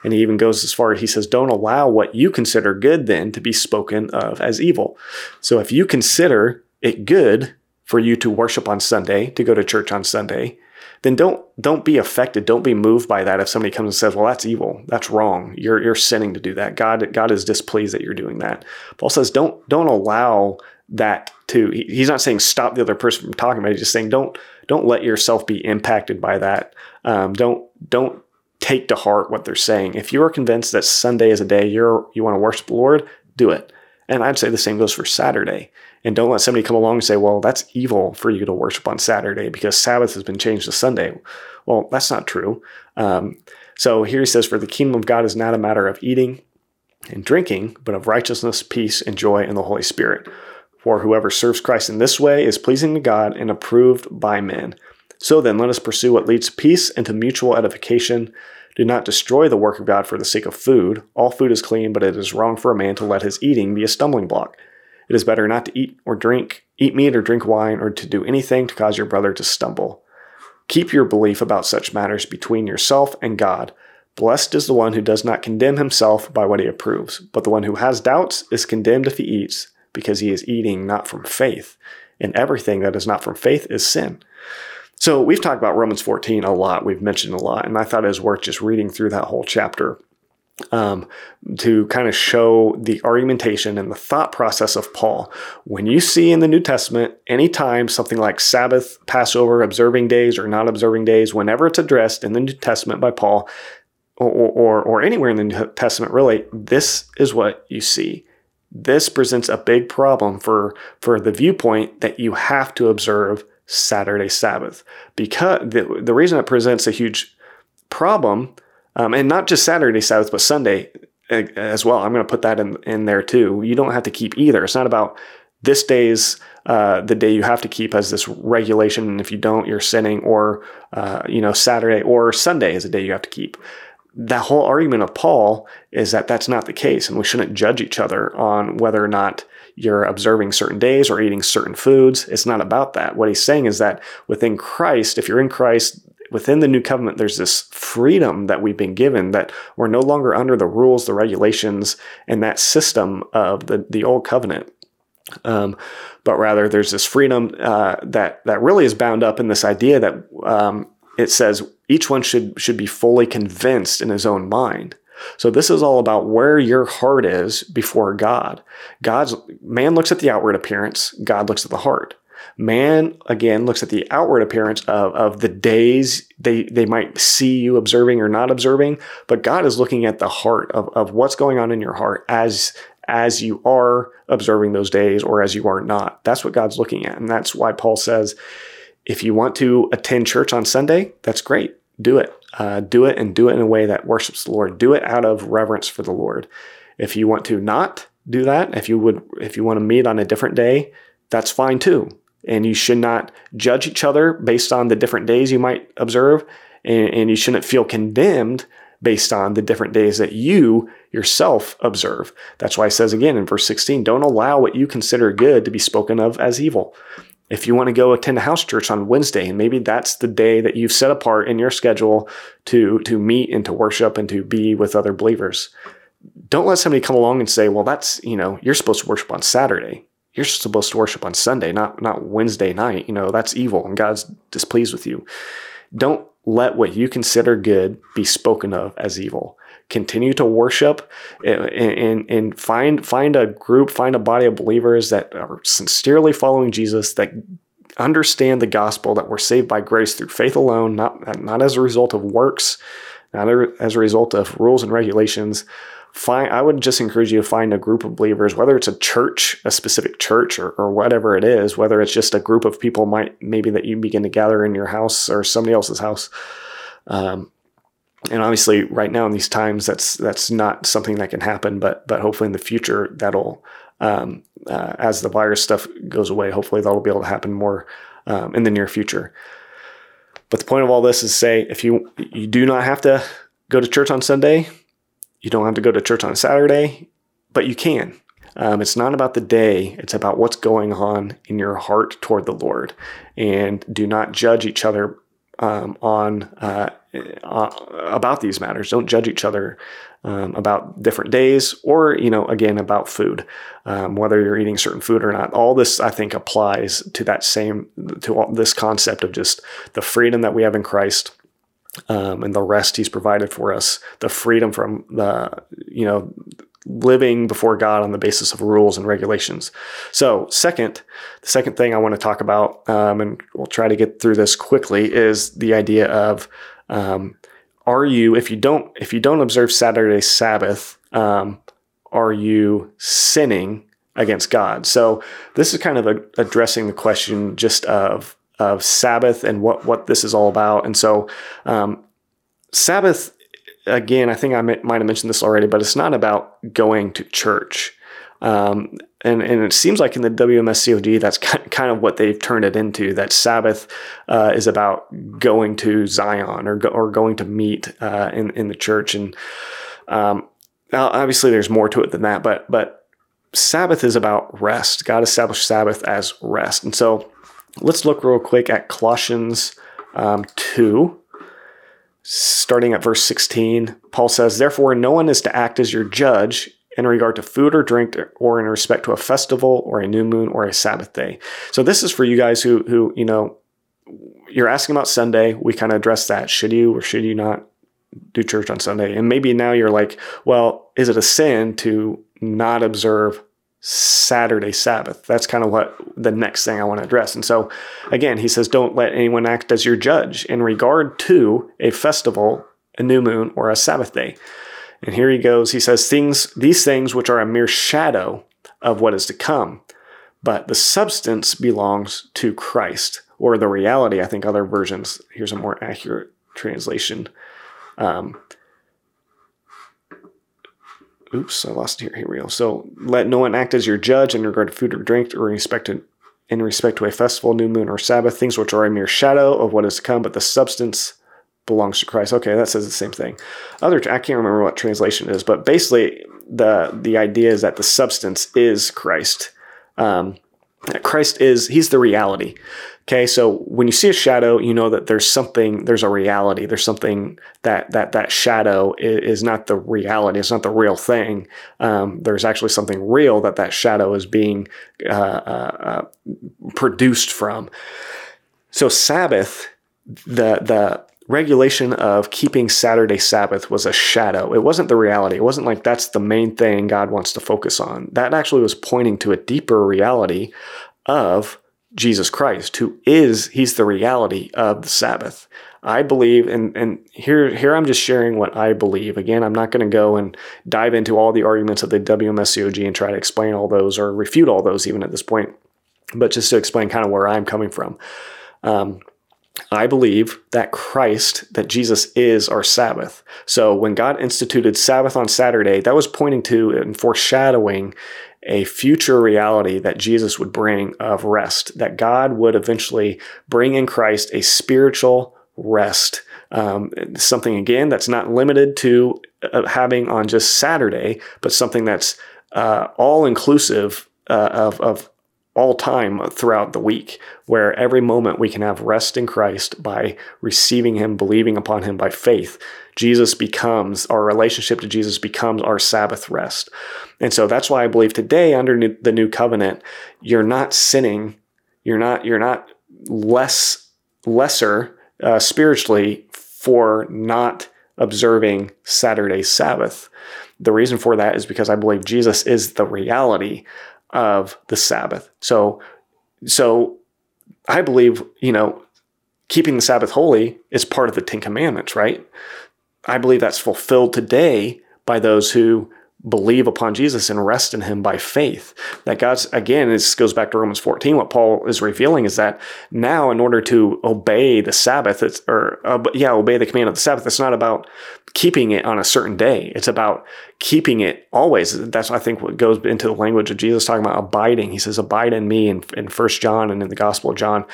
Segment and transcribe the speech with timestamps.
[0.04, 3.06] And he even goes as far as he says, don't allow what you consider good
[3.06, 4.96] then to be spoken of as evil.
[5.40, 9.64] So if you consider it good for you to worship on Sunday, to go to
[9.64, 10.58] church on Sunday,
[11.02, 12.44] then don't don't be affected.
[12.44, 14.82] Don't be moved by that if somebody comes and says, "Well, that's evil.
[14.86, 15.54] That's wrong.
[15.56, 16.74] You're you're sinning to do that.
[16.74, 18.64] God God is displeased that you're doing that."
[18.96, 23.34] Paul says, "Don't don't allow that to." He's not saying stop the other person from
[23.34, 23.68] talking about.
[23.68, 23.74] It.
[23.74, 24.36] He's just saying don't
[24.66, 26.74] don't let yourself be impacted by that.
[27.04, 28.22] Um, don't don't
[28.66, 29.94] take to heart what they're saying.
[29.94, 32.74] If you are convinced that Sunday is a day you're you want to worship the
[32.74, 33.72] Lord, do it.
[34.08, 35.70] And I'd say the same goes for Saturday.
[36.02, 38.88] And don't let somebody come along and say, well, that's evil for you to worship
[38.88, 41.16] on Saturday because Sabbath has been changed to Sunday.
[41.64, 42.60] Well, that's not true.
[42.96, 43.36] Um,
[43.76, 46.42] so here he says, For the kingdom of God is not a matter of eating
[47.10, 50.28] and drinking, but of righteousness, peace, and joy in the Holy Spirit.
[50.80, 54.74] For whoever serves Christ in this way is pleasing to God and approved by men.
[55.18, 58.32] So then, let us pursue what leads to peace and to mutual edification.
[58.76, 61.02] Do not destroy the work of God for the sake of food.
[61.14, 63.74] All food is clean, but it is wrong for a man to let his eating
[63.74, 64.56] be a stumbling block.
[65.08, 68.06] It is better not to eat or drink, eat meat or drink wine, or to
[68.06, 70.02] do anything to cause your brother to stumble.
[70.68, 73.72] Keep your belief about such matters between yourself and God.
[74.14, 77.50] Blessed is the one who does not condemn himself by what he approves, but the
[77.50, 81.24] one who has doubts is condemned if he eats, because he is eating not from
[81.24, 81.76] faith.
[82.20, 84.22] And everything that is not from faith is sin.
[84.96, 86.84] So we've talked about Romans 14 a lot.
[86.84, 89.44] We've mentioned a lot, and I thought it was worth just reading through that whole
[89.44, 90.00] chapter
[90.72, 91.06] um,
[91.58, 95.30] to kind of show the argumentation and the thought process of Paul.
[95.64, 100.48] When you see in the New Testament, anytime something like Sabbath, Passover, observing days, or
[100.48, 103.48] not observing days, whenever it's addressed in the New Testament by Paul,
[104.16, 108.24] or, or, or anywhere in the New Testament, really, this is what you see.
[108.72, 114.28] This presents a big problem for, for the viewpoint that you have to observe Saturday
[114.28, 114.84] Sabbath.
[115.14, 117.36] Because the, the reason it presents a huge
[117.90, 118.54] problem
[118.96, 120.90] um, and not just Saturday Sabbath, but Sunday
[121.30, 121.98] as well.
[121.98, 123.62] I'm going to put that in in there too.
[123.62, 124.64] You don't have to keep either.
[124.64, 125.18] It's not about
[125.62, 129.38] this day's uh, the day you have to keep as this regulation, and if you
[129.38, 130.20] don't, you're sinning.
[130.20, 133.56] Or uh, you know, Saturday or Sunday is a day you have to keep.
[134.14, 137.82] That whole argument of Paul is that that's not the case, and we shouldn't judge
[137.82, 139.44] each other on whether or not
[139.76, 142.26] you're observing certain days or eating certain foods.
[142.28, 143.14] It's not about that.
[143.14, 146.00] What he's saying is that within Christ, if you're in Christ,
[146.30, 150.34] within the new covenant, there's this freedom that we've been given that we're no longer
[150.34, 151.96] under the rules, the regulations,
[152.26, 154.72] and that system of the, the old covenant.
[155.44, 155.76] Um,
[156.24, 159.98] but rather, there's this freedom uh, that that really is bound up in this idea
[160.00, 164.94] that um, it says each one should should be fully convinced in his own mind.
[165.36, 168.62] So this is all about where your heart is before God.
[169.02, 172.14] God's man looks at the outward appearance, God looks at the heart.
[172.58, 177.58] Man, again, looks at the outward appearance of, of the days they, they might see
[177.58, 181.34] you observing or not observing, but God is looking at the heart of, of what's
[181.34, 182.74] going on in your heart as,
[183.08, 186.22] as you are observing those days or as you are not.
[186.24, 187.18] That's what God's looking at.
[187.18, 188.34] And that's why Paul says,
[189.04, 191.76] if you want to attend church on Sunday, that's great.
[192.00, 192.32] Do it.
[192.58, 194.78] Uh, do it and do it in a way that worships the Lord.
[194.78, 196.48] Do it out of reverence for the Lord.
[196.98, 200.06] If you want to not do that, if you would, if you want to meet
[200.06, 200.92] on a different day,
[201.28, 202.08] that's fine too
[202.46, 206.44] and you should not judge each other based on the different days you might observe,
[206.84, 208.66] and, and you shouldn't feel condemned
[209.02, 212.32] based on the different days that you yourself observe.
[212.58, 215.70] That's why it says again in verse 16, don't allow what you consider good to
[215.70, 216.94] be spoken of as evil.
[217.48, 220.26] If you want to go attend a house church on Wednesday, and maybe that's the
[220.26, 222.28] day that you've set apart in your schedule
[222.66, 225.70] to, to meet and to worship and to be with other believers,
[226.48, 229.32] don't let somebody come along and say, well, that's, you know, you're supposed to worship
[229.32, 233.08] on Saturday you're supposed to worship on Sunday, not not Wednesday night.
[233.08, 235.24] You know, that's evil and God's displeased with you.
[235.94, 239.58] Don't let what you consider good be spoken of as evil.
[239.88, 241.10] Continue to worship
[241.44, 246.32] and, and, and find find a group, find a body of believers that are sincerely
[246.32, 247.32] following Jesus, that
[247.98, 251.80] understand the gospel, that we're saved by grace through faith alone, not, not as a
[251.80, 252.78] result of works,
[253.32, 253.48] not
[253.80, 255.64] as a result of rules and regulations,
[256.16, 258.98] find i would just encourage you to find a group of believers whether it's a
[259.00, 262.80] church a specific church or, or whatever it is whether it's just a group of
[262.80, 266.30] people might maybe that you begin to gather in your house or somebody else's house
[267.08, 267.52] um,
[268.30, 272.06] and obviously right now in these times that's that's not something that can happen but
[272.06, 273.64] but hopefully in the future that'll
[274.00, 277.86] um, uh, as the virus stuff goes away hopefully that'll be able to happen more
[278.26, 279.32] um, in the near future
[280.50, 283.22] but the point of all this is say if you you do not have to
[283.68, 284.68] go to church on sunday
[285.46, 287.08] you don't have to go to church on Saturday,
[287.52, 288.18] but you can.
[288.56, 292.46] Um, it's not about the day, it's about what's going on in your heart toward
[292.46, 292.94] the Lord.
[293.36, 295.18] And do not judge each other
[295.60, 296.90] um, on uh,
[297.42, 297.70] uh,
[298.06, 298.90] about these matters.
[298.90, 299.78] Don't judge each other
[300.24, 303.46] um, about different days or, you know, again, about food,
[303.84, 305.52] um, whether you're eating certain food or not.
[305.52, 307.88] All this, I think, applies to that same,
[308.22, 309.60] to all, this concept of just
[309.92, 311.30] the freedom that we have in Christ
[312.08, 316.34] um, and the rest He's provided for us, the freedom from the, you know,
[316.86, 319.72] living before God on the basis of rules and regulations.
[320.12, 321.02] So, second,
[321.42, 324.36] the second thing I want to talk about, um, and we'll try to get through
[324.36, 326.48] this quickly, is the idea of
[326.88, 327.36] um,
[327.86, 331.60] are you if you don't if you don't observe Saturday Sabbath, um,
[332.12, 333.84] are you sinning
[334.16, 334.86] against God?
[334.86, 335.22] So
[335.54, 340.06] this is kind of a, addressing the question just of of Sabbath and what what
[340.06, 340.84] this is all about.
[340.84, 341.28] And so
[341.64, 342.04] um,
[342.72, 343.32] Sabbath
[343.86, 347.24] again, I think I might have mentioned this already, but it's not about going to
[347.24, 347.92] church.
[348.42, 352.64] Um, and, and it seems like in the WMSCOG, that's kind of what they've turned
[352.64, 353.12] it into.
[353.12, 353.88] That Sabbath
[354.28, 355.08] uh, is about
[355.40, 359.16] going to Zion or go, or going to meet uh, in in the church.
[359.16, 359.34] And
[360.06, 360.48] um,
[360.92, 362.44] obviously, there's more to it than that.
[362.44, 363.08] But but
[363.52, 365.04] Sabbath is about rest.
[365.04, 366.84] God established Sabbath as rest.
[366.84, 367.32] And so,
[367.80, 369.74] let's look real quick at Colossians
[370.14, 371.18] um, two.
[372.28, 376.75] Starting at verse 16, Paul says, Therefore, no one is to act as your judge
[376.96, 380.24] in regard to food or drink or in respect to a festival or a new
[380.24, 381.38] moon or a Sabbath day.
[381.72, 383.58] So this is for you guys who who, you know,
[384.48, 385.54] you're asking about Sunday.
[385.54, 386.50] We kind of address that.
[386.50, 387.66] Should you or should you not
[388.32, 389.14] do church on Sunday?
[389.14, 393.42] And maybe now you're like, well, is it a sin to not observe
[393.80, 395.26] Saturday Sabbath?
[395.26, 397.34] That's kind of what the next thing I want to address.
[397.34, 397.70] And so
[398.10, 402.64] again, he says, don't let anyone act as your judge in regard to a festival,
[402.96, 404.36] a new moon, or a Sabbath day.
[405.02, 405.72] And here he goes.
[405.72, 408.44] He says, Things, these things which are a mere shadow
[408.82, 409.80] of what is to come,
[410.42, 414.20] but the substance belongs to Christ, or the reality.
[414.20, 417.28] I think other versions, here's a more accurate translation.
[417.98, 418.38] Um,
[421.34, 422.16] oops, I lost it here.
[422.16, 422.48] Here we go.
[422.48, 425.40] So let no one act as your judge in regard to food or drink, or
[425.40, 426.02] respect to
[426.48, 429.54] in respect to a festival, new moon, or Sabbath, things which are a mere shadow
[429.54, 431.14] of what is to come, but the substance
[431.66, 432.32] belongs to Christ.
[432.32, 433.36] Okay, that says the same thing.
[433.82, 437.76] Other I can't remember what translation it is, but basically the the idea is that
[437.76, 439.52] the substance is Christ.
[439.98, 440.36] Um,
[441.02, 442.54] Christ is he's the reality.
[443.08, 446.66] Okay, so when you see a shadow, you know that there's something, there's a reality,
[446.66, 450.96] there's something that that that shadow is, is not the reality, it's not the real
[450.96, 451.46] thing.
[451.78, 454.66] Um, there's actually something real that that shadow is being
[455.08, 456.02] uh, uh, uh,
[456.74, 457.70] produced from.
[458.72, 459.68] So Sabbath,
[460.26, 464.54] the the regulation of keeping Saturday Sabbath was a shadow.
[464.54, 465.36] It wasn't the reality.
[465.36, 468.08] It wasn't like that's the main thing God wants to focus on.
[468.12, 470.52] That actually was pointing to a deeper reality
[471.06, 471.60] of
[471.94, 475.48] Jesus Christ, who is, he's the reality of the Sabbath.
[475.82, 479.16] I believe, and, and here, here I'm just sharing what I believe.
[479.16, 480.36] Again, I'm not going to go and
[480.68, 484.12] dive into all the arguments of the WMSCOG and try to explain all those or
[484.12, 485.50] refute all those even at this point,
[486.14, 487.98] but just to explain kind of where I'm coming from.
[488.64, 489.00] Um,
[489.70, 493.22] I believe that Christ, that Jesus is our Sabbath.
[493.46, 497.94] So when God instituted Sabbath on Saturday, that was pointing to and foreshadowing
[498.44, 503.86] a future reality that Jesus would bring of rest, that God would eventually bring in
[503.86, 506.22] Christ a spiritual rest.
[506.52, 509.20] Um, something again that's not limited to
[509.52, 512.16] uh, having on just Saturday, but something that's
[512.52, 515.10] uh, all inclusive uh, of, of
[515.56, 520.16] all time throughout the week, where every moment we can have rest in Christ by
[520.42, 522.58] receiving Him, believing upon Him by faith.
[522.94, 526.68] Jesus becomes, our relationship to Jesus becomes our Sabbath rest.
[527.20, 529.82] And so that's why I believe today, under the new covenant,
[530.20, 531.36] you're not sinning,
[531.84, 532.68] you're not, you're not
[533.08, 533.88] less,
[534.26, 540.10] lesser uh, spiritually for not observing Saturday Sabbath.
[540.60, 543.64] The reason for that is because I believe Jesus is the reality
[544.10, 545.30] of the Sabbath.
[545.40, 545.80] So,
[546.44, 546.98] so
[547.68, 548.82] I believe, you know,
[549.48, 552.26] keeping the Sabbath holy is part of the Ten Commandments, right?
[553.06, 555.90] I believe that's fulfilled today by those who
[556.28, 558.74] believe upon Jesus and rest in him by faith.
[559.04, 561.16] That God's, again, this goes back to Romans 14.
[561.16, 562.60] What Paul is revealing is that
[562.90, 566.94] now, in order to obey the Sabbath, it's, or, uh, yeah, obey the command of
[566.94, 567.88] the Sabbath, it's not about
[568.34, 569.72] keeping it on a certain day.
[569.74, 570.26] It's about
[570.58, 571.88] keeping it always.
[571.90, 574.72] That's, I think, what goes into the language of Jesus talking about abiding.
[574.72, 577.66] He says, abide in me in, in 1 John and in the Gospel of John.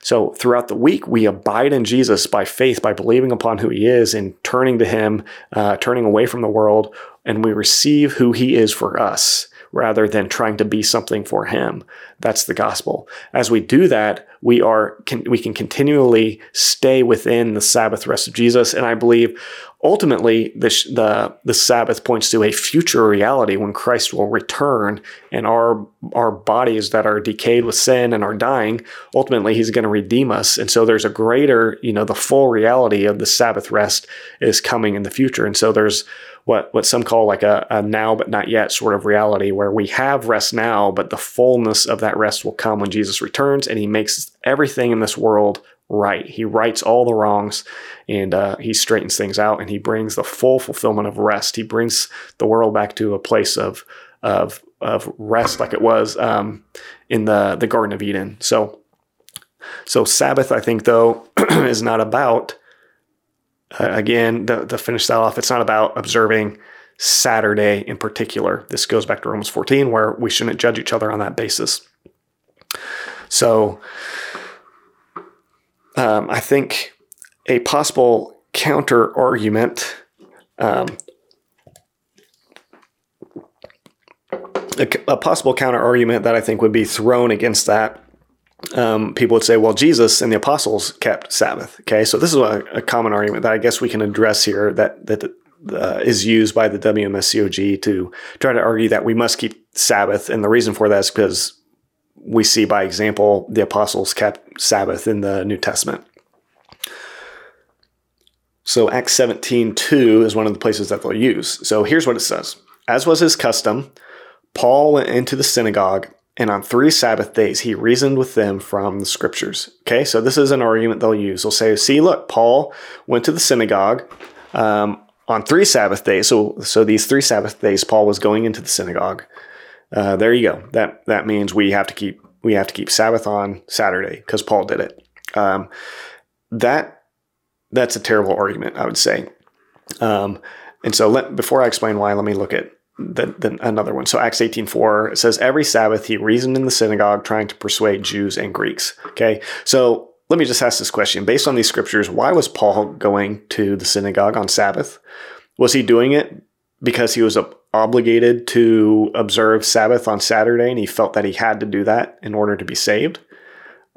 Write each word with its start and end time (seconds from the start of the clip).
So 0.00 0.30
throughout 0.34 0.68
the 0.68 0.76
week, 0.76 1.08
we 1.08 1.24
abide 1.24 1.72
in 1.72 1.84
Jesus 1.84 2.28
by 2.28 2.44
faith, 2.44 2.80
by 2.80 2.92
believing 2.92 3.32
upon 3.32 3.58
who 3.58 3.70
he 3.70 3.86
is 3.86 4.14
and 4.14 4.40
turning 4.44 4.78
to 4.78 4.84
him, 4.84 5.24
uh, 5.52 5.78
turning 5.78 6.04
away 6.04 6.26
from 6.26 6.42
the 6.42 6.48
world, 6.48 6.94
and 7.26 7.44
we 7.44 7.52
receive 7.52 8.14
who 8.14 8.32
he 8.32 8.54
is 8.54 8.72
for 8.72 8.98
us 8.98 9.48
rather 9.72 10.08
than 10.08 10.28
trying 10.28 10.56
to 10.56 10.64
be 10.64 10.82
something 10.82 11.22
for 11.22 11.44
him. 11.44 11.84
That's 12.18 12.44
the 12.44 12.54
gospel. 12.54 13.06
As 13.34 13.50
we 13.50 13.60
do 13.60 13.88
that, 13.88 14.26
we 14.40 14.62
are 14.62 14.96
can, 15.04 15.24
we 15.28 15.38
can 15.38 15.52
continually 15.52 16.40
stay 16.52 17.02
within 17.02 17.52
the 17.52 17.60
Sabbath 17.60 18.06
rest 18.06 18.26
of 18.26 18.32
Jesus, 18.32 18.72
and 18.72 18.86
I 18.86 18.94
believe 18.94 19.38
ultimately 19.84 20.52
the, 20.56 20.68
the 20.94 21.36
the 21.44 21.52
Sabbath 21.52 22.04
points 22.04 22.30
to 22.30 22.42
a 22.42 22.52
future 22.52 23.06
reality 23.06 23.56
when 23.56 23.74
Christ 23.74 24.14
will 24.14 24.28
return, 24.28 25.02
and 25.30 25.46
our 25.46 25.86
our 26.14 26.30
bodies 26.30 26.90
that 26.90 27.06
are 27.06 27.20
decayed 27.20 27.64
with 27.64 27.74
sin 27.74 28.12
and 28.14 28.24
are 28.24 28.34
dying, 28.34 28.80
ultimately 29.14 29.54
He's 29.54 29.70
going 29.70 29.82
to 29.82 29.88
redeem 29.88 30.30
us, 30.30 30.56
and 30.56 30.70
so 30.70 30.86
there's 30.86 31.04
a 31.04 31.10
greater, 31.10 31.78
you 31.82 31.92
know, 31.92 32.04
the 32.04 32.14
full 32.14 32.48
reality 32.48 33.04
of 33.04 33.18
the 33.18 33.26
Sabbath 33.26 33.70
rest 33.70 34.06
is 34.40 34.60
coming 34.60 34.94
in 34.94 35.02
the 35.02 35.10
future, 35.10 35.44
and 35.44 35.56
so 35.56 35.72
there's 35.72 36.04
what 36.46 36.72
what 36.72 36.86
some 36.86 37.02
call 37.02 37.26
like 37.26 37.42
a, 37.42 37.66
a 37.70 37.82
now 37.82 38.14
but 38.14 38.30
not 38.30 38.48
yet 38.48 38.70
sort 38.70 38.94
of 38.94 39.04
reality 39.04 39.50
where 39.50 39.70
we 39.70 39.88
have 39.88 40.28
rest 40.28 40.54
now, 40.54 40.92
but 40.92 41.10
the 41.10 41.16
fullness 41.16 41.86
of 41.86 41.98
that 42.00 42.16
rest 42.16 42.44
will 42.44 42.52
come 42.52 42.78
when 42.78 42.90
Jesus 42.90 43.20
returns 43.20 43.66
and 43.66 43.80
he 43.80 43.86
makes 43.86 44.30
everything 44.44 44.92
in 44.92 45.00
this 45.00 45.18
world 45.18 45.60
right. 45.88 46.24
He 46.24 46.44
rights 46.44 46.84
all 46.84 47.04
the 47.04 47.14
wrongs 47.14 47.64
and 48.08 48.32
uh, 48.32 48.56
he 48.58 48.72
straightens 48.72 49.16
things 49.16 49.40
out 49.40 49.60
and 49.60 49.68
he 49.68 49.78
brings 49.78 50.14
the 50.14 50.22
full 50.22 50.60
fulfillment 50.60 51.08
of 51.08 51.18
rest. 51.18 51.56
He 51.56 51.64
brings 51.64 52.08
the 52.38 52.46
world 52.46 52.72
back 52.72 52.94
to 52.96 53.14
a 53.14 53.18
place 53.18 53.56
of 53.56 53.84
of 54.22 54.62
of 54.80 55.12
rest 55.18 55.58
like 55.58 55.72
it 55.72 55.82
was 55.82 56.16
um, 56.16 56.64
in 57.08 57.24
the 57.24 57.56
the 57.56 57.66
Garden 57.66 57.92
of 57.92 58.02
Eden. 58.02 58.36
So 58.38 58.78
so 59.84 60.04
Sabbath, 60.04 60.52
I 60.52 60.60
think 60.60 60.84
though, 60.84 61.28
is 61.50 61.82
not 61.82 62.00
about 62.00 62.56
uh, 63.72 63.88
again 63.90 64.46
to, 64.46 64.66
to 64.66 64.78
finish 64.78 65.06
that 65.06 65.18
off. 65.18 65.38
It's 65.38 65.50
not 65.50 65.60
about 65.60 65.96
observing 65.98 66.58
Saturday 66.98 67.84
in 67.86 67.96
particular. 67.96 68.66
This 68.70 68.86
goes 68.86 69.06
back 69.06 69.22
to 69.22 69.28
Romans 69.28 69.48
14, 69.48 69.90
where 69.90 70.12
we 70.12 70.30
shouldn't 70.30 70.58
judge 70.58 70.78
each 70.78 70.92
other 70.92 71.10
on 71.12 71.18
that 71.18 71.36
basis. 71.36 71.86
So 73.28 73.80
um, 75.96 76.30
I 76.30 76.40
think 76.40 76.92
a 77.48 77.58
possible 77.60 78.36
counter 78.52 79.16
argument. 79.16 79.96
Um, 80.58 80.96
a, 84.78 84.88
a, 85.08 85.16
possible 85.16 85.54
counter 85.54 85.78
argument 85.78 86.24
that 86.24 86.34
I 86.34 86.40
think 86.40 86.62
would 86.62 86.72
be 86.72 86.84
thrown 86.84 87.30
against 87.30 87.66
that. 87.66 88.02
Um, 88.74 89.14
people 89.14 89.34
would 89.34 89.44
say, 89.44 89.56
well, 89.56 89.74
Jesus 89.74 90.22
and 90.22 90.32
the 90.32 90.36
apostles 90.36 90.92
kept 90.92 91.32
Sabbath. 91.32 91.78
Okay, 91.80 92.04
so 92.04 92.18
this 92.18 92.32
is 92.32 92.36
a, 92.36 92.62
a 92.72 92.82
common 92.82 93.12
argument 93.12 93.42
that 93.42 93.52
I 93.52 93.58
guess 93.58 93.80
we 93.80 93.88
can 93.88 94.00
address 94.00 94.44
here 94.44 94.72
that 94.72 95.06
that 95.06 95.24
uh, 95.70 96.00
is 96.04 96.24
used 96.24 96.54
by 96.54 96.68
the 96.68 96.78
WMSCOG 96.78 97.82
to 97.82 98.12
try 98.38 98.52
to 98.52 98.60
argue 98.60 98.88
that 98.88 99.04
we 99.04 99.14
must 99.14 99.38
keep 99.38 99.66
Sabbath, 99.76 100.30
and 100.30 100.42
the 100.42 100.48
reason 100.48 100.74
for 100.74 100.88
that 100.88 101.00
is 101.00 101.10
because 101.10 101.60
we 102.14 102.42
see 102.42 102.64
by 102.64 102.82
example 102.82 103.46
the 103.50 103.62
apostles 103.62 104.14
kept 104.14 104.60
Sabbath 104.60 105.06
in 105.06 105.20
the 105.20 105.44
New 105.44 105.58
Testament. 105.58 106.04
So 108.64 108.90
Acts 108.90 109.12
17 109.12 109.74
2 109.74 110.22
is 110.22 110.34
one 110.34 110.46
of 110.46 110.52
the 110.52 110.58
places 110.58 110.88
that 110.88 111.02
they'll 111.02 111.14
use. 111.14 111.66
So 111.66 111.84
here's 111.84 112.06
what 112.06 112.16
it 112.16 112.20
says 112.20 112.56
As 112.88 113.06
was 113.06 113.20
his 113.20 113.36
custom, 113.36 113.92
Paul 114.54 114.94
went 114.94 115.08
into 115.08 115.36
the 115.36 115.44
synagogue, 115.44 116.08
and 116.36 116.50
on 116.50 116.62
three 116.62 116.90
Sabbath 116.90 117.34
days 117.34 117.60
he 117.60 117.74
reasoned 117.74 118.18
with 118.18 118.34
them 118.34 118.60
from 118.60 119.00
the 119.00 119.06
scriptures. 119.06 119.70
Okay, 119.82 120.04
so 120.04 120.20
this 120.20 120.36
is 120.36 120.50
an 120.50 120.62
argument 120.62 121.00
they'll 121.00 121.14
use. 121.14 121.42
They'll 121.42 121.50
say, 121.50 121.76
See, 121.76 122.00
look, 122.00 122.28
Paul 122.28 122.74
went 123.06 123.24
to 123.24 123.32
the 123.32 123.40
synagogue. 123.40 124.02
Um, 124.52 125.02
on 125.28 125.42
three 125.42 125.64
Sabbath 125.64 126.04
days, 126.04 126.28
so 126.28 126.56
so 126.60 126.84
these 126.84 127.06
three 127.06 127.20
Sabbath 127.20 127.60
days, 127.60 127.84
Paul 127.84 128.06
was 128.06 128.18
going 128.18 128.44
into 128.44 128.60
the 128.60 128.68
synagogue. 128.68 129.24
Uh, 129.94 130.16
there 130.16 130.32
you 130.32 130.48
go. 130.48 130.68
That 130.72 131.04
that 131.06 131.26
means 131.26 131.52
we 131.52 131.72
have 131.72 131.86
to 131.88 131.94
keep 131.94 132.20
we 132.42 132.54
have 132.54 132.68
to 132.68 132.74
keep 132.74 132.90
Sabbath 132.90 133.26
on 133.26 133.62
Saturday 133.68 134.16
because 134.16 134.42
Paul 134.42 134.64
did 134.64 134.80
it. 134.80 135.08
Um, 135.34 135.68
that 136.50 137.02
that's 137.72 137.96
a 137.96 138.00
terrible 138.00 138.34
argument, 138.34 138.76
I 138.76 138.86
would 138.86 138.96
say. 138.96 139.28
Um, 140.00 140.40
and 140.84 140.94
so 140.94 141.08
let, 141.08 141.34
before 141.34 141.62
I 141.62 141.66
explain 141.66 141.98
why, 141.98 142.12
let 142.12 142.24
me 142.24 142.34
look 142.34 142.52
at 142.52 142.70
the, 142.98 143.58
another 143.60 143.94
one. 143.94 144.06
So 144.06 144.18
Acts 144.18 144.38
18.4, 144.38 145.12
it 145.12 145.18
says, 145.18 145.38
every 145.38 145.64
Sabbath 145.64 146.06
he 146.06 146.16
reasoned 146.16 146.56
in 146.56 146.64
the 146.64 146.70
synagogue 146.70 147.24
trying 147.24 147.48
to 147.48 147.54
persuade 147.54 148.02
Jews 148.02 148.38
and 148.38 148.54
Greeks. 148.54 148.98
Okay. 149.08 149.42
So 149.64 150.10
let 150.28 150.38
me 150.38 150.44
just 150.44 150.62
ask 150.62 150.78
this 150.78 150.90
question. 150.90 151.24
Based 151.24 151.46
on 151.46 151.54
these 151.54 151.68
scriptures, 151.68 152.10
why 152.10 152.32
was 152.32 152.48
Paul 152.48 152.92
going 152.94 153.46
to 153.50 153.76
the 153.76 153.84
synagogue 153.84 154.36
on 154.36 154.48
Sabbath? 154.48 154.98
Was 155.58 155.72
he 155.72 155.82
doing 155.82 156.12
it 156.12 156.42
because 156.82 157.14
he 157.14 157.22
was 157.22 157.38
obligated 157.72 158.46
to 158.48 159.10
observe 159.14 159.64
Sabbath 159.64 160.08
on 160.08 160.20
Saturday 160.20 160.70
and 160.70 160.78
he 160.78 160.86
felt 160.86 161.12
that 161.12 161.24
he 161.24 161.32
had 161.32 161.60
to 161.60 161.66
do 161.66 161.84
that 161.84 162.18
in 162.22 162.34
order 162.34 162.56
to 162.56 162.64
be 162.64 162.74
saved? 162.74 163.20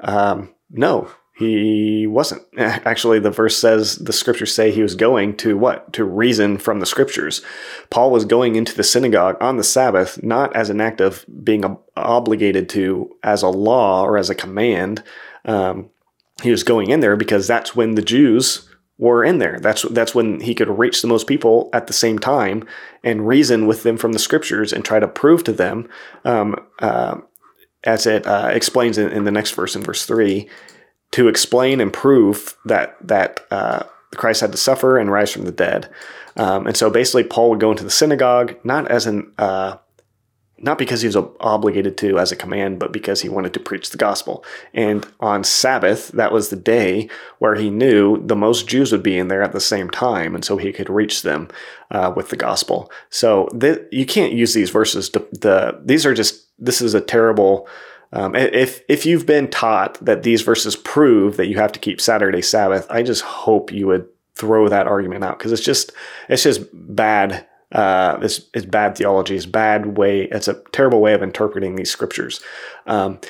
Um, 0.00 0.54
no, 0.70 1.10
he 1.40 2.06
wasn't. 2.06 2.42
Actually, 2.58 3.18
the 3.18 3.30
verse 3.30 3.56
says 3.56 3.96
the 3.96 4.12
scriptures 4.12 4.54
say 4.54 4.70
he 4.70 4.82
was 4.82 4.94
going 4.94 5.38
to 5.38 5.56
what? 5.56 5.90
To 5.94 6.04
reason 6.04 6.58
from 6.58 6.80
the 6.80 6.86
scriptures. 6.86 7.40
Paul 7.88 8.10
was 8.10 8.26
going 8.26 8.56
into 8.56 8.76
the 8.76 8.84
synagogue 8.84 9.38
on 9.40 9.56
the 9.56 9.64
Sabbath, 9.64 10.22
not 10.22 10.54
as 10.54 10.68
an 10.68 10.82
act 10.82 11.00
of 11.00 11.24
being 11.42 11.64
obligated 11.96 12.68
to 12.70 13.10
as 13.22 13.42
a 13.42 13.48
law 13.48 14.02
or 14.04 14.18
as 14.18 14.28
a 14.28 14.34
command. 14.34 15.02
Um, 15.46 15.88
he 16.42 16.50
was 16.50 16.62
going 16.62 16.90
in 16.90 17.00
there 17.00 17.16
because 17.16 17.46
that's 17.46 17.74
when 17.74 17.94
the 17.94 18.02
Jews 18.02 18.68
were 18.98 19.24
in 19.24 19.38
there. 19.38 19.58
That's 19.60 19.80
that's 19.82 20.14
when 20.14 20.40
he 20.40 20.54
could 20.54 20.68
reach 20.68 21.00
the 21.00 21.08
most 21.08 21.26
people 21.26 21.70
at 21.72 21.86
the 21.86 21.94
same 21.94 22.18
time 22.18 22.68
and 23.02 23.26
reason 23.26 23.66
with 23.66 23.82
them 23.82 23.96
from 23.96 24.12
the 24.12 24.18
scriptures 24.18 24.74
and 24.74 24.84
try 24.84 25.00
to 25.00 25.08
prove 25.08 25.42
to 25.44 25.52
them, 25.52 25.88
um, 26.26 26.54
uh, 26.80 27.16
as 27.84 28.06
it 28.06 28.26
uh, 28.26 28.50
explains 28.52 28.98
in, 28.98 29.08
in, 29.08 29.24
the 29.24 29.30
next 29.30 29.52
verse 29.52 29.74
in 29.74 29.82
verse 29.82 30.04
three, 30.04 30.50
to 31.12 31.28
explain 31.28 31.80
and 31.80 31.92
prove 31.92 32.56
that 32.64 32.96
that 33.06 33.46
uh, 33.50 33.82
Christ 34.14 34.40
had 34.40 34.52
to 34.52 34.58
suffer 34.58 34.98
and 34.98 35.10
rise 35.10 35.32
from 35.32 35.44
the 35.44 35.52
dead. 35.52 35.88
Um, 36.36 36.66
and 36.66 36.76
so 36.76 36.90
basically, 36.90 37.24
Paul 37.24 37.50
would 37.50 37.60
go 37.60 37.70
into 37.70 37.84
the 37.84 37.90
synagogue 37.90 38.56
not 38.64 38.90
as 38.90 39.06
an 39.06 39.32
uh, 39.38 39.76
not 40.62 40.78
because 40.78 41.00
he 41.00 41.06
was 41.06 41.16
obligated 41.16 41.96
to 41.98 42.18
as 42.18 42.30
a 42.30 42.36
command, 42.36 42.78
but 42.78 42.92
because 42.92 43.22
he 43.22 43.28
wanted 43.28 43.54
to 43.54 43.60
preach 43.60 43.90
the 43.90 43.96
gospel. 43.96 44.44
And 44.74 45.06
on 45.18 45.42
Sabbath, 45.42 46.08
that 46.08 46.32
was 46.32 46.50
the 46.50 46.56
day 46.56 47.08
where 47.38 47.54
he 47.54 47.70
knew 47.70 48.22
the 48.26 48.36
most 48.36 48.68
Jews 48.68 48.92
would 48.92 49.02
be 49.02 49.18
in 49.18 49.28
there 49.28 49.42
at 49.42 49.52
the 49.52 49.60
same 49.60 49.88
time, 49.88 50.34
and 50.34 50.44
so 50.44 50.58
he 50.58 50.72
could 50.72 50.90
reach 50.90 51.22
them 51.22 51.48
uh, 51.90 52.12
with 52.14 52.28
the 52.28 52.36
gospel. 52.36 52.90
So 53.08 53.48
th- 53.58 53.80
you 53.90 54.04
can't 54.04 54.34
use 54.34 54.52
these 54.52 54.70
verses. 54.70 55.08
To, 55.10 55.26
the 55.32 55.80
these 55.82 56.04
are 56.04 56.14
just 56.14 56.46
this 56.58 56.80
is 56.80 56.94
a 56.94 57.00
terrible. 57.00 57.68
Um, 58.12 58.34
if 58.34 58.82
if 58.88 59.06
you've 59.06 59.26
been 59.26 59.48
taught 59.48 60.04
that 60.04 60.24
these 60.24 60.42
verses 60.42 60.74
prove 60.74 61.36
that 61.36 61.46
you 61.46 61.56
have 61.56 61.72
to 61.72 61.78
keep 61.78 62.00
Saturday 62.00 62.42
Sabbath, 62.42 62.86
I 62.90 63.02
just 63.02 63.22
hope 63.22 63.72
you 63.72 63.86
would 63.86 64.08
throw 64.34 64.68
that 64.68 64.86
argument 64.86 65.22
out 65.22 65.38
because 65.38 65.52
it's 65.52 65.62
just 65.62 65.92
it's 66.28 66.42
just 66.42 66.62
bad 66.72 67.46
uh, 67.72 68.18
it's, 68.20 68.40
it's 68.52 68.66
bad 68.66 68.96
theology. 68.96 69.36
It's 69.36 69.46
bad 69.46 69.96
way. 69.96 70.22
It's 70.22 70.48
a 70.48 70.60
terrible 70.72 71.00
way 71.00 71.14
of 71.14 71.22
interpreting 71.22 71.76
these 71.76 71.90
scriptures. 71.90 72.40
Um, 72.86 73.20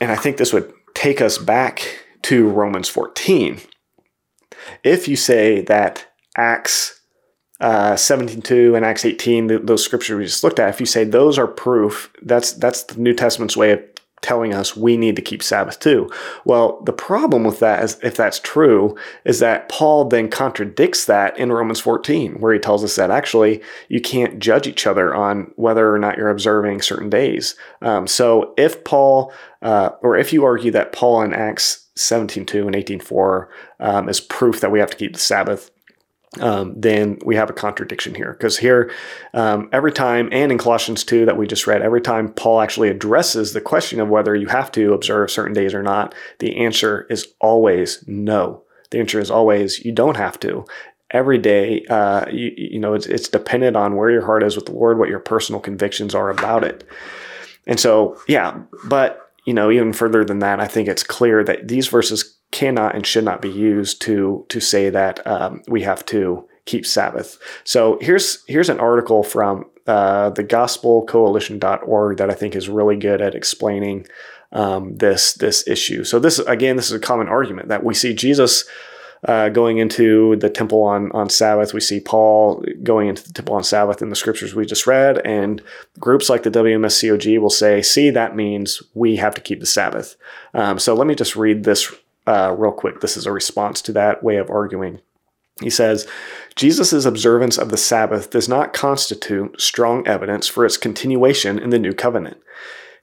and 0.00 0.10
I 0.10 0.16
think 0.16 0.36
this 0.36 0.52
would 0.52 0.72
take 0.94 1.20
us 1.20 1.36
back 1.36 2.04
to 2.22 2.48
Romans 2.48 2.88
14. 2.88 3.60
If 4.84 5.08
you 5.08 5.16
say 5.16 5.62
that 5.62 6.06
Acts 6.36 6.99
uh, 7.60 7.92
17.2 7.92 8.76
and 8.76 8.84
Acts 8.84 9.04
18, 9.04 9.66
those 9.66 9.84
scriptures 9.84 10.16
we 10.16 10.24
just 10.24 10.44
looked 10.44 10.58
at, 10.58 10.70
if 10.70 10.80
you 10.80 10.86
say 10.86 11.04
those 11.04 11.38
are 11.38 11.46
proof, 11.46 12.12
that's 12.22 12.52
that's 12.52 12.84
the 12.84 13.00
New 13.00 13.14
Testament's 13.14 13.56
way 13.56 13.72
of 13.72 13.82
telling 14.22 14.52
us 14.52 14.76
we 14.76 14.96
need 14.96 15.16
to 15.16 15.22
keep 15.22 15.42
Sabbath 15.42 15.80
too. 15.80 16.10
Well, 16.44 16.80
the 16.82 16.92
problem 16.92 17.44
with 17.44 17.58
that 17.60 17.82
is 17.82 17.98
if 18.02 18.16
that's 18.16 18.38
true, 18.38 18.96
is 19.24 19.38
that 19.40 19.68
Paul 19.68 20.06
then 20.06 20.28
contradicts 20.28 21.06
that 21.06 21.38
in 21.38 21.52
Romans 21.52 21.80
14, 21.80 22.34
where 22.40 22.52
he 22.52 22.58
tells 22.58 22.84
us 22.84 22.96
that 22.96 23.10
actually 23.10 23.62
you 23.88 24.00
can't 24.00 24.38
judge 24.38 24.66
each 24.66 24.86
other 24.86 25.14
on 25.14 25.52
whether 25.56 25.94
or 25.94 25.98
not 25.98 26.16
you're 26.16 26.28
observing 26.28 26.82
certain 26.82 27.08
days. 27.08 27.54
Um, 27.80 28.06
so 28.06 28.54
if 28.56 28.84
Paul, 28.84 29.32
uh, 29.62 29.90
or 30.02 30.16
if 30.16 30.32
you 30.32 30.44
argue 30.44 30.70
that 30.72 30.92
Paul 30.92 31.22
in 31.22 31.32
Acts 31.32 31.86
17.2 31.96 32.66
and 32.66 32.74
18.4 32.74 33.48
um, 33.80 34.08
is 34.08 34.20
proof 34.20 34.60
that 34.60 34.70
we 34.70 34.80
have 34.80 34.90
to 34.90 34.96
keep 34.96 35.14
the 35.14 35.18
Sabbath, 35.18 35.70
um, 36.38 36.74
then 36.76 37.18
we 37.24 37.34
have 37.34 37.50
a 37.50 37.54
contradiction 37.54 38.14
here. 38.14 38.32
Because 38.32 38.58
here, 38.58 38.92
um, 39.34 39.68
every 39.72 39.92
time, 39.92 40.28
and 40.30 40.52
in 40.52 40.58
Colossians 40.58 41.02
2 41.02 41.26
that 41.26 41.36
we 41.36 41.46
just 41.46 41.66
read, 41.66 41.82
every 41.82 42.00
time 42.00 42.32
Paul 42.32 42.60
actually 42.60 42.88
addresses 42.88 43.52
the 43.52 43.60
question 43.60 44.00
of 44.00 44.08
whether 44.08 44.36
you 44.36 44.46
have 44.46 44.70
to 44.72 44.92
observe 44.92 45.30
certain 45.30 45.54
days 45.54 45.74
or 45.74 45.82
not, 45.82 46.14
the 46.38 46.56
answer 46.56 47.06
is 47.10 47.34
always 47.40 48.04
no. 48.06 48.62
The 48.90 49.00
answer 49.00 49.18
is 49.18 49.30
always 49.30 49.84
you 49.84 49.92
don't 49.92 50.16
have 50.16 50.38
to. 50.40 50.64
Every 51.10 51.38
day, 51.38 51.84
uh, 51.90 52.26
you, 52.30 52.52
you 52.56 52.78
know, 52.78 52.94
it's, 52.94 53.06
it's 53.06 53.28
dependent 53.28 53.76
on 53.76 53.96
where 53.96 54.10
your 54.10 54.24
heart 54.24 54.44
is 54.44 54.54
with 54.54 54.66
the 54.66 54.72
Lord, 54.72 54.98
what 54.98 55.08
your 55.08 55.18
personal 55.18 55.60
convictions 55.60 56.14
are 56.14 56.30
about 56.30 56.62
it. 56.62 56.88
And 57.66 57.80
so, 57.80 58.20
yeah, 58.28 58.60
but, 58.84 59.32
you 59.44 59.52
know, 59.52 59.72
even 59.72 59.92
further 59.92 60.24
than 60.24 60.38
that, 60.38 60.60
I 60.60 60.68
think 60.68 60.86
it's 60.88 61.02
clear 61.02 61.42
that 61.42 61.66
these 61.66 61.88
verses 61.88 62.36
cannot 62.50 62.94
and 62.94 63.06
should 63.06 63.24
not 63.24 63.42
be 63.42 63.50
used 63.50 64.00
to 64.02 64.44
to 64.48 64.60
say 64.60 64.90
that 64.90 65.26
um, 65.26 65.62
we 65.68 65.82
have 65.82 66.04
to 66.06 66.46
keep 66.66 66.86
Sabbath. 66.86 67.38
So 67.64 67.98
here's 68.00 68.44
here's 68.46 68.68
an 68.68 68.80
article 68.80 69.22
from 69.22 69.66
uh, 69.86 70.30
the 70.30 70.44
gospelcoalition.org 70.44 72.16
that 72.18 72.30
I 72.30 72.34
think 72.34 72.54
is 72.54 72.68
really 72.68 72.96
good 72.96 73.20
at 73.20 73.34
explaining 73.34 74.06
um, 74.52 74.96
this 74.96 75.34
this 75.34 75.66
issue. 75.66 76.04
So 76.04 76.18
this 76.18 76.38
again, 76.40 76.76
this 76.76 76.86
is 76.86 76.92
a 76.92 77.00
common 77.00 77.28
argument 77.28 77.68
that 77.68 77.84
we 77.84 77.94
see 77.94 78.14
Jesus 78.14 78.64
uh, 79.26 79.48
going 79.50 79.78
into 79.78 80.36
the 80.36 80.50
temple 80.50 80.82
on 80.82 81.12
on 81.12 81.28
Sabbath. 81.28 81.74
We 81.74 81.80
see 81.80 82.00
Paul 82.00 82.64
going 82.82 83.08
into 83.08 83.22
the 83.22 83.32
temple 83.32 83.54
on 83.54 83.64
Sabbath 83.64 84.02
in 84.02 84.08
the 84.08 84.16
scriptures 84.16 84.54
we 84.54 84.66
just 84.66 84.86
read, 84.86 85.18
and 85.26 85.62
groups 85.98 86.28
like 86.28 86.42
the 86.42 86.50
WMSCOG 86.50 87.40
will 87.40 87.50
say, 87.50 87.82
"See, 87.82 88.10
that 88.10 88.36
means 88.36 88.82
we 88.94 89.16
have 89.16 89.34
to 89.34 89.40
keep 89.40 89.60
the 89.60 89.66
Sabbath." 89.66 90.16
Um, 90.54 90.78
so 90.78 90.94
let 90.94 91.06
me 91.06 91.14
just 91.14 91.36
read 91.36 91.64
this 91.64 91.92
uh, 92.30 92.54
real 92.56 92.72
quick. 92.72 93.00
This 93.00 93.16
is 93.16 93.26
a 93.26 93.32
response 93.32 93.82
to 93.82 93.92
that 93.92 94.22
way 94.22 94.36
of 94.36 94.50
arguing. 94.50 95.00
He 95.60 95.70
says, 95.70 96.06
Jesus' 96.54 97.04
observance 97.04 97.58
of 97.58 97.70
the 97.70 97.76
Sabbath 97.76 98.30
does 98.30 98.48
not 98.48 98.72
constitute 98.72 99.60
strong 99.60 100.06
evidence 100.06 100.46
for 100.46 100.64
its 100.64 100.76
continuation 100.76 101.58
in 101.58 101.70
the 101.70 101.78
new 101.78 101.92
covenant. 101.92 102.38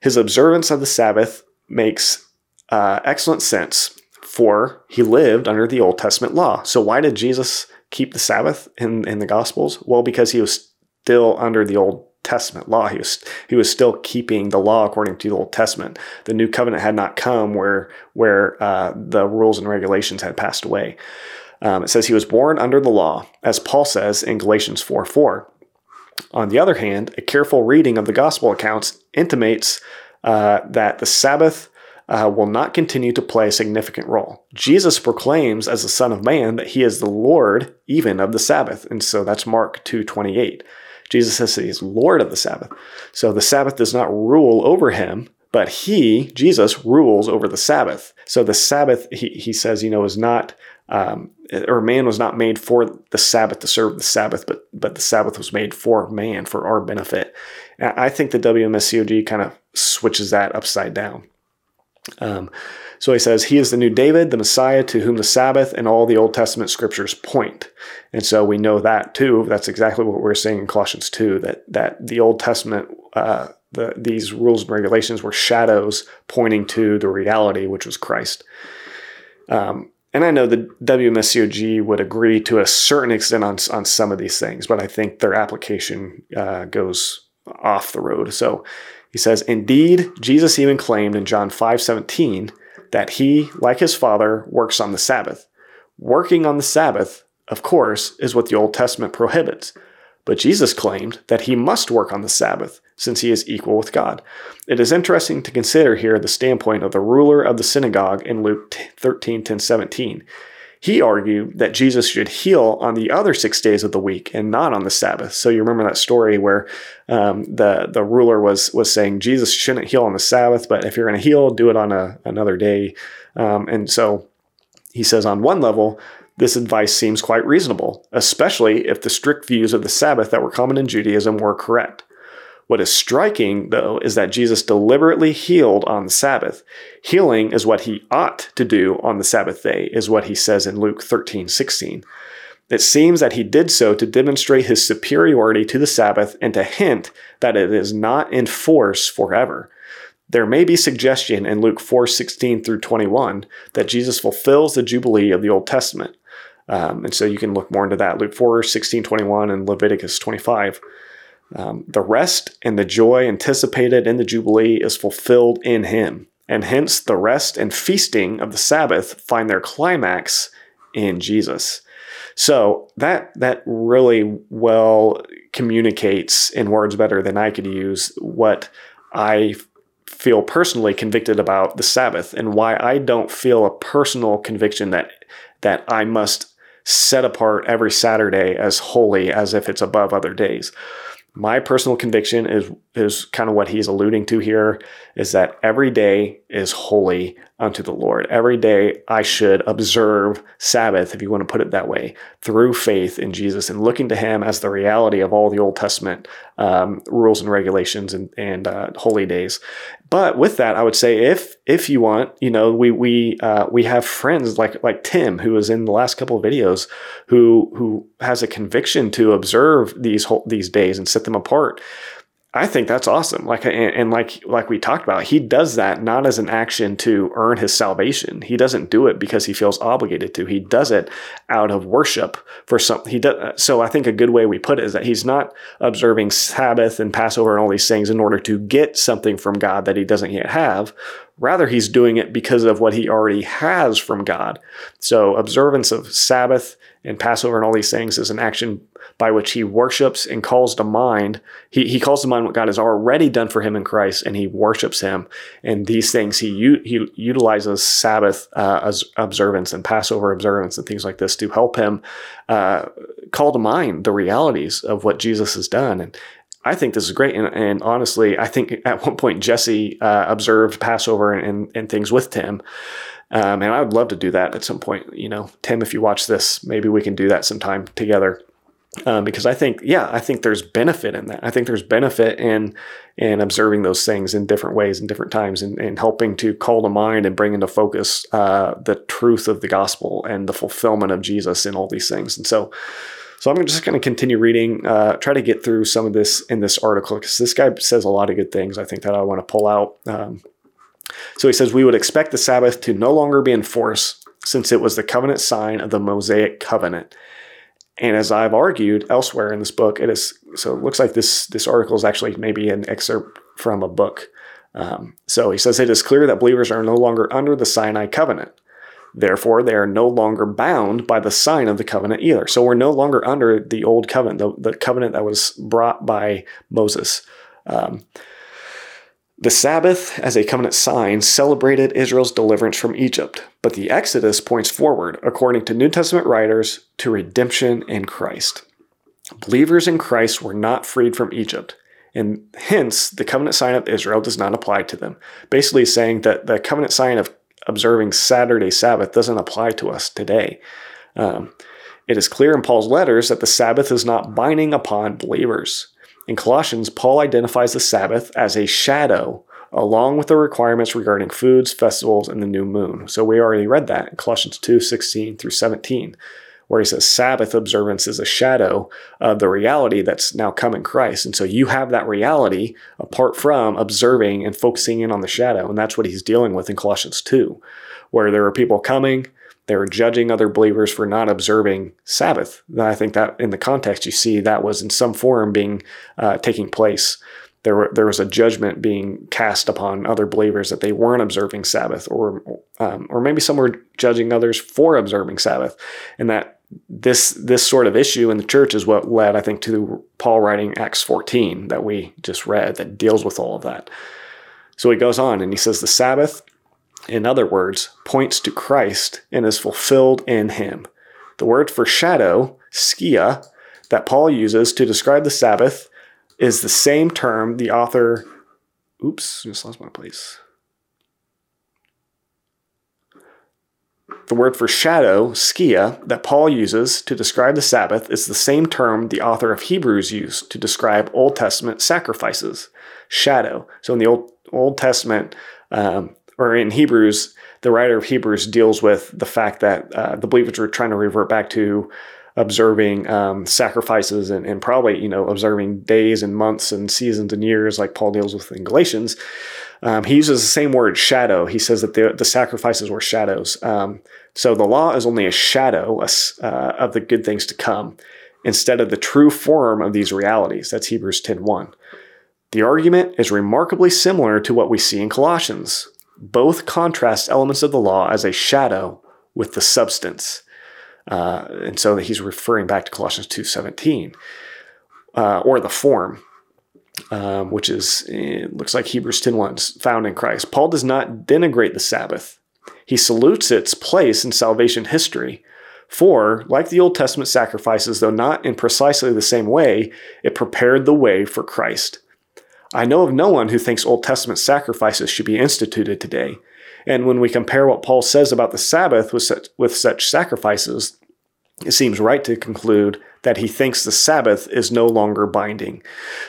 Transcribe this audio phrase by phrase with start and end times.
[0.02, 2.26] His observance of the Sabbath makes
[2.70, 6.64] uh, excellent sense, for he lived under the Old Testament law.
[6.64, 9.84] So why did Jesus keep the Sabbath in, in the Gospels?
[9.86, 10.72] Well, because he was
[11.04, 12.90] still under the Old Testament law.
[12.90, 15.98] He was he was still keeping the law according to the Old Testament.
[16.26, 20.66] The New Covenant had not come where where uh, the rules and regulations had passed
[20.66, 20.98] away.
[21.62, 25.06] Um, it says he was born under the law, as Paul says in Galatians 4
[25.06, 25.52] 4.
[26.34, 29.80] On the other hand, a careful reading of the gospel accounts intimates
[30.24, 31.70] uh, that the Sabbath
[32.10, 34.46] uh, will not continue to play a significant role.
[34.54, 38.40] Jesus proclaims as the Son of Man that he is the Lord even of the
[38.40, 38.86] Sabbath.
[38.90, 40.62] And so that's Mark 2.28.
[41.10, 42.72] Jesus says that he's Lord of the Sabbath.
[43.12, 48.14] So the Sabbath does not rule over him, but he, Jesus, rules over the Sabbath.
[48.26, 50.54] So the Sabbath, he, he says, you know, is not
[50.90, 51.32] um,
[51.68, 55.02] or man was not made for the Sabbath to serve the Sabbath, but but the
[55.02, 57.36] Sabbath was made for man for our benefit.
[57.78, 61.24] And I think the WMSCOG kind of switches that upside down.
[62.20, 62.50] Um,
[63.00, 65.88] so he says, He is the new David, the Messiah, to whom the Sabbath and
[65.88, 67.70] all the Old Testament scriptures point.
[68.14, 69.46] And so we know that too.
[69.48, 73.94] That's exactly what we're saying in Colossians 2 that, that the Old Testament, uh, the,
[73.98, 78.44] these rules and regulations were shadows pointing to the reality, which was Christ.
[79.50, 84.12] Um, and I know the WMSCOG would agree to a certain extent on, on some
[84.12, 87.28] of these things, but I think their application uh, goes
[87.62, 88.34] off the road.
[88.34, 88.64] So
[89.18, 92.52] he says, Indeed, Jesus even claimed in John 5 17
[92.92, 95.48] that he, like his Father, works on the Sabbath.
[95.98, 99.74] Working on the Sabbath, of course, is what the Old Testament prohibits.
[100.24, 103.92] But Jesus claimed that he must work on the Sabbath, since he is equal with
[103.92, 104.22] God.
[104.68, 108.44] It is interesting to consider here the standpoint of the ruler of the synagogue in
[108.44, 110.24] Luke 13 10 17.
[110.80, 114.52] He argued that Jesus should heal on the other six days of the week and
[114.52, 115.34] not on the Sabbath.
[115.34, 116.68] So you remember that story where
[117.10, 120.96] um, the the ruler was was saying Jesus shouldn't heal on the Sabbath, but if
[120.96, 122.94] you're going to heal, do it on a, another day.
[123.36, 124.28] Um, and so
[124.94, 126.00] he says, on one level,
[126.38, 130.52] this advice seems quite reasonable, especially if the strict views of the Sabbath that were
[130.52, 132.04] common in Judaism were correct.
[132.68, 136.64] What is striking, though, is that Jesus deliberately healed on the Sabbath.
[137.02, 140.68] Healing is what he ought to do on the Sabbath day, is what he says
[140.68, 142.04] in Luke 13 16.
[142.70, 146.64] It seems that he did so to demonstrate his superiority to the Sabbath and to
[146.64, 149.70] hint that it is not in force forever.
[150.30, 155.32] There may be suggestion in Luke 4 16 through 21 that Jesus fulfills the Jubilee
[155.32, 156.18] of the Old Testament.
[156.68, 158.18] Um, and so you can look more into that.
[158.18, 160.82] Luke 4 16 21 and Leviticus 25.
[161.56, 166.64] Um, the rest and the joy anticipated in the Jubilee is fulfilled in Him, and
[166.64, 170.50] hence the rest and feasting of the Sabbath find their climax
[170.94, 171.82] in Jesus.
[172.36, 175.22] So that that really well
[175.54, 178.70] communicates in words better than I could use what
[179.14, 179.56] I
[180.06, 185.12] feel personally convicted about the Sabbath and why I don't feel a personal conviction that
[185.62, 190.72] that I must set apart every Saturday as holy as if it's above other days
[191.38, 194.82] my personal conviction is is kind of what he's alluding to here
[195.16, 198.28] is that every day is holy unto the Lord.
[198.30, 202.74] Every day I should observe Sabbath, if you want to put it that way, through
[202.74, 206.28] faith in Jesus and looking to Him as the reality of all the Old Testament
[206.60, 209.60] um, rules and regulations and, and uh, holy days.
[210.10, 213.66] But with that, I would say if if you want, you know, we we uh,
[213.72, 216.88] we have friends like like Tim, who was in the last couple of videos,
[217.28, 221.82] who who has a conviction to observe these whole, these days and set them apart.
[222.54, 223.46] I think that's awesome.
[223.46, 226.96] Like and, and, like like we talked about, he does that not as an action
[226.98, 228.42] to earn his salvation.
[228.42, 230.46] He doesn't do it because he feels obligated to.
[230.46, 231.10] He does it
[231.50, 233.04] out of worship for some.
[233.06, 233.62] He does.
[233.62, 237.02] So I think a good way we put it is that he's not observing Sabbath
[237.02, 240.06] and Passover and all these things in order to get something from God that he
[240.06, 240.94] doesn't yet have.
[241.40, 244.60] Rather, he's doing it because of what he already has from God.
[245.00, 248.82] So observance of Sabbath and Passover and all these things is an action
[249.18, 251.40] by which he worships and calls to mind.
[251.70, 254.36] He, he calls to mind what God has already done for him in Christ, and
[254.36, 255.28] he worships him.
[255.64, 261.06] And these things he u- he utilizes Sabbath uh, observance and Passover observance and things
[261.06, 262.02] like this to help him
[262.50, 262.86] uh,
[263.32, 266.02] call to mind the realities of what Jesus has done.
[266.02, 266.18] And
[266.68, 267.36] I think this is great.
[267.36, 272.12] And, and honestly, I think at one point Jesse uh, observed Passover and, and things
[272.12, 272.62] with Tim.
[273.32, 275.14] Um, and I would love to do that at some point.
[275.14, 278.42] You know, Tim, if you watch this, maybe we can do that sometime together.
[279.06, 281.42] Um, because I think, yeah, I think there's benefit in that.
[281.44, 282.74] I think there's benefit in
[283.18, 286.82] in observing those things in different ways and different times, and, and helping to call
[286.82, 291.12] to mind and bring into focus uh, the truth of the gospel and the fulfillment
[291.12, 292.38] of Jesus in all these things.
[292.38, 292.72] And so,
[293.40, 296.42] so I'm just going to continue reading, uh, try to get through some of this
[296.50, 298.78] in this article because this guy says a lot of good things.
[298.78, 299.98] I think that I want to pull out.
[300.08, 300.42] Um,
[301.38, 304.72] So he says, We would expect the Sabbath to no longer be in force since
[304.72, 307.16] it was the covenant sign of the Mosaic covenant.
[308.00, 311.48] And as I've argued elsewhere in this book, it is so it looks like this
[311.48, 314.28] this article is actually maybe an excerpt from a book.
[314.76, 318.06] Um, so he says it is clear that believers are no longer under the Sinai
[318.08, 318.52] covenant.
[319.14, 322.48] Therefore, they are no longer bound by the sign of the covenant either.
[322.48, 326.46] So we're no longer under the old covenant, the, the covenant that was brought by
[326.70, 327.26] Moses.
[327.66, 328.06] Um,
[329.40, 334.72] the Sabbath, as a covenant sign, celebrated Israel's deliverance from Egypt, but the Exodus points
[334.72, 338.64] forward, according to New Testament writers, to redemption in Christ.
[339.42, 341.76] Believers in Christ were not freed from Egypt,
[342.16, 345.18] and hence the covenant sign of Israel does not apply to them.
[345.52, 347.32] Basically, saying that the covenant sign of
[347.68, 350.60] observing Saturday Sabbath doesn't apply to us today.
[351.16, 351.54] Um,
[352.08, 355.88] it is clear in Paul's letters that the Sabbath is not binding upon believers.
[356.28, 361.74] In Colossians, Paul identifies the Sabbath as a shadow along with the requirements regarding foods,
[361.74, 363.08] festivals, and the new moon.
[363.08, 366.16] So we already read that in Colossians 2 16 through 17,
[366.68, 368.90] where he says Sabbath observance is a shadow
[369.20, 371.26] of the reality that's now come in Christ.
[371.26, 375.70] And so you have that reality apart from observing and focusing in on the shadow.
[375.70, 377.62] And that's what he's dealing with in Colossians 2,
[378.12, 379.28] where there are people coming
[379.68, 382.64] they were judging other believers for not observing Sabbath.
[382.80, 385.84] I think that in the context you see that was in some form being
[386.18, 387.22] uh, taking place.
[387.64, 391.66] There, were, there was a judgment being cast upon other believers that they weren't observing
[391.66, 392.42] Sabbath, or
[392.80, 395.76] um, or maybe some were judging others for observing Sabbath,
[396.18, 396.57] and that
[396.90, 400.42] this this sort of issue in the church is what led, I think, to Paul
[400.42, 403.90] writing Acts 14 that we just read that deals with all of that.
[404.76, 406.42] So he goes on and he says the Sabbath
[407.08, 410.86] in other words, points to Christ and is fulfilled in him.
[411.38, 413.46] The word for shadow, skia,
[413.90, 415.90] that Paul uses to describe the Sabbath
[416.38, 418.26] is the same term the author.
[419.04, 420.40] Oops, just lost my place.
[424.28, 428.66] The word for shadow, skia, that Paul uses to describe the Sabbath is the same
[428.66, 432.70] term the author of Hebrews used to describe Old Testament sacrifices.
[433.08, 433.66] Shadow.
[433.82, 435.34] So in the Old, Old Testament,
[435.72, 440.28] um, or in Hebrews, the writer of Hebrews deals with the fact that uh, the
[440.28, 441.90] believers were trying to revert back to
[442.36, 447.44] observing um, sacrifices and, and, probably you know observing days and months and seasons and
[447.44, 449.18] years like Paul deals with in Galatians.
[449.84, 451.46] Um, he uses the same word shadow.
[451.46, 453.62] He says that the, the sacrifices were shadows.
[453.62, 454.02] Um,
[454.34, 457.98] so the law is only a shadow uh, of the good things to come
[458.44, 460.70] instead of the true form of these realities.
[460.70, 461.74] That's Hebrews 10.1.
[462.52, 465.88] The argument is remarkably similar to what we see in Colossians
[466.20, 469.02] both contrast elements of the law as a shadow
[469.36, 470.44] with the substance.
[471.10, 474.16] Uh, and so he's referring back to Colossians 2.17,
[475.16, 476.22] uh, or the form,
[477.12, 478.06] um, which is,
[478.52, 480.52] looks like Hebrews ten 10.1, found in Christ.
[480.52, 482.40] Paul does not denigrate the Sabbath.
[482.86, 485.44] He salutes its place in salvation history.
[485.88, 489.92] For, like the Old Testament sacrifices, though not in precisely the same way,
[490.22, 492.00] it prepared the way for Christ.
[492.74, 496.36] I know of no one who thinks Old Testament sacrifices should be instituted today.
[496.86, 500.98] And when we compare what Paul says about the Sabbath with such, with such sacrifices,
[501.66, 505.82] it seems right to conclude that he thinks the Sabbath is no longer binding.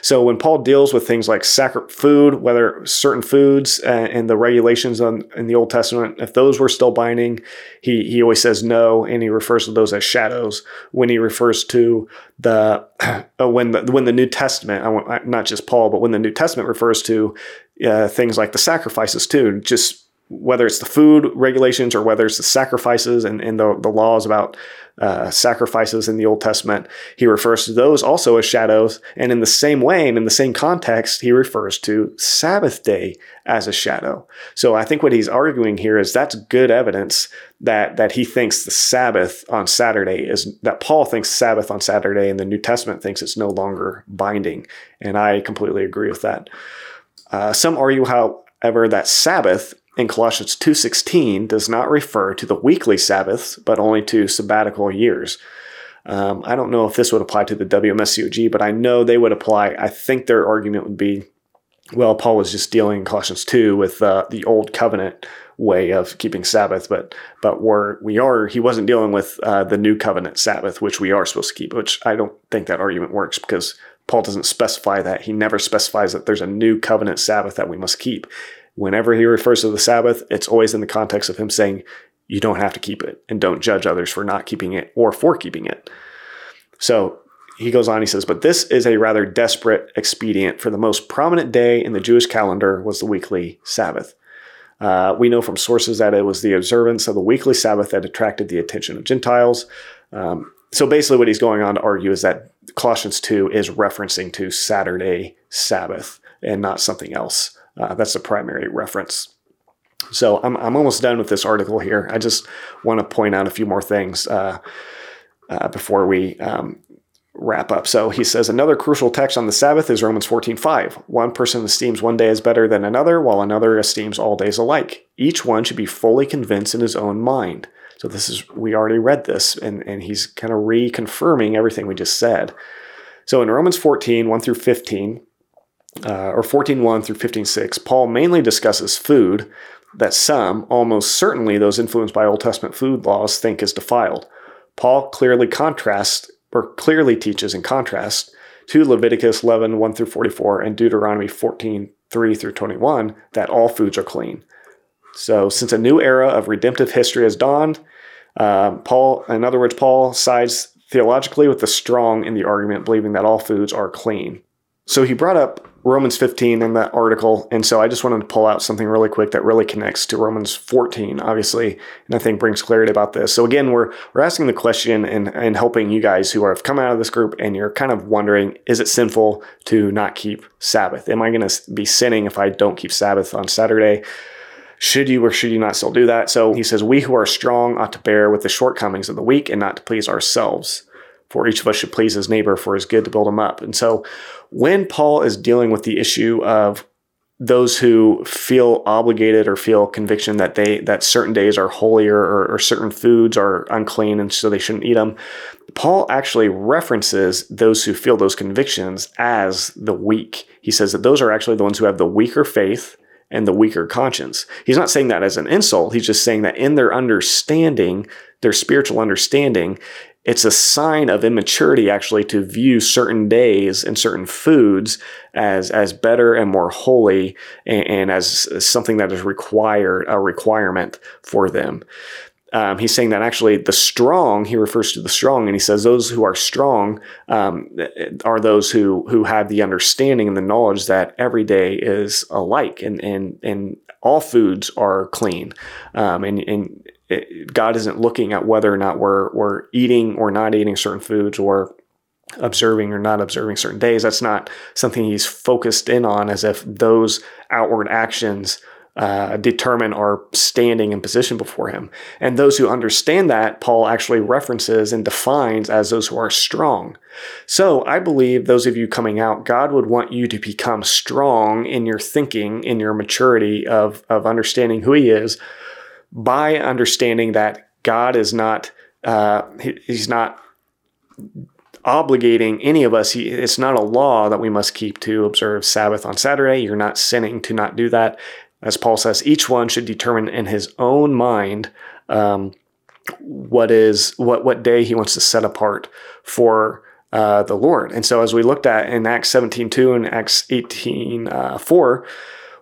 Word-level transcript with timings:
So 0.02 0.22
when 0.22 0.38
Paul 0.38 0.58
deals 0.58 0.92
with 0.92 1.06
things 1.06 1.28
like 1.28 1.44
sacred 1.44 1.90
food, 1.90 2.36
whether 2.36 2.84
certain 2.86 3.22
foods 3.22 3.80
uh, 3.84 4.08
and 4.10 4.28
the 4.28 4.36
regulations 4.36 5.00
on, 5.00 5.22
in 5.36 5.46
the 5.46 5.54
Old 5.54 5.70
Testament, 5.70 6.16
if 6.18 6.34
those 6.34 6.58
were 6.58 6.68
still 6.68 6.90
binding, 6.90 7.40
he, 7.82 8.04
he 8.04 8.22
always 8.22 8.40
says 8.40 8.62
no, 8.62 9.04
and 9.04 9.22
he 9.22 9.28
refers 9.28 9.66
to 9.66 9.72
those 9.72 9.92
as 9.92 10.04
shadows. 10.04 10.62
When 10.92 11.08
he 11.08 11.18
refers 11.18 11.64
to 11.66 12.08
the 12.38 12.86
uh, 13.40 13.48
when 13.48 13.72
the 13.72 13.82
when 13.92 14.04
the 14.04 14.12
New 14.12 14.26
Testament, 14.26 14.84
I 14.84 15.20
not 15.24 15.46
just 15.46 15.66
Paul, 15.66 15.90
but 15.90 16.00
when 16.00 16.10
the 16.10 16.18
New 16.18 16.32
Testament 16.32 16.68
refers 16.68 17.02
to 17.02 17.34
uh, 17.84 18.08
things 18.08 18.36
like 18.36 18.52
the 18.52 18.58
sacrifices 18.58 19.26
too, 19.26 19.60
just 19.60 20.08
whether 20.28 20.66
it's 20.66 20.78
the 20.78 20.86
food 20.86 21.30
regulations 21.34 21.94
or 21.94 22.02
whether 22.02 22.26
it's 22.26 22.36
the 22.36 22.42
sacrifices 22.42 23.24
and, 23.24 23.40
and 23.40 23.58
the, 23.58 23.78
the 23.80 23.88
laws 23.88 24.26
about 24.26 24.56
uh, 25.00 25.30
sacrifices 25.30 26.08
in 26.08 26.16
the 26.16 26.26
Old 26.26 26.40
Testament, 26.40 26.86
he 27.16 27.26
refers 27.26 27.64
to 27.64 27.72
those 27.72 28.02
also 28.02 28.36
as 28.36 28.44
shadows. 28.44 29.00
And 29.16 29.30
in 29.30 29.40
the 29.40 29.46
same 29.46 29.80
way 29.80 30.08
and 30.08 30.18
in 30.18 30.24
the 30.24 30.30
same 30.30 30.52
context, 30.52 31.20
he 31.20 31.32
refers 31.32 31.78
to 31.80 32.12
Sabbath 32.16 32.82
day 32.82 33.14
as 33.46 33.66
a 33.66 33.72
shadow. 33.72 34.26
So 34.54 34.74
I 34.74 34.84
think 34.84 35.02
what 35.02 35.12
he's 35.12 35.28
arguing 35.28 35.78
here 35.78 35.98
is 35.98 36.12
that's 36.12 36.34
good 36.34 36.70
evidence 36.70 37.28
that, 37.60 37.96
that 37.96 38.12
he 38.12 38.24
thinks 38.24 38.64
the 38.64 38.70
Sabbath 38.70 39.44
on 39.48 39.66
Saturday 39.66 40.26
is 40.28 40.58
that 40.62 40.80
Paul 40.80 41.04
thinks 41.04 41.30
Sabbath 41.30 41.70
on 41.70 41.80
Saturday 41.80 42.28
and 42.28 42.38
the 42.38 42.44
New 42.44 42.58
Testament 42.58 43.02
thinks 43.02 43.22
it's 43.22 43.36
no 43.36 43.48
longer 43.48 44.04
binding. 44.08 44.66
And 45.00 45.16
I 45.16 45.40
completely 45.40 45.84
agree 45.84 46.08
with 46.08 46.22
that. 46.22 46.50
Uh, 47.30 47.52
some 47.52 47.76
argue, 47.76 48.04
however, 48.04 48.88
that 48.88 49.06
Sabbath 49.06 49.74
in 49.98 50.06
Colossians 50.06 50.54
2:16 50.56 51.48
does 51.48 51.68
not 51.68 51.90
refer 51.90 52.32
to 52.32 52.46
the 52.46 52.54
weekly 52.54 52.96
Sabbaths, 52.96 53.56
but 53.56 53.80
only 53.80 54.00
to 54.02 54.28
sabbatical 54.28 54.90
years. 54.90 55.38
Um, 56.06 56.42
I 56.46 56.54
don't 56.54 56.70
know 56.70 56.86
if 56.86 56.96
this 56.96 57.12
would 57.12 57.20
apply 57.20 57.44
to 57.44 57.54
the 57.54 57.66
WMSCOG, 57.66 58.50
but 58.50 58.62
I 58.62 58.70
know 58.70 59.04
they 59.04 59.18
would 59.18 59.32
apply. 59.32 59.74
I 59.78 59.88
think 59.88 60.26
their 60.26 60.46
argument 60.46 60.84
would 60.84 60.96
be, 60.96 61.24
well, 61.92 62.14
Paul 62.14 62.36
was 62.36 62.52
just 62.52 62.70
dealing 62.70 63.00
in 63.00 63.04
Colossians 63.04 63.44
2 63.44 63.76
with 63.76 64.00
uh, 64.00 64.24
the 64.30 64.44
old 64.44 64.72
covenant 64.72 65.26
way 65.58 65.90
of 65.90 66.16
keeping 66.18 66.44
Sabbath, 66.44 66.88
but 66.88 67.14
but 67.42 67.60
we're 67.60 68.00
we 68.00 68.18
are 68.18 68.46
he 68.46 68.60
wasn't 68.60 68.86
dealing 68.86 69.10
with 69.10 69.40
uh, 69.42 69.64
the 69.64 69.76
new 69.76 69.96
covenant 69.96 70.38
Sabbath, 70.38 70.80
which 70.80 71.00
we 71.00 71.10
are 71.10 71.26
supposed 71.26 71.48
to 71.48 71.54
keep. 71.54 71.74
Which 71.74 72.00
I 72.06 72.14
don't 72.14 72.32
think 72.52 72.68
that 72.68 72.80
argument 72.80 73.12
works 73.12 73.40
because 73.40 73.74
Paul 74.06 74.22
doesn't 74.22 74.46
specify 74.46 75.02
that. 75.02 75.22
He 75.22 75.32
never 75.32 75.58
specifies 75.58 76.12
that 76.12 76.24
there's 76.24 76.40
a 76.40 76.46
new 76.46 76.78
covenant 76.78 77.18
Sabbath 77.18 77.56
that 77.56 77.68
we 77.68 77.76
must 77.76 77.98
keep 77.98 78.28
whenever 78.78 79.12
he 79.12 79.24
refers 79.24 79.62
to 79.62 79.70
the 79.70 79.78
Sabbath, 79.78 80.22
it's 80.30 80.48
always 80.48 80.72
in 80.72 80.80
the 80.80 80.86
context 80.86 81.28
of 81.28 81.36
him 81.36 81.50
saying, 81.50 81.82
you 82.28 82.40
don't 82.40 82.60
have 82.60 82.72
to 82.74 82.80
keep 82.80 83.02
it 83.02 83.22
and 83.28 83.40
don't 83.40 83.60
judge 83.60 83.86
others 83.86 84.10
for 84.10 84.22
not 84.22 84.46
keeping 84.46 84.72
it 84.72 84.92
or 84.94 85.10
for 85.10 85.36
keeping 85.36 85.66
it. 85.66 85.90
So 86.78 87.18
he 87.58 87.72
goes 87.72 87.88
on, 87.88 88.02
he 88.02 88.06
says, 88.06 88.24
but 88.24 88.42
this 88.42 88.64
is 88.64 88.86
a 88.86 88.98
rather 88.98 89.26
desperate 89.26 89.90
expedient, 89.96 90.60
for 90.60 90.70
the 90.70 90.78
most 90.78 91.08
prominent 91.08 91.50
day 91.50 91.84
in 91.84 91.92
the 91.92 92.00
Jewish 92.00 92.26
calendar 92.26 92.80
was 92.82 93.00
the 93.00 93.06
weekly 93.06 93.58
Sabbath. 93.64 94.14
Uh, 94.80 95.16
we 95.18 95.28
know 95.28 95.42
from 95.42 95.56
sources 95.56 95.98
that 95.98 96.14
it 96.14 96.24
was 96.24 96.42
the 96.42 96.52
observance 96.52 97.08
of 97.08 97.16
the 97.16 97.20
weekly 97.20 97.54
Sabbath 97.54 97.90
that 97.90 98.04
attracted 98.04 98.48
the 98.48 98.58
attention 98.58 98.96
of 98.96 99.02
Gentiles. 99.02 99.66
Um, 100.12 100.52
so 100.72 100.86
basically, 100.86 101.16
what 101.16 101.26
he's 101.26 101.40
going 101.40 101.62
on 101.62 101.74
to 101.74 101.80
argue 101.80 102.12
is 102.12 102.22
that 102.22 102.52
Colossians 102.76 103.20
2 103.20 103.48
is 103.48 103.70
referencing 103.70 104.32
to 104.34 104.52
Saturday 104.52 105.34
Sabbath 105.48 106.20
and 106.42 106.62
not 106.62 106.80
something 106.80 107.12
else. 107.12 107.57
Uh, 107.78 107.94
that's 107.94 108.12
the 108.12 108.20
primary 108.20 108.68
reference. 108.68 109.34
So 110.10 110.40
I'm, 110.42 110.56
I'm 110.56 110.76
almost 110.76 111.02
done 111.02 111.18
with 111.18 111.28
this 111.28 111.44
article 111.44 111.78
here. 111.78 112.08
I 112.12 112.18
just 112.18 112.46
want 112.84 113.00
to 113.00 113.04
point 113.04 113.34
out 113.34 113.46
a 113.46 113.50
few 113.50 113.66
more 113.66 113.82
things 113.82 114.26
uh, 114.26 114.58
uh, 115.50 115.68
before 115.68 116.06
we 116.06 116.38
um, 116.38 116.80
wrap 117.34 117.70
up. 117.70 117.86
So 117.86 118.10
he 118.10 118.24
says 118.24 118.48
another 118.48 118.76
crucial 118.76 119.10
text 119.10 119.36
on 119.36 119.46
the 119.46 119.52
Sabbath 119.52 119.90
is 119.90 120.02
Romans 120.02 120.26
14:5. 120.26 120.94
One 121.06 121.32
person 121.32 121.64
esteems 121.64 122.02
one 122.02 122.16
day 122.16 122.28
as 122.28 122.40
better 122.40 122.66
than 122.68 122.84
another, 122.84 123.20
while 123.20 123.42
another 123.42 123.78
esteems 123.78 124.18
all 124.18 124.36
days 124.36 124.58
alike. 124.58 125.06
Each 125.16 125.44
one 125.44 125.64
should 125.64 125.76
be 125.76 125.86
fully 125.86 126.26
convinced 126.26 126.74
in 126.74 126.80
his 126.80 126.96
own 126.96 127.20
mind. 127.20 127.68
So 127.98 128.08
this 128.08 128.28
is 128.28 128.48
we 128.50 128.74
already 128.74 128.98
read 128.98 129.24
this, 129.24 129.56
and, 129.56 129.82
and 129.86 130.02
he's 130.02 130.26
kind 130.26 130.52
of 130.52 130.60
reconfirming 130.60 131.56
everything 131.56 131.86
we 131.86 131.94
just 131.94 132.18
said. 132.18 132.54
So 133.26 133.42
in 133.42 133.50
Romans 133.50 133.76
14, 133.76 134.28
1 134.28 134.40
through 134.40 134.54
15, 134.54 135.20
uh, 136.04 136.30
or 136.30 136.42
14.1 136.42 137.04
through 137.04 137.16
15.6, 137.16 137.84
Paul 137.84 138.06
mainly 138.06 138.42
discusses 138.42 138.96
food 138.96 139.50
that 139.94 140.14
some, 140.14 140.66
almost 140.68 141.14
certainly 141.14 141.58
those 141.58 141.78
influenced 141.78 142.14
by 142.14 142.24
Old 142.24 142.40
Testament 142.40 142.74
food 142.74 143.04
laws, 143.04 143.38
think 143.38 143.62
is 143.62 143.72
defiled. 143.72 144.26
Paul 144.76 145.08
clearly 145.08 145.46
contrasts 145.46 146.30
or 146.52 146.72
clearly 146.74 147.16
teaches 147.16 147.54
in 147.54 147.62
contrast 147.62 148.34
to 148.68 148.84
Leviticus 148.84 149.42
11, 149.42 149.78
1 149.78 149.92
through 149.94 150.06
44, 150.06 150.60
and 150.60 150.76
Deuteronomy 150.76 151.26
14, 151.26 151.90
3 152.10 152.34
through 152.34 152.52
21, 152.52 153.14
that 153.32 153.50
all 153.50 153.68
foods 153.68 153.98
are 153.98 154.02
clean. 154.02 154.44
So, 155.14 155.48
since 155.48 155.72
a 155.72 155.78
new 155.78 156.00
era 156.00 156.28
of 156.28 156.48
redemptive 156.48 156.92
history 156.92 157.24
has 157.24 157.34
dawned, 157.34 157.80
uh, 158.36 158.72
Paul, 158.72 159.24
in 159.24 159.42
other 159.42 159.58
words, 159.58 159.74
Paul 159.74 160.12
sides 160.12 160.68
theologically 160.90 161.48
with 161.48 161.60
the 161.60 161.66
strong 161.66 162.24
in 162.24 162.34
the 162.34 162.44
argument, 162.44 162.84
believing 162.84 163.12
that 163.12 163.24
all 163.24 163.38
foods 163.38 163.72
are 163.72 163.90
clean. 163.90 164.42
So 164.86 165.02
he 165.02 165.12
brought 165.12 165.36
up 165.36 165.67
Romans 165.84 166.16
15 166.16 166.60
in 166.60 166.74
that 166.74 166.92
article. 166.92 167.48
And 167.52 167.64
so 167.64 167.80
I 167.80 167.88
just 167.88 168.02
wanted 168.02 168.20
to 168.20 168.26
pull 168.26 168.46
out 168.46 168.62
something 168.62 168.86
really 168.86 169.08
quick 169.08 169.30
that 169.30 169.44
really 169.44 169.64
connects 169.64 170.06
to 170.06 170.16
Romans 170.16 170.54
14, 170.54 171.20
obviously, 171.20 171.78
and 172.06 172.14
I 172.14 172.18
think 172.18 172.40
brings 172.40 172.62
clarity 172.62 172.90
about 172.90 173.12
this. 173.12 173.32
So 173.32 173.44
again, 173.44 173.70
we're 173.70 173.92
we're 174.12 174.22
asking 174.22 174.48
the 174.48 174.52
question 174.52 175.04
and, 175.04 175.28
and 175.28 175.56
helping 175.56 175.90
you 175.90 176.00
guys 176.00 176.32
who 176.32 176.44
have 176.46 176.62
come 176.62 176.78
out 176.78 176.92
of 176.92 176.98
this 176.98 177.10
group 177.10 177.36
and 177.38 177.54
you're 177.54 177.70
kind 177.70 177.92
of 177.92 178.08
wondering, 178.08 178.58
is 178.66 178.80
it 178.80 178.88
sinful 178.88 179.42
to 179.66 179.92
not 179.92 180.14
keep 180.14 180.44
Sabbath? 180.58 181.08
Am 181.08 181.22
I 181.22 181.30
going 181.30 181.46
to 181.46 181.70
be 181.72 181.84
sinning 181.84 182.26
if 182.26 182.38
I 182.38 182.48
don't 182.48 182.76
keep 182.76 182.92
Sabbath 182.92 183.32
on 183.32 183.46
Saturday? 183.46 184.02
Should 184.80 185.08
you 185.08 185.24
or 185.24 185.30
should 185.30 185.50
you 185.50 185.58
not 185.58 185.74
still 185.74 185.92
do 185.92 186.06
that? 186.06 186.30
So 186.30 186.54
he 186.54 186.62
says, 186.62 186.82
We 186.82 187.00
who 187.00 187.14
are 187.14 187.26
strong 187.26 187.78
ought 187.78 187.92
to 187.92 187.98
bear 187.98 188.30
with 188.30 188.42
the 188.42 188.48
shortcomings 188.48 189.08
of 189.08 189.16
the 189.16 189.22
weak 189.22 189.48
and 189.48 189.60
not 189.60 189.76
to 189.76 189.82
please 189.82 190.08
ourselves 190.08 190.84
for 191.30 191.46
each 191.46 191.60
of 191.60 191.68
us 191.68 191.76
should 191.76 191.92
please 191.92 192.14
his 192.14 192.28
neighbor 192.28 192.56
for 192.56 192.74
his 192.74 192.84
good 192.84 193.04
to 193.04 193.10
build 193.10 193.28
him 193.28 193.38
up. 193.38 193.60
And 193.60 193.74
so 193.74 194.04
when 194.50 194.86
Paul 194.86 195.22
is 195.22 195.36
dealing 195.36 195.70
with 195.70 195.82
the 195.82 195.98
issue 195.98 196.42
of 196.44 196.86
those 197.40 197.78
who 197.78 198.24
feel 198.24 198.82
obligated 198.84 199.46
or 199.46 199.54
feel 199.54 199.86
conviction 199.86 200.38
that 200.38 200.56
they 200.56 200.80
that 200.80 201.04
certain 201.04 201.32
days 201.32 201.56
are 201.56 201.68
holier 201.68 202.18
or, 202.18 202.52
or, 202.52 202.58
certain 202.58 202.90
foods 202.90 203.36
are 203.36 203.64
unclean 203.70 204.18
and 204.18 204.32
so 204.32 204.50
they 204.50 204.58
shouldn't 204.58 204.82
eat 204.82 204.94
them 204.94 205.14
paul 205.74 206.06
actually 206.10 206.48
references 206.48 207.46
those 207.48 207.84
who 207.84 207.94
feel 207.94 208.16
those 208.16 208.34
convictions 208.34 209.08
as 209.18 209.68
the 209.76 209.94
weak. 209.94 210.48
He 210.60 210.70
says 210.70 210.92
that 210.92 211.02
those 211.02 211.20
are 211.20 211.30
actually 211.30 211.56
the 211.56 211.62
ones 211.62 211.78
who 211.78 211.84
have 211.84 211.98
the 211.98 212.06
weaker 212.06 212.44
faith 212.44 212.96
and 213.30 213.46
the 213.46 213.52
weaker 213.52 213.86
conscience. 213.86 214.46
He's 214.64 214.76
not 214.76 214.90
saying 214.90 215.08
that 215.08 215.22
as 215.22 215.36
an 215.36 215.46
insult. 215.46 215.92
He's 215.92 216.06
just 216.06 216.24
saying 216.24 216.42
that 216.42 216.56
in 216.56 216.74
their 216.74 216.94
understanding 216.94 218.06
their 218.40 218.52
spiritual 218.52 219.00
understanding 219.00 219.78
it's 220.28 220.44
a 220.44 220.50
sign 220.50 221.08
of 221.08 221.24
immaturity 221.24 221.88
actually 221.88 222.22
to 222.22 222.44
view 222.44 222.80
certain 222.80 223.30
days 223.30 223.82
and 223.82 223.98
certain 223.98 224.26
foods 224.26 224.98
as 225.32 225.70
as 225.70 225.94
better 225.94 226.34
and 226.34 226.50
more 226.50 226.68
holy 226.68 227.34
and, 227.64 227.86
and 227.86 228.10
as, 228.10 228.46
something 228.64 228.98
that 228.98 229.10
is 229.10 229.22
required 229.22 230.04
a 230.06 230.20
requirement 230.20 231.00
for 231.22 231.48
them. 231.48 231.82
Um, 232.52 232.78
he's 232.78 232.94
saying 232.94 233.08
that 233.10 233.22
actually 233.22 233.56
the 233.56 233.72
strong 233.72 234.44
he 234.44 234.56
refers 234.56 234.92
to 234.92 235.02
the 235.02 235.08
strong 235.08 235.48
and 235.48 235.54
he 235.54 235.58
says 235.58 235.82
those 235.82 236.10
who 236.10 236.24
are 236.24 236.34
strong 236.34 237.00
um, 237.28 237.70
are 238.26 238.38
those 238.38 238.70
who 238.70 239.06
who 239.08 239.24
have 239.24 239.48
the 239.48 239.62
understanding 239.62 240.28
and 240.28 240.36
the 240.36 240.42
knowledge 240.42 240.88
that 240.88 241.14
every 241.16 241.44
day 241.44 241.74
is 241.74 242.26
alike 242.28 242.82
and 242.82 243.02
and 243.02 243.38
and 243.42 243.78
all 244.02 244.20
foods 244.20 244.70
are 244.76 245.06
clean. 245.08 245.54
Um, 245.94 246.22
and 246.22 246.38
and 246.40 246.86
it, 247.08 247.52
God 247.52 247.76
isn't 247.76 248.00
looking 248.00 248.32
at 248.32 248.46
whether 248.46 248.72
or 248.72 248.76
not 248.76 248.98
we're 248.98 249.32
we're 249.32 249.64
eating 249.72 250.16
or 250.16 250.30
not 250.30 250.54
eating 250.54 250.76
certain 250.76 251.00
foods 251.00 251.38
or 251.38 251.74
observing 252.36 252.92
or 252.92 252.98
not 252.98 253.20
observing 253.20 253.56
certain 253.56 253.78
days. 253.78 254.02
That's 254.02 254.22
not 254.22 254.50
something 254.74 255.04
he's 255.04 255.26
focused 255.26 255.88
in 255.88 256.04
on 256.04 256.28
as 256.28 256.44
if 256.44 256.62
those 256.64 257.22
outward 257.50 257.88
actions 257.88 258.60
uh, 258.98 259.36
determine 259.36 259.92
our 259.92 260.20
standing 260.32 260.92
and 260.92 261.00
position 261.00 261.36
before 261.36 261.68
him. 261.68 261.88
And 262.18 262.36
those 262.36 262.58
who 262.58 262.68
understand 262.68 263.30
that, 263.30 263.60
Paul 263.60 263.86
actually 263.86 264.18
references 264.18 264.92
and 264.92 265.04
defines 265.04 265.70
as 265.70 265.90
those 265.90 266.08
who 266.08 266.18
are 266.18 266.30
strong. 266.30 266.98
So 267.46 267.84
I 267.86 268.00
believe 268.00 268.46
those 268.46 268.66
of 268.66 268.76
you 268.76 268.88
coming 268.88 269.20
out, 269.20 269.44
God 269.44 269.70
would 269.70 269.86
want 269.86 270.12
you 270.12 270.26
to 270.26 270.38
become 270.38 270.82
strong 270.82 271.64
in 271.64 271.86
your 271.86 272.00
thinking, 272.00 272.64
in 272.64 272.80
your 272.80 272.92
maturity 272.92 273.66
of, 273.66 274.02
of 274.08 274.26
understanding 274.26 274.82
who 274.82 274.94
he 274.94 275.10
is, 275.10 275.38
by 276.12 276.56
understanding 276.56 277.32
that 277.32 277.70
God 277.82 278.16
is 278.16 278.32
not 278.34 278.70
uh, 279.04 279.42
he, 279.60 279.78
he's 279.86 280.08
not 280.08 280.40
obligating 281.84 282.58
any 282.62 282.84
of 282.84 282.92
us. 282.92 283.14
It's 283.16 283.58
not 283.58 283.76
a 283.76 283.80
law 283.80 284.28
that 284.28 284.40
we 284.40 284.50
must 284.50 284.74
keep 284.74 285.00
to 285.00 285.24
observe 285.24 285.64
Sabbath 285.64 286.04
on 286.04 286.16
Saturday. 286.16 286.58
You're 286.58 286.76
not 286.76 286.98
sinning 286.98 287.40
to 287.42 287.54
not 287.54 287.76
do 287.76 287.88
that. 287.88 288.18
As 288.60 288.76
Paul 288.76 288.96
says, 288.96 289.26
each 289.26 289.48
one 289.48 289.68
should 289.68 289.84
determine 289.84 290.28
in 290.28 290.46
his 290.46 290.74
own 290.78 291.14
mind 291.14 291.70
um, 292.08 292.52
what 293.20 293.70
is 293.70 294.12
what 294.18 294.44
what 294.44 294.62
day 294.62 294.84
he 294.84 294.94
wants 294.94 295.14
to 295.14 295.20
set 295.20 295.44
apart 295.44 295.88
for 296.22 296.82
uh, 297.12 297.42
the 297.44 297.54
Lord. 297.54 297.92
And 297.92 298.04
so, 298.04 298.20
as 298.20 298.34
we 298.34 298.42
looked 298.42 298.66
at 298.66 298.90
in 298.90 299.06
Acts 299.06 299.30
17 299.30 299.70
2 299.70 299.94
and 299.94 300.06
Acts 300.12 300.44
18 300.50 301.28
uh, 301.28 301.58
4, 301.58 302.06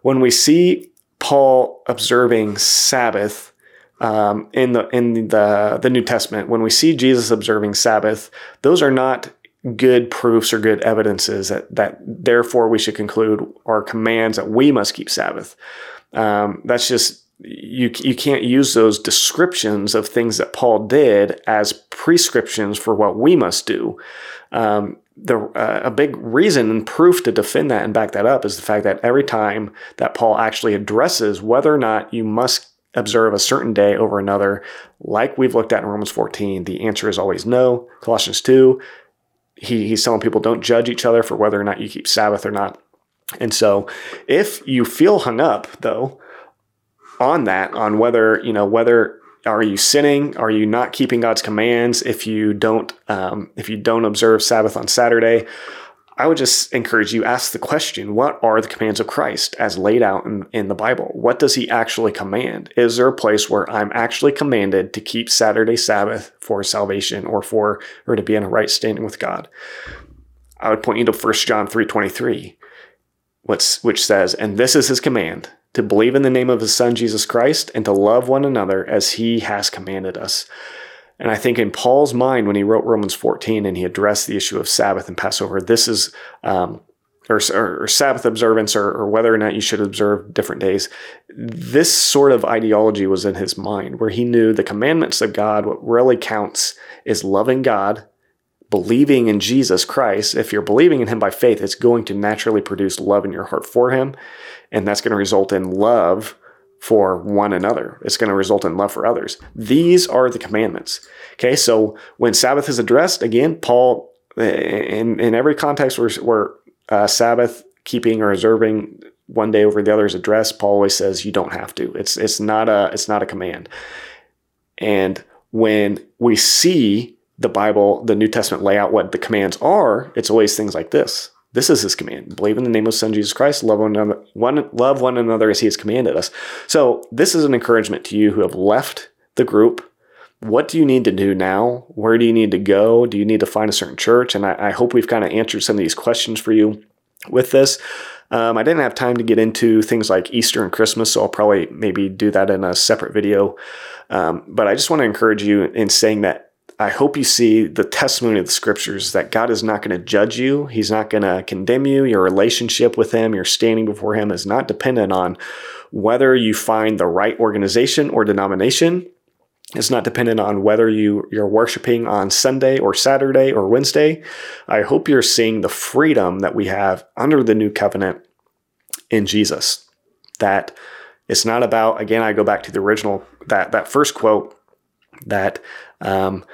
when 0.02 0.20
we 0.20 0.31
see 0.31 0.90
Paul 1.27 1.82
observing 1.89 2.57
Sabbath 2.57 3.53
um, 4.01 4.48
in 4.53 4.74
the 4.74 4.89
in 4.90 5.27
the 5.27 5.77
the 5.82 5.90
New 5.90 6.03
Testament, 6.03 6.48
when 6.48 6.62
we 6.62 6.70
see 6.70 6.94
Jesus 6.94 7.32
observing 7.32 7.74
Sabbath, 7.74 8.31
those 8.62 8.81
are 8.81 8.93
not 8.93 9.32
good 9.74 10.09
proofs 10.09 10.53
or 10.53 10.61
good 10.61 10.81
evidences 10.82 11.48
that 11.48 11.74
that 11.74 11.98
therefore 12.01 12.69
we 12.69 12.78
should 12.78 12.94
conclude 12.94 13.44
are 13.65 13.82
commands 13.82 14.36
that 14.36 14.51
we 14.51 14.70
must 14.70 14.94
keep 14.94 15.11
Sabbath. 15.11 15.57
Um, 16.12 16.62
that's 16.65 16.86
just 16.86 17.24
you 17.40 17.90
you 18.05 18.15
can't 18.15 18.44
use 18.44 18.74
those 18.74 19.01
descriptions 19.01 19.97
of 19.97 20.07
things 20.07 20.39
that 20.39 20.53
Paul 20.53 20.86
did 20.86 21.40
as 21.48 21.73
prescriptions 21.90 22.78
for 22.78 22.94
what 22.94 23.19
we 23.19 23.35
must 23.35 23.66
do. 23.66 23.98
Um, 24.53 24.98
the 25.17 25.39
uh, 25.39 25.81
a 25.83 25.91
big 25.91 26.17
reason 26.17 26.71
and 26.71 26.87
proof 26.87 27.23
to 27.25 27.33
defend 27.33 27.71
that 27.71 27.85
and 27.85 27.95
back 27.95 28.13
that 28.13 28.27
up 28.27 28.45
is 28.45 28.57
the 28.57 28.63
fact 28.63 28.85
that 28.85 29.01
every 29.03 29.25
time 29.25 29.73
that 29.97 30.15
Paul 30.15 30.37
actually 30.37 30.75
addresses 30.75 31.41
whether 31.41 31.75
or 31.75 31.79
not 31.79 32.13
you 32.13 32.23
must 32.23 32.69
observe 32.95 33.33
a 33.33 33.39
certain 33.39 33.73
day 33.73 33.97
over 33.97 34.19
another, 34.19 34.63
like 35.01 35.39
we've 35.39 35.55
looked 35.55 35.73
at 35.73 35.83
in 35.83 35.89
Romans 35.89 36.11
14, 36.11 36.65
the 36.65 36.83
answer 36.83 37.09
is 37.09 37.19
always 37.19 37.47
no. 37.47 37.89
Colossians 38.01 38.41
2, 38.41 38.81
he, 39.57 39.89
he's 39.89 40.05
telling 40.05 40.21
people 40.21 40.41
don't 40.41 40.63
judge 40.63 40.89
each 40.89 41.07
other 41.07 41.23
for 41.23 41.37
whether 41.37 41.61
or 41.61 41.65
not 41.65 41.81
you 41.81 41.89
keep 41.89 42.07
Sabbath 42.07 42.45
or 42.45 42.51
not. 42.51 42.81
And 43.41 43.53
so 43.53 43.89
if 44.29 44.67
you 44.67 44.85
feel 44.85 45.21
hung 45.21 45.41
up 45.41 45.67
though 45.81 46.21
on 47.21 47.45
that, 47.45 47.73
on 47.73 47.99
whether, 47.99 48.41
you 48.45 48.53
know, 48.53 48.67
whether 48.67 49.16
are 49.47 49.62
you 49.62 49.77
sinning? 49.77 50.36
Are 50.36 50.51
you 50.51 50.66
not 50.66 50.93
keeping 50.93 51.20
God's 51.20 51.43
commands 51.43 52.02
if 52.02 52.27
you 52.27 52.52
don't 52.52 52.93
um, 53.09 53.51
if 53.56 53.68
you 53.68 53.77
don't 53.77 54.05
observe 54.05 54.43
Sabbath 54.43 54.77
on 54.77 54.89
Saturday? 54.89 55.47
I 56.18 56.27
would 56.27 56.39
just 56.39 56.73
encourage 56.73 57.12
you 57.12 57.24
ask 57.24 57.52
the 57.52 57.59
question, 57.59 58.14
what 58.14 58.43
are 58.43 58.59
the 58.62 58.68
commands 58.68 59.01
of 59.01 59.06
Christ 59.06 59.55
as 59.59 59.77
laid 59.77 60.02
out 60.02 60.24
in, 60.24 60.47
in 60.51 60.68
the 60.68 60.74
Bible? 60.74 61.10
What 61.12 61.39
does 61.39 61.55
he 61.56 61.68
actually 61.68 62.10
command? 62.10 62.73
Is 62.74 62.97
there 62.97 63.06
a 63.06 63.12
place 63.12 63.51
where 63.51 63.70
I'm 63.70 63.93
actually 63.94 64.32
commanded 64.32 64.94
to 64.94 65.01
keep 65.02 65.28
Saturday 65.28 65.77
Sabbath 65.77 66.32
for 66.40 66.62
salvation 66.62 67.27
or 67.27 67.43
for 67.43 67.82
or 68.06 68.16
to 68.16 68.23
be 68.23 68.35
in 68.35 68.44
a 68.44 68.48
right 68.48 68.70
standing 68.70 69.05
with 69.05 69.18
God? 69.18 69.48
I 70.59 70.70
would 70.70 70.82
point 70.82 70.98
you 70.98 71.05
to 71.05 71.12
1 71.12 71.35
John 71.35 71.66
3:23, 71.66 72.56
which 73.43 74.05
says, 74.05 74.32
"And 74.32 74.56
this 74.56 74.74
is 74.74 74.89
his 74.89 75.01
command, 75.01 75.51
to 75.75 75.83
believe 75.83 76.15
in 76.15 76.23
the 76.23 76.31
name 76.31 76.51
of 76.51 76.61
his 76.61 76.75
son 76.75 76.95
Jesus 76.95 77.27
Christ 77.27 77.71
and 77.75 77.85
to 77.85 77.93
love 77.93 78.29
one 78.29 78.45
another 78.45 78.89
as 78.89 79.13
he 79.13 79.41
has 79.41 79.71
commanded 79.71 80.17
us. 80.17 80.47
And 81.19 81.31
I 81.31 81.37
think 81.37 81.59
in 81.59 81.71
Paul's 81.71 82.13
mind, 82.13 82.47
when 82.47 82.57
he 82.57 82.63
wrote 82.63 82.85
Romans 82.85 83.15
14 83.15 83.65
and 83.65 83.77
he 83.77 83.85
addressed 83.85 84.27
the 84.27 84.37
issue 84.37 84.59
of 84.59 84.69
Sabbath 84.69 85.09
and 85.09 85.17
Passover, 85.17 85.61
this 85.61 85.89
is 85.89 86.15
um, 86.43 86.81
or, 87.29 87.41
or, 87.55 87.89
Sabbath 87.89 88.25
observance 88.25 88.77
or, 88.77 88.89
or, 88.89 89.09
whether 89.09 89.35
or 89.35 89.39
not 89.39 89.55
you 89.55 89.61
should 89.61 89.81
observe 89.81 90.33
different 90.33 90.61
days. 90.61 90.89
This 91.29 91.93
sort 91.93 92.33
of 92.33 92.45
ideology 92.45 93.07
was 93.07 93.25
in 93.25 93.35
his 93.35 93.59
mind, 93.59 93.99
where 93.99 94.11
he 94.11 94.25
knew 94.25 94.53
the 94.53 94.63
commandments 94.63 95.21
of 95.21 95.33
God, 95.33 95.67
what 95.67 95.85
really 95.85 96.17
counts 96.17 96.75
is 97.05 97.25
loving 97.25 97.63
God, 97.63 98.07
believing 98.71 99.27
in 99.27 99.41
Jesus 99.41 99.85
Christ. 99.85 100.35
If 100.35 100.53
you're 100.53 100.63
believing 100.63 101.01
in 101.01 101.09
him 101.09 101.19
by 101.19 101.31
faith, 101.31 101.61
it's 101.61 101.75
going 101.75 102.05
to 102.07 102.15
naturally 102.15 102.61
produce 102.61 103.01
love 103.01 103.25
in 103.25 103.33
your 103.33 103.45
heart 103.45 103.67
for 103.67 103.91
him. 103.91 104.15
And 104.73 104.87
that's 104.87 105.01
going 105.01 105.11
to 105.11 105.17
result 105.17 105.53
in 105.53 105.71
love 105.71 106.37
for 106.81 107.23
one 107.23 107.53
another. 107.53 108.01
It's 108.05 108.17
going 108.17 108.29
to 108.29 108.35
result 108.35 108.65
in 108.65 108.77
love 108.77 108.93
for 108.93 109.07
others. 109.07 109.39
These 109.55 110.07
are 110.07 110.31
the 110.31 110.39
commandments. 110.39 111.07
Okay, 111.35 111.57
so 111.57 111.97
when 112.19 112.35
Sabbath 112.35 112.69
is 112.69 112.79
addressed, 112.79 113.23
again, 113.23 113.57
Paul, 113.57 114.13
in, 114.37 115.19
in 115.19 115.35
every 115.35 115.55
context 115.55 115.99
where, 115.99 116.11
where 116.23 116.51
uh, 116.89 117.07
Sabbath 117.07 117.65
keeping 117.85 118.23
or 118.23 118.31
observing 118.31 119.01
one 119.27 119.51
day 119.51 119.65
over 119.65 119.83
the 119.83 119.93
other 119.93 120.07
is 120.07 120.15
addressed, 120.15 120.59
Paul 120.59 120.75
always 120.75 120.95
says 120.95 121.25
you 121.25 121.33
don't 121.33 121.53
have 121.53 121.75
to. 121.77 121.93
It's 121.95 122.17
it's 122.17 122.39
not 122.39 122.69
a 122.69 122.91
it's 122.93 123.09
not 123.09 123.23
a 123.23 123.27
command. 123.27 123.69
And 124.79 125.23
when 125.51 125.99
we 126.19 126.37
see 126.37 127.17
the 127.39 127.49
Bible, 127.49 128.05
the 128.05 128.15
New 128.15 128.29
Testament 128.29 128.63
lay 128.63 128.79
out 128.79 128.93
what 128.93 129.13
the 129.13 129.19
commands 129.19 129.57
are, 129.59 130.13
it's 130.15 130.31
always 130.31 130.57
things 130.57 130.75
like 130.75 130.91
this. 130.91 131.31
This 131.57 131.70
is 131.70 131.81
his 131.81 131.95
command. 131.95 132.37
Believe 132.37 132.59
in 132.59 132.65
the 132.65 132.70
name 132.70 132.87
of 132.87 132.93
Son 132.93 133.15
Jesus 133.15 133.33
Christ, 133.33 133.65
love 133.65 133.78
one 133.78 133.97
another, 133.97 134.23
one, 134.35 134.69
love 134.74 135.01
one 135.01 135.16
another 135.16 135.49
as 135.49 135.61
he 135.61 135.66
has 135.66 135.74
commanded 135.74 136.15
us. 136.15 136.31
So 136.66 137.09
this 137.11 137.35
is 137.35 137.47
an 137.47 137.55
encouragement 137.55 138.05
to 138.05 138.19
you 138.19 138.33
who 138.33 138.43
have 138.43 138.55
left 138.55 139.09
the 139.37 139.45
group. 139.45 139.91
What 140.41 140.69
do 140.69 140.77
you 140.77 140.85
need 140.85 141.03
to 141.05 141.12
do 141.12 141.35
now? 141.35 141.87
Where 141.89 142.19
do 142.19 142.27
you 142.27 142.33
need 142.35 142.51
to 142.51 142.59
go? 142.59 143.07
Do 143.07 143.16
you 143.16 143.24
need 143.24 143.41
to 143.41 143.47
find 143.47 143.70
a 143.70 143.73
certain 143.73 143.97
church? 143.97 144.35
And 144.35 144.45
I, 144.45 144.69
I 144.69 144.70
hope 144.70 144.93
we've 144.93 145.09
kind 145.09 145.24
of 145.24 145.31
answered 145.31 145.62
some 145.62 145.77
of 145.77 145.78
these 145.78 145.95
questions 145.95 146.39
for 146.39 146.53
you 146.53 146.85
with 147.31 147.53
this. 147.53 147.78
Um, 148.31 148.59
I 148.59 148.62
didn't 148.62 148.83
have 148.83 148.95
time 148.95 149.16
to 149.16 149.24
get 149.24 149.39
into 149.39 149.81
things 149.81 150.11
like 150.11 150.35
Easter 150.35 150.62
and 150.62 150.70
Christmas, 150.70 151.11
so 151.11 151.23
I'll 151.23 151.28
probably 151.31 151.69
maybe 151.70 152.11
do 152.11 152.31
that 152.33 152.51
in 152.51 152.65
a 152.65 152.74
separate 152.74 153.15
video. 153.15 153.57
Um, 154.11 154.43
but 154.47 154.69
I 154.69 154.74
just 154.74 154.91
want 154.91 155.01
to 155.01 155.05
encourage 155.05 155.43
you 155.43 155.65
in 155.65 155.89
saying 155.89 156.20
that 156.20 156.45
I 156.78 156.90
hope 156.90 157.16
you 157.16 157.24
see 157.24 157.66
the 157.66 157.85
testimony 157.85 158.39
of 158.39 158.47
the 158.47 158.53
scriptures 158.53 159.12
that 159.12 159.31
God 159.31 159.48
is 159.48 159.62
not 159.62 159.81
going 159.81 159.98
to 159.98 160.05
judge 160.05 160.39
you. 160.39 160.66
He's 160.66 160.90
not 160.90 161.09
going 161.09 161.23
to 161.23 161.43
condemn 161.43 161.86
you. 161.86 162.05
Your 162.05 162.20
relationship 162.20 162.98
with 162.98 163.12
Him, 163.12 163.35
your 163.35 163.47
standing 163.47 163.86
before 163.86 164.15
Him 164.15 164.31
is 164.31 164.44
not 164.44 164.69
dependent 164.69 165.11
on 165.11 165.39
whether 165.90 166.36
you 166.36 166.53
find 166.53 167.01
the 167.01 167.07
right 167.07 167.39
organization 167.40 168.11
or 168.11 168.24
denomination. 168.24 169.09
It's 169.74 169.90
not 169.90 170.05
dependent 170.05 170.39
on 170.39 170.62
whether 170.62 170.89
you, 170.89 171.24
you're 171.32 171.48
worshiping 171.48 172.07
on 172.07 172.31
Sunday 172.31 172.78
or 172.78 172.93
Saturday 172.93 173.53
or 173.53 173.69
Wednesday. 173.69 174.23
I 174.69 174.82
hope 174.82 175.09
you're 175.09 175.23
seeing 175.23 175.62
the 175.62 175.69
freedom 175.70 176.40
that 176.40 176.55
we 176.55 176.66
have 176.66 177.05
under 177.16 177.43
the 177.43 177.55
new 177.55 177.70
covenant 177.70 178.19
in 179.11 179.24
Jesus. 179.24 179.89
That 180.40 180.77
it's 181.27 181.47
not 181.47 181.62
about, 181.62 182.01
again, 182.03 182.23
I 182.23 182.35
go 182.35 182.44
back 182.44 182.62
to 182.65 182.70
the 182.70 182.81
original, 182.81 183.24
that, 183.47 183.73
that 183.73 183.89
first 183.89 184.15
quote 184.15 184.57
that 185.24 185.59
um, 186.01 186.44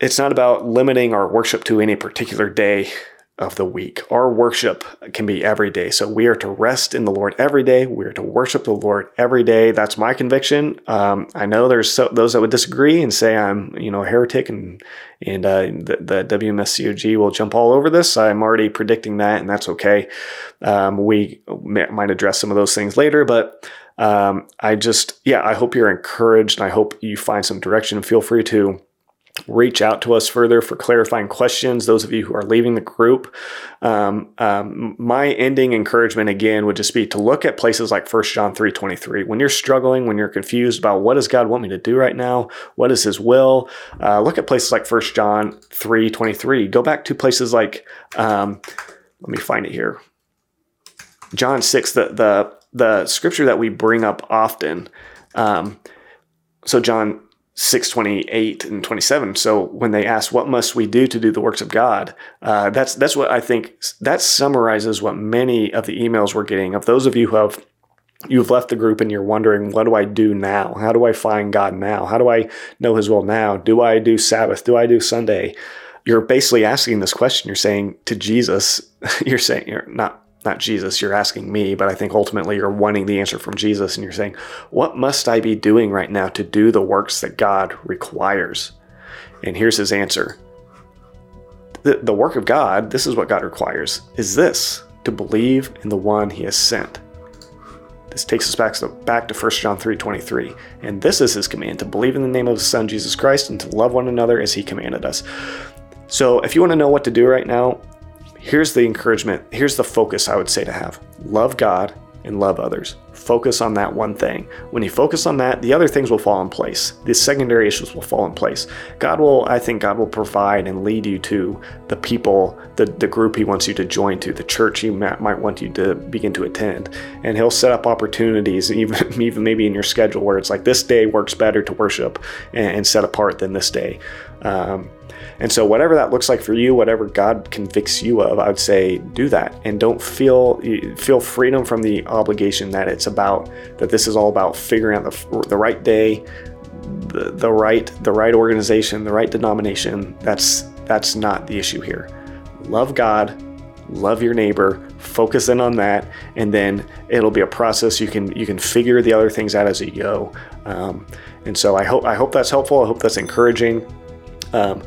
it's 0.00 0.18
not 0.18 0.32
about 0.32 0.66
limiting 0.66 1.14
our 1.14 1.30
worship 1.30 1.64
to 1.64 1.80
any 1.80 1.96
particular 1.96 2.48
day 2.48 2.90
of 3.38 3.54
the 3.54 3.64
week. 3.64 4.02
Our 4.10 4.32
worship 4.32 4.84
can 5.12 5.24
be 5.24 5.44
every 5.44 5.70
day. 5.70 5.90
So 5.90 6.08
we 6.08 6.26
are 6.26 6.34
to 6.36 6.48
rest 6.48 6.92
in 6.92 7.04
the 7.04 7.12
Lord 7.12 7.36
every 7.38 7.62
day. 7.62 7.86
We 7.86 8.04
are 8.04 8.12
to 8.14 8.22
worship 8.22 8.64
the 8.64 8.72
Lord 8.72 9.10
every 9.16 9.44
day. 9.44 9.70
That's 9.70 9.96
my 9.96 10.12
conviction. 10.12 10.80
Um, 10.88 11.28
I 11.36 11.46
know 11.46 11.68
there's 11.68 11.92
so, 11.92 12.08
those 12.12 12.32
that 12.32 12.40
would 12.40 12.50
disagree 12.50 13.00
and 13.00 13.14
say 13.14 13.36
I'm, 13.36 13.76
you 13.78 13.92
know, 13.92 14.02
a 14.02 14.08
heretic 14.08 14.48
and 14.48 14.82
and 15.24 15.46
uh, 15.46 15.62
the, 15.62 16.24
the 16.26 16.38
WMSCOG 16.38 17.16
will 17.16 17.30
jump 17.30 17.54
all 17.54 17.72
over 17.72 17.90
this. 17.90 18.16
I'm 18.16 18.42
already 18.42 18.68
predicting 18.68 19.16
that, 19.16 19.40
and 19.40 19.50
that's 19.50 19.68
okay. 19.68 20.08
Um, 20.62 21.04
we 21.04 21.42
might 21.90 22.10
address 22.10 22.40
some 22.40 22.50
of 22.50 22.56
those 22.56 22.74
things 22.74 22.96
later, 22.96 23.24
but 23.24 23.68
um, 23.98 24.46
I 24.60 24.76
just, 24.76 25.20
yeah, 25.24 25.44
I 25.44 25.54
hope 25.54 25.74
you're 25.74 25.90
encouraged 25.90 26.60
and 26.60 26.66
I 26.66 26.68
hope 26.70 26.96
you 27.00 27.16
find 27.16 27.44
some 27.44 27.58
direction. 27.58 28.00
Feel 28.02 28.20
free 28.20 28.44
to 28.44 28.80
reach 29.48 29.80
out 29.80 30.02
to 30.02 30.12
us 30.12 30.28
further 30.28 30.60
for 30.60 30.76
clarifying 30.76 31.26
questions. 31.26 31.86
Those 31.86 32.04
of 32.04 32.12
you 32.12 32.26
who 32.26 32.34
are 32.34 32.42
leaving 32.42 32.74
the 32.74 32.80
group, 32.80 33.34
um, 33.82 34.28
um, 34.38 34.94
my 34.98 35.32
ending 35.32 35.72
encouragement 35.72 36.28
again 36.28 36.66
would 36.66 36.76
just 36.76 36.94
be 36.94 37.06
to 37.08 37.18
look 37.18 37.44
at 37.44 37.56
places 37.56 37.90
like 37.90 38.12
1 38.12 38.22
John 38.34 38.54
3:23. 38.54 39.24
When 39.24 39.40
you're 39.40 39.48
struggling, 39.48 40.06
when 40.06 40.18
you're 40.18 40.28
confused 40.28 40.78
about 40.78 41.00
what 41.00 41.14
does 41.14 41.28
God 41.28 41.48
want 41.48 41.62
me 41.62 41.68
to 41.70 41.78
do 41.78 41.96
right 41.96 42.14
now, 42.14 42.48
what 42.76 42.92
is 42.92 43.02
His 43.02 43.18
will, 43.18 43.68
uh, 44.00 44.20
look 44.20 44.38
at 44.38 44.46
places 44.46 44.70
like 44.70 44.86
1 44.86 45.14
John 45.14 45.58
3:23. 45.70 46.68
Go 46.68 46.82
back 46.82 47.04
to 47.06 47.14
places 47.14 47.52
like, 47.52 47.86
um, 48.16 48.60
let 49.20 49.30
me 49.30 49.38
find 49.38 49.66
it 49.66 49.72
here. 49.72 49.98
John 51.34 51.62
6, 51.62 51.92
the 51.92 52.08
the 52.08 52.52
the 52.72 53.06
scripture 53.06 53.46
that 53.46 53.58
we 53.58 53.70
bring 53.70 54.04
up 54.04 54.26
often. 54.30 54.88
Um, 55.34 55.80
so 56.64 56.80
John 56.80 57.20
6 57.58 57.88
28 57.88 58.64
and 58.66 58.84
27 58.84 59.34
so 59.34 59.64
when 59.64 59.90
they 59.90 60.06
ask 60.06 60.30
what 60.30 60.48
must 60.48 60.76
we 60.76 60.86
do 60.86 61.08
to 61.08 61.18
do 61.18 61.32
the 61.32 61.40
works 61.40 61.60
of 61.60 61.68
god? 61.68 62.14
Uh, 62.40 62.70
that's 62.70 62.94
that's 62.94 63.16
what 63.16 63.32
i 63.32 63.40
think 63.40 63.74
that 64.00 64.20
summarizes 64.20 65.02
what 65.02 65.16
many 65.16 65.74
of 65.74 65.84
the 65.86 65.98
emails 65.98 66.34
we're 66.34 66.44
getting 66.44 66.76
of 66.76 66.86
those 66.86 67.04
of 67.04 67.16
you 67.16 67.26
who 67.26 67.34
have 67.34 67.66
you've 68.28 68.50
left 68.50 68.68
the 68.68 68.76
group 68.76 69.00
and 69.00 69.10
you're 69.10 69.24
wondering 69.24 69.72
what 69.72 69.84
do 69.84 69.96
i 69.96 70.04
do 70.04 70.34
now? 70.34 70.72
How 70.74 70.92
do 70.92 71.04
i 71.04 71.12
find 71.12 71.52
god 71.52 71.74
now? 71.74 72.06
How 72.06 72.16
do 72.16 72.28
i 72.28 72.48
know 72.78 72.94
his 72.94 73.10
will 73.10 73.24
now? 73.24 73.56
Do 73.56 73.80
i 73.80 73.98
do 73.98 74.18
sabbath? 74.18 74.62
Do 74.62 74.76
i 74.76 74.86
do 74.86 75.00
sunday? 75.00 75.56
You're 76.04 76.20
basically 76.20 76.64
asking 76.64 77.00
this 77.00 77.12
question. 77.12 77.48
You're 77.48 77.56
saying 77.56 77.96
to 78.04 78.14
jesus 78.14 78.80
you're 79.26 79.38
saying 79.38 79.66
you're 79.66 79.86
not 79.88 80.27
not 80.44 80.58
Jesus, 80.58 81.00
you're 81.00 81.14
asking 81.14 81.50
me, 81.50 81.74
but 81.74 81.88
I 81.88 81.94
think 81.94 82.12
ultimately 82.12 82.56
you're 82.56 82.70
wanting 82.70 83.06
the 83.06 83.20
answer 83.20 83.38
from 83.38 83.56
Jesus 83.56 83.96
and 83.96 84.04
you're 84.04 84.12
saying, 84.12 84.36
What 84.70 84.96
must 84.96 85.28
I 85.28 85.40
be 85.40 85.54
doing 85.54 85.90
right 85.90 86.10
now 86.10 86.28
to 86.28 86.44
do 86.44 86.70
the 86.70 86.82
works 86.82 87.20
that 87.20 87.36
God 87.36 87.76
requires? 87.84 88.72
And 89.42 89.56
here's 89.56 89.76
his 89.76 89.92
answer 89.92 90.38
the, 91.82 92.00
the 92.02 92.14
work 92.14 92.36
of 92.36 92.44
God, 92.44 92.90
this 92.90 93.06
is 93.06 93.16
what 93.16 93.28
God 93.28 93.42
requires, 93.42 94.02
is 94.16 94.34
this 94.34 94.84
to 95.04 95.12
believe 95.12 95.72
in 95.82 95.88
the 95.88 95.96
one 95.96 96.30
he 96.30 96.44
has 96.44 96.56
sent. 96.56 97.00
This 98.10 98.24
takes 98.24 98.48
us 98.48 98.54
back 98.54 98.72
to, 98.74 98.88
back 98.88 99.28
to 99.28 99.34
1 99.34 99.50
John 99.52 99.78
3.23. 99.78 100.58
And 100.82 101.00
this 101.00 101.20
is 101.20 101.34
his 101.34 101.46
command, 101.46 101.78
to 101.78 101.84
believe 101.84 102.16
in 102.16 102.22
the 102.22 102.28
name 102.28 102.48
of 102.48 102.56
his 102.56 102.66
son, 102.66 102.88
Jesus 102.88 103.14
Christ, 103.14 103.50
and 103.50 103.60
to 103.60 103.68
love 103.68 103.92
one 103.92 104.08
another 104.08 104.40
as 104.40 104.52
he 104.52 104.62
commanded 104.62 105.04
us. 105.04 105.22
So 106.06 106.40
if 106.40 106.54
you 106.54 106.60
want 106.60 106.72
to 106.72 106.76
know 106.76 106.88
what 106.88 107.04
to 107.04 107.10
do 107.10 107.26
right 107.26 107.46
now, 107.46 107.80
here's 108.48 108.72
the 108.72 108.84
encouragement, 108.86 109.42
here's 109.50 109.76
the 109.76 109.84
focus 109.84 110.26
I 110.26 110.36
would 110.36 110.48
say 110.48 110.64
to 110.64 110.72
have 110.72 110.98
love 111.24 111.56
God 111.58 111.94
and 112.24 112.40
love 112.40 112.58
others. 112.58 112.96
Focus 113.12 113.60
on 113.60 113.74
that 113.74 113.94
one 113.94 114.14
thing. 114.14 114.48
When 114.70 114.82
you 114.82 114.88
focus 114.90 115.26
on 115.26 115.36
that, 115.36 115.60
the 115.60 115.72
other 115.72 115.86
things 115.86 116.10
will 116.10 116.18
fall 116.18 116.40
in 116.40 116.48
place. 116.48 116.92
The 117.04 117.14
secondary 117.14 117.68
issues 117.68 117.94
will 117.94 118.02
fall 118.02 118.24
in 118.26 118.32
place. 118.32 118.66
God 118.98 119.20
will, 119.20 119.46
I 119.48 119.58
think, 119.58 119.82
God 119.82 119.98
will 119.98 120.06
provide 120.06 120.66
and 120.66 120.82
lead 120.82 121.04
you 121.04 121.18
to 121.20 121.60
the 121.88 121.96
people, 121.96 122.58
the, 122.76 122.86
the 122.86 123.06
group 123.06 123.36
He 123.36 123.44
wants 123.44 123.68
you 123.68 123.74
to 123.74 123.84
join 123.84 124.18
to, 124.20 124.32
the 124.32 124.44
church 124.44 124.80
He 124.80 124.90
might 124.90 125.38
want 125.38 125.60
you 125.60 125.68
to 125.74 125.94
begin 125.94 126.32
to 126.34 126.44
attend. 126.44 126.88
And 127.22 127.36
He'll 127.36 127.50
set 127.50 127.72
up 127.72 127.86
opportunities, 127.86 128.72
even, 128.72 129.20
even 129.22 129.42
maybe 129.42 129.66
in 129.66 129.74
your 129.74 129.82
schedule, 129.82 130.22
where 130.22 130.38
it's 130.38 130.50
like 130.50 130.64
this 130.64 130.82
day 130.82 131.06
works 131.06 131.34
better 131.34 131.62
to 131.62 131.72
worship 131.74 132.22
and, 132.54 132.78
and 132.78 132.86
set 132.86 133.04
apart 133.04 133.38
than 133.38 133.52
this 133.52 133.70
day. 133.70 133.98
Um, 134.42 134.90
and 135.40 135.52
so, 135.52 135.64
whatever 135.64 135.94
that 135.94 136.10
looks 136.10 136.28
like 136.28 136.40
for 136.40 136.52
you, 136.52 136.74
whatever 136.74 137.06
God 137.06 137.48
convicts 137.50 138.02
you 138.02 138.20
of, 138.20 138.38
I 138.40 138.48
would 138.48 138.58
say 138.58 138.98
do 138.98 139.28
that, 139.28 139.54
and 139.64 139.78
don't 139.78 140.02
feel 140.02 140.60
feel 140.96 141.20
freedom 141.20 141.64
from 141.64 141.82
the 141.82 142.04
obligation 142.06 142.70
that 142.70 142.88
it's 142.88 143.06
about 143.06 143.48
that 143.78 143.90
this 143.90 144.08
is 144.08 144.16
all 144.16 144.28
about 144.28 144.56
figuring 144.56 144.98
out 144.98 145.04
the, 145.04 145.40
the 145.48 145.56
right 145.56 145.82
day, 145.84 146.24
the, 147.08 147.30
the 147.30 147.52
right 147.52 147.86
the 148.02 148.10
right 148.10 148.34
organization, 148.34 149.04
the 149.04 149.12
right 149.12 149.30
denomination. 149.30 150.16
That's 150.20 150.62
that's 150.86 151.14
not 151.14 151.46
the 151.46 151.56
issue 151.56 151.80
here. 151.82 152.08
Love 152.64 152.96
God, 152.96 153.40
love 153.90 154.22
your 154.22 154.34
neighbor, 154.34 154.88
focus 154.98 155.48
in 155.48 155.60
on 155.60 155.76
that, 155.76 156.10
and 156.34 156.52
then 156.52 156.84
it'll 157.08 157.30
be 157.30 157.42
a 157.42 157.46
process. 157.46 158.00
You 158.00 158.08
can 158.08 158.32
you 158.36 158.44
can 158.44 158.58
figure 158.58 159.00
the 159.02 159.12
other 159.12 159.30
things 159.30 159.54
out 159.54 159.68
as 159.68 159.80
you 159.80 159.92
go. 159.92 160.32
Um, 160.64 161.06
and 161.44 161.56
so 161.56 161.76
I 161.76 161.84
hope 161.84 162.04
I 162.04 162.16
hope 162.16 162.32
that's 162.32 162.50
helpful. 162.50 162.82
I 162.82 162.88
hope 162.88 162.98
that's 162.98 163.18
encouraging. 163.18 163.86
Um, 164.52 164.82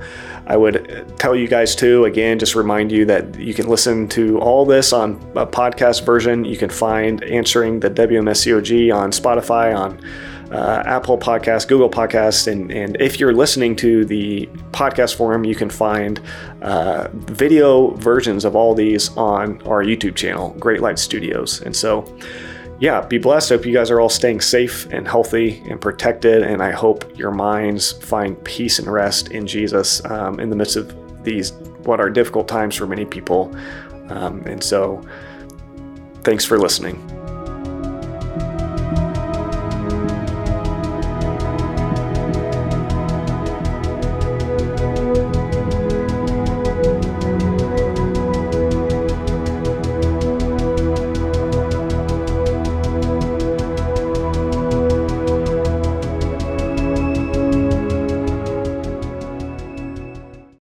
I 0.52 0.58
would 0.58 1.18
tell 1.18 1.34
you 1.34 1.48
guys 1.48 1.78
too, 1.78 2.04
again, 2.04 2.38
just 2.38 2.56
remind 2.56 2.92
you 2.92 3.06
that 3.06 3.40
you 3.40 3.54
can 3.54 3.70
listen 3.70 4.10
to 4.10 4.38
all 4.40 4.66
this 4.66 4.92
on 4.92 5.14
a 5.34 5.48
podcast 5.48 6.06
version. 6.06 6.44
You 6.44 6.58
can 6.58 6.70
find 6.70 7.24
Answering 7.24 7.80
the 7.80 7.90
WMSCOG 7.90 8.94
on 8.94 9.12
Spotify, 9.12 9.74
on 9.74 10.04
uh, 10.52 10.84
Apple 10.86 11.18
Podcast, 11.18 11.70
Google 11.70 11.90
Podcast, 11.90 12.52
and, 12.52 12.70
and 12.70 12.98
if 13.00 13.18
you're 13.18 13.32
listening 13.32 13.78
to 13.78 14.04
the 14.04 14.48
podcast 14.72 15.16
forum, 15.16 15.46
you 15.46 15.56
can 15.56 15.70
find 15.70 16.20
uh, 16.62 17.08
video 17.14 17.92
versions 17.92 18.44
of 18.44 18.54
all 18.54 18.76
these 18.76 19.16
on 19.16 19.62
our 19.62 19.82
YouTube 19.86 20.18
channel, 20.18 20.54
Great 20.60 20.82
Light 20.82 21.00
Studios. 21.00 21.62
And 21.62 21.74
so, 21.74 22.04
yeah, 22.82 23.00
be 23.02 23.20
blessed. 23.20 23.52
I 23.52 23.56
hope 23.56 23.66
you 23.68 23.74
guys 23.74 23.92
are 23.92 24.00
all 24.00 24.10
staying 24.10 24.42
safe 24.42 24.88
and 24.92 25.08
healthy 25.08 25.62
and 25.70 25.80
protected. 25.80 26.42
And 26.42 26.64
I 26.64 26.72
hope 26.72 27.16
your 27.16 27.30
minds 27.30 27.92
find 27.92 28.44
peace 28.44 28.80
and 28.80 28.92
rest 28.92 29.30
in 29.30 29.46
Jesus 29.46 30.04
um, 30.06 30.40
in 30.40 30.50
the 30.50 30.56
midst 30.56 30.78
of 30.78 31.24
these, 31.24 31.52
what 31.84 32.00
are 32.00 32.10
difficult 32.10 32.48
times 32.48 32.76
for 32.76 32.88
many 32.88 33.06
people. 33.06 33.56
Um, 34.10 34.42
and 34.48 34.64
so, 34.64 35.00
thanks 36.24 36.44
for 36.44 36.58
listening. 36.58 36.98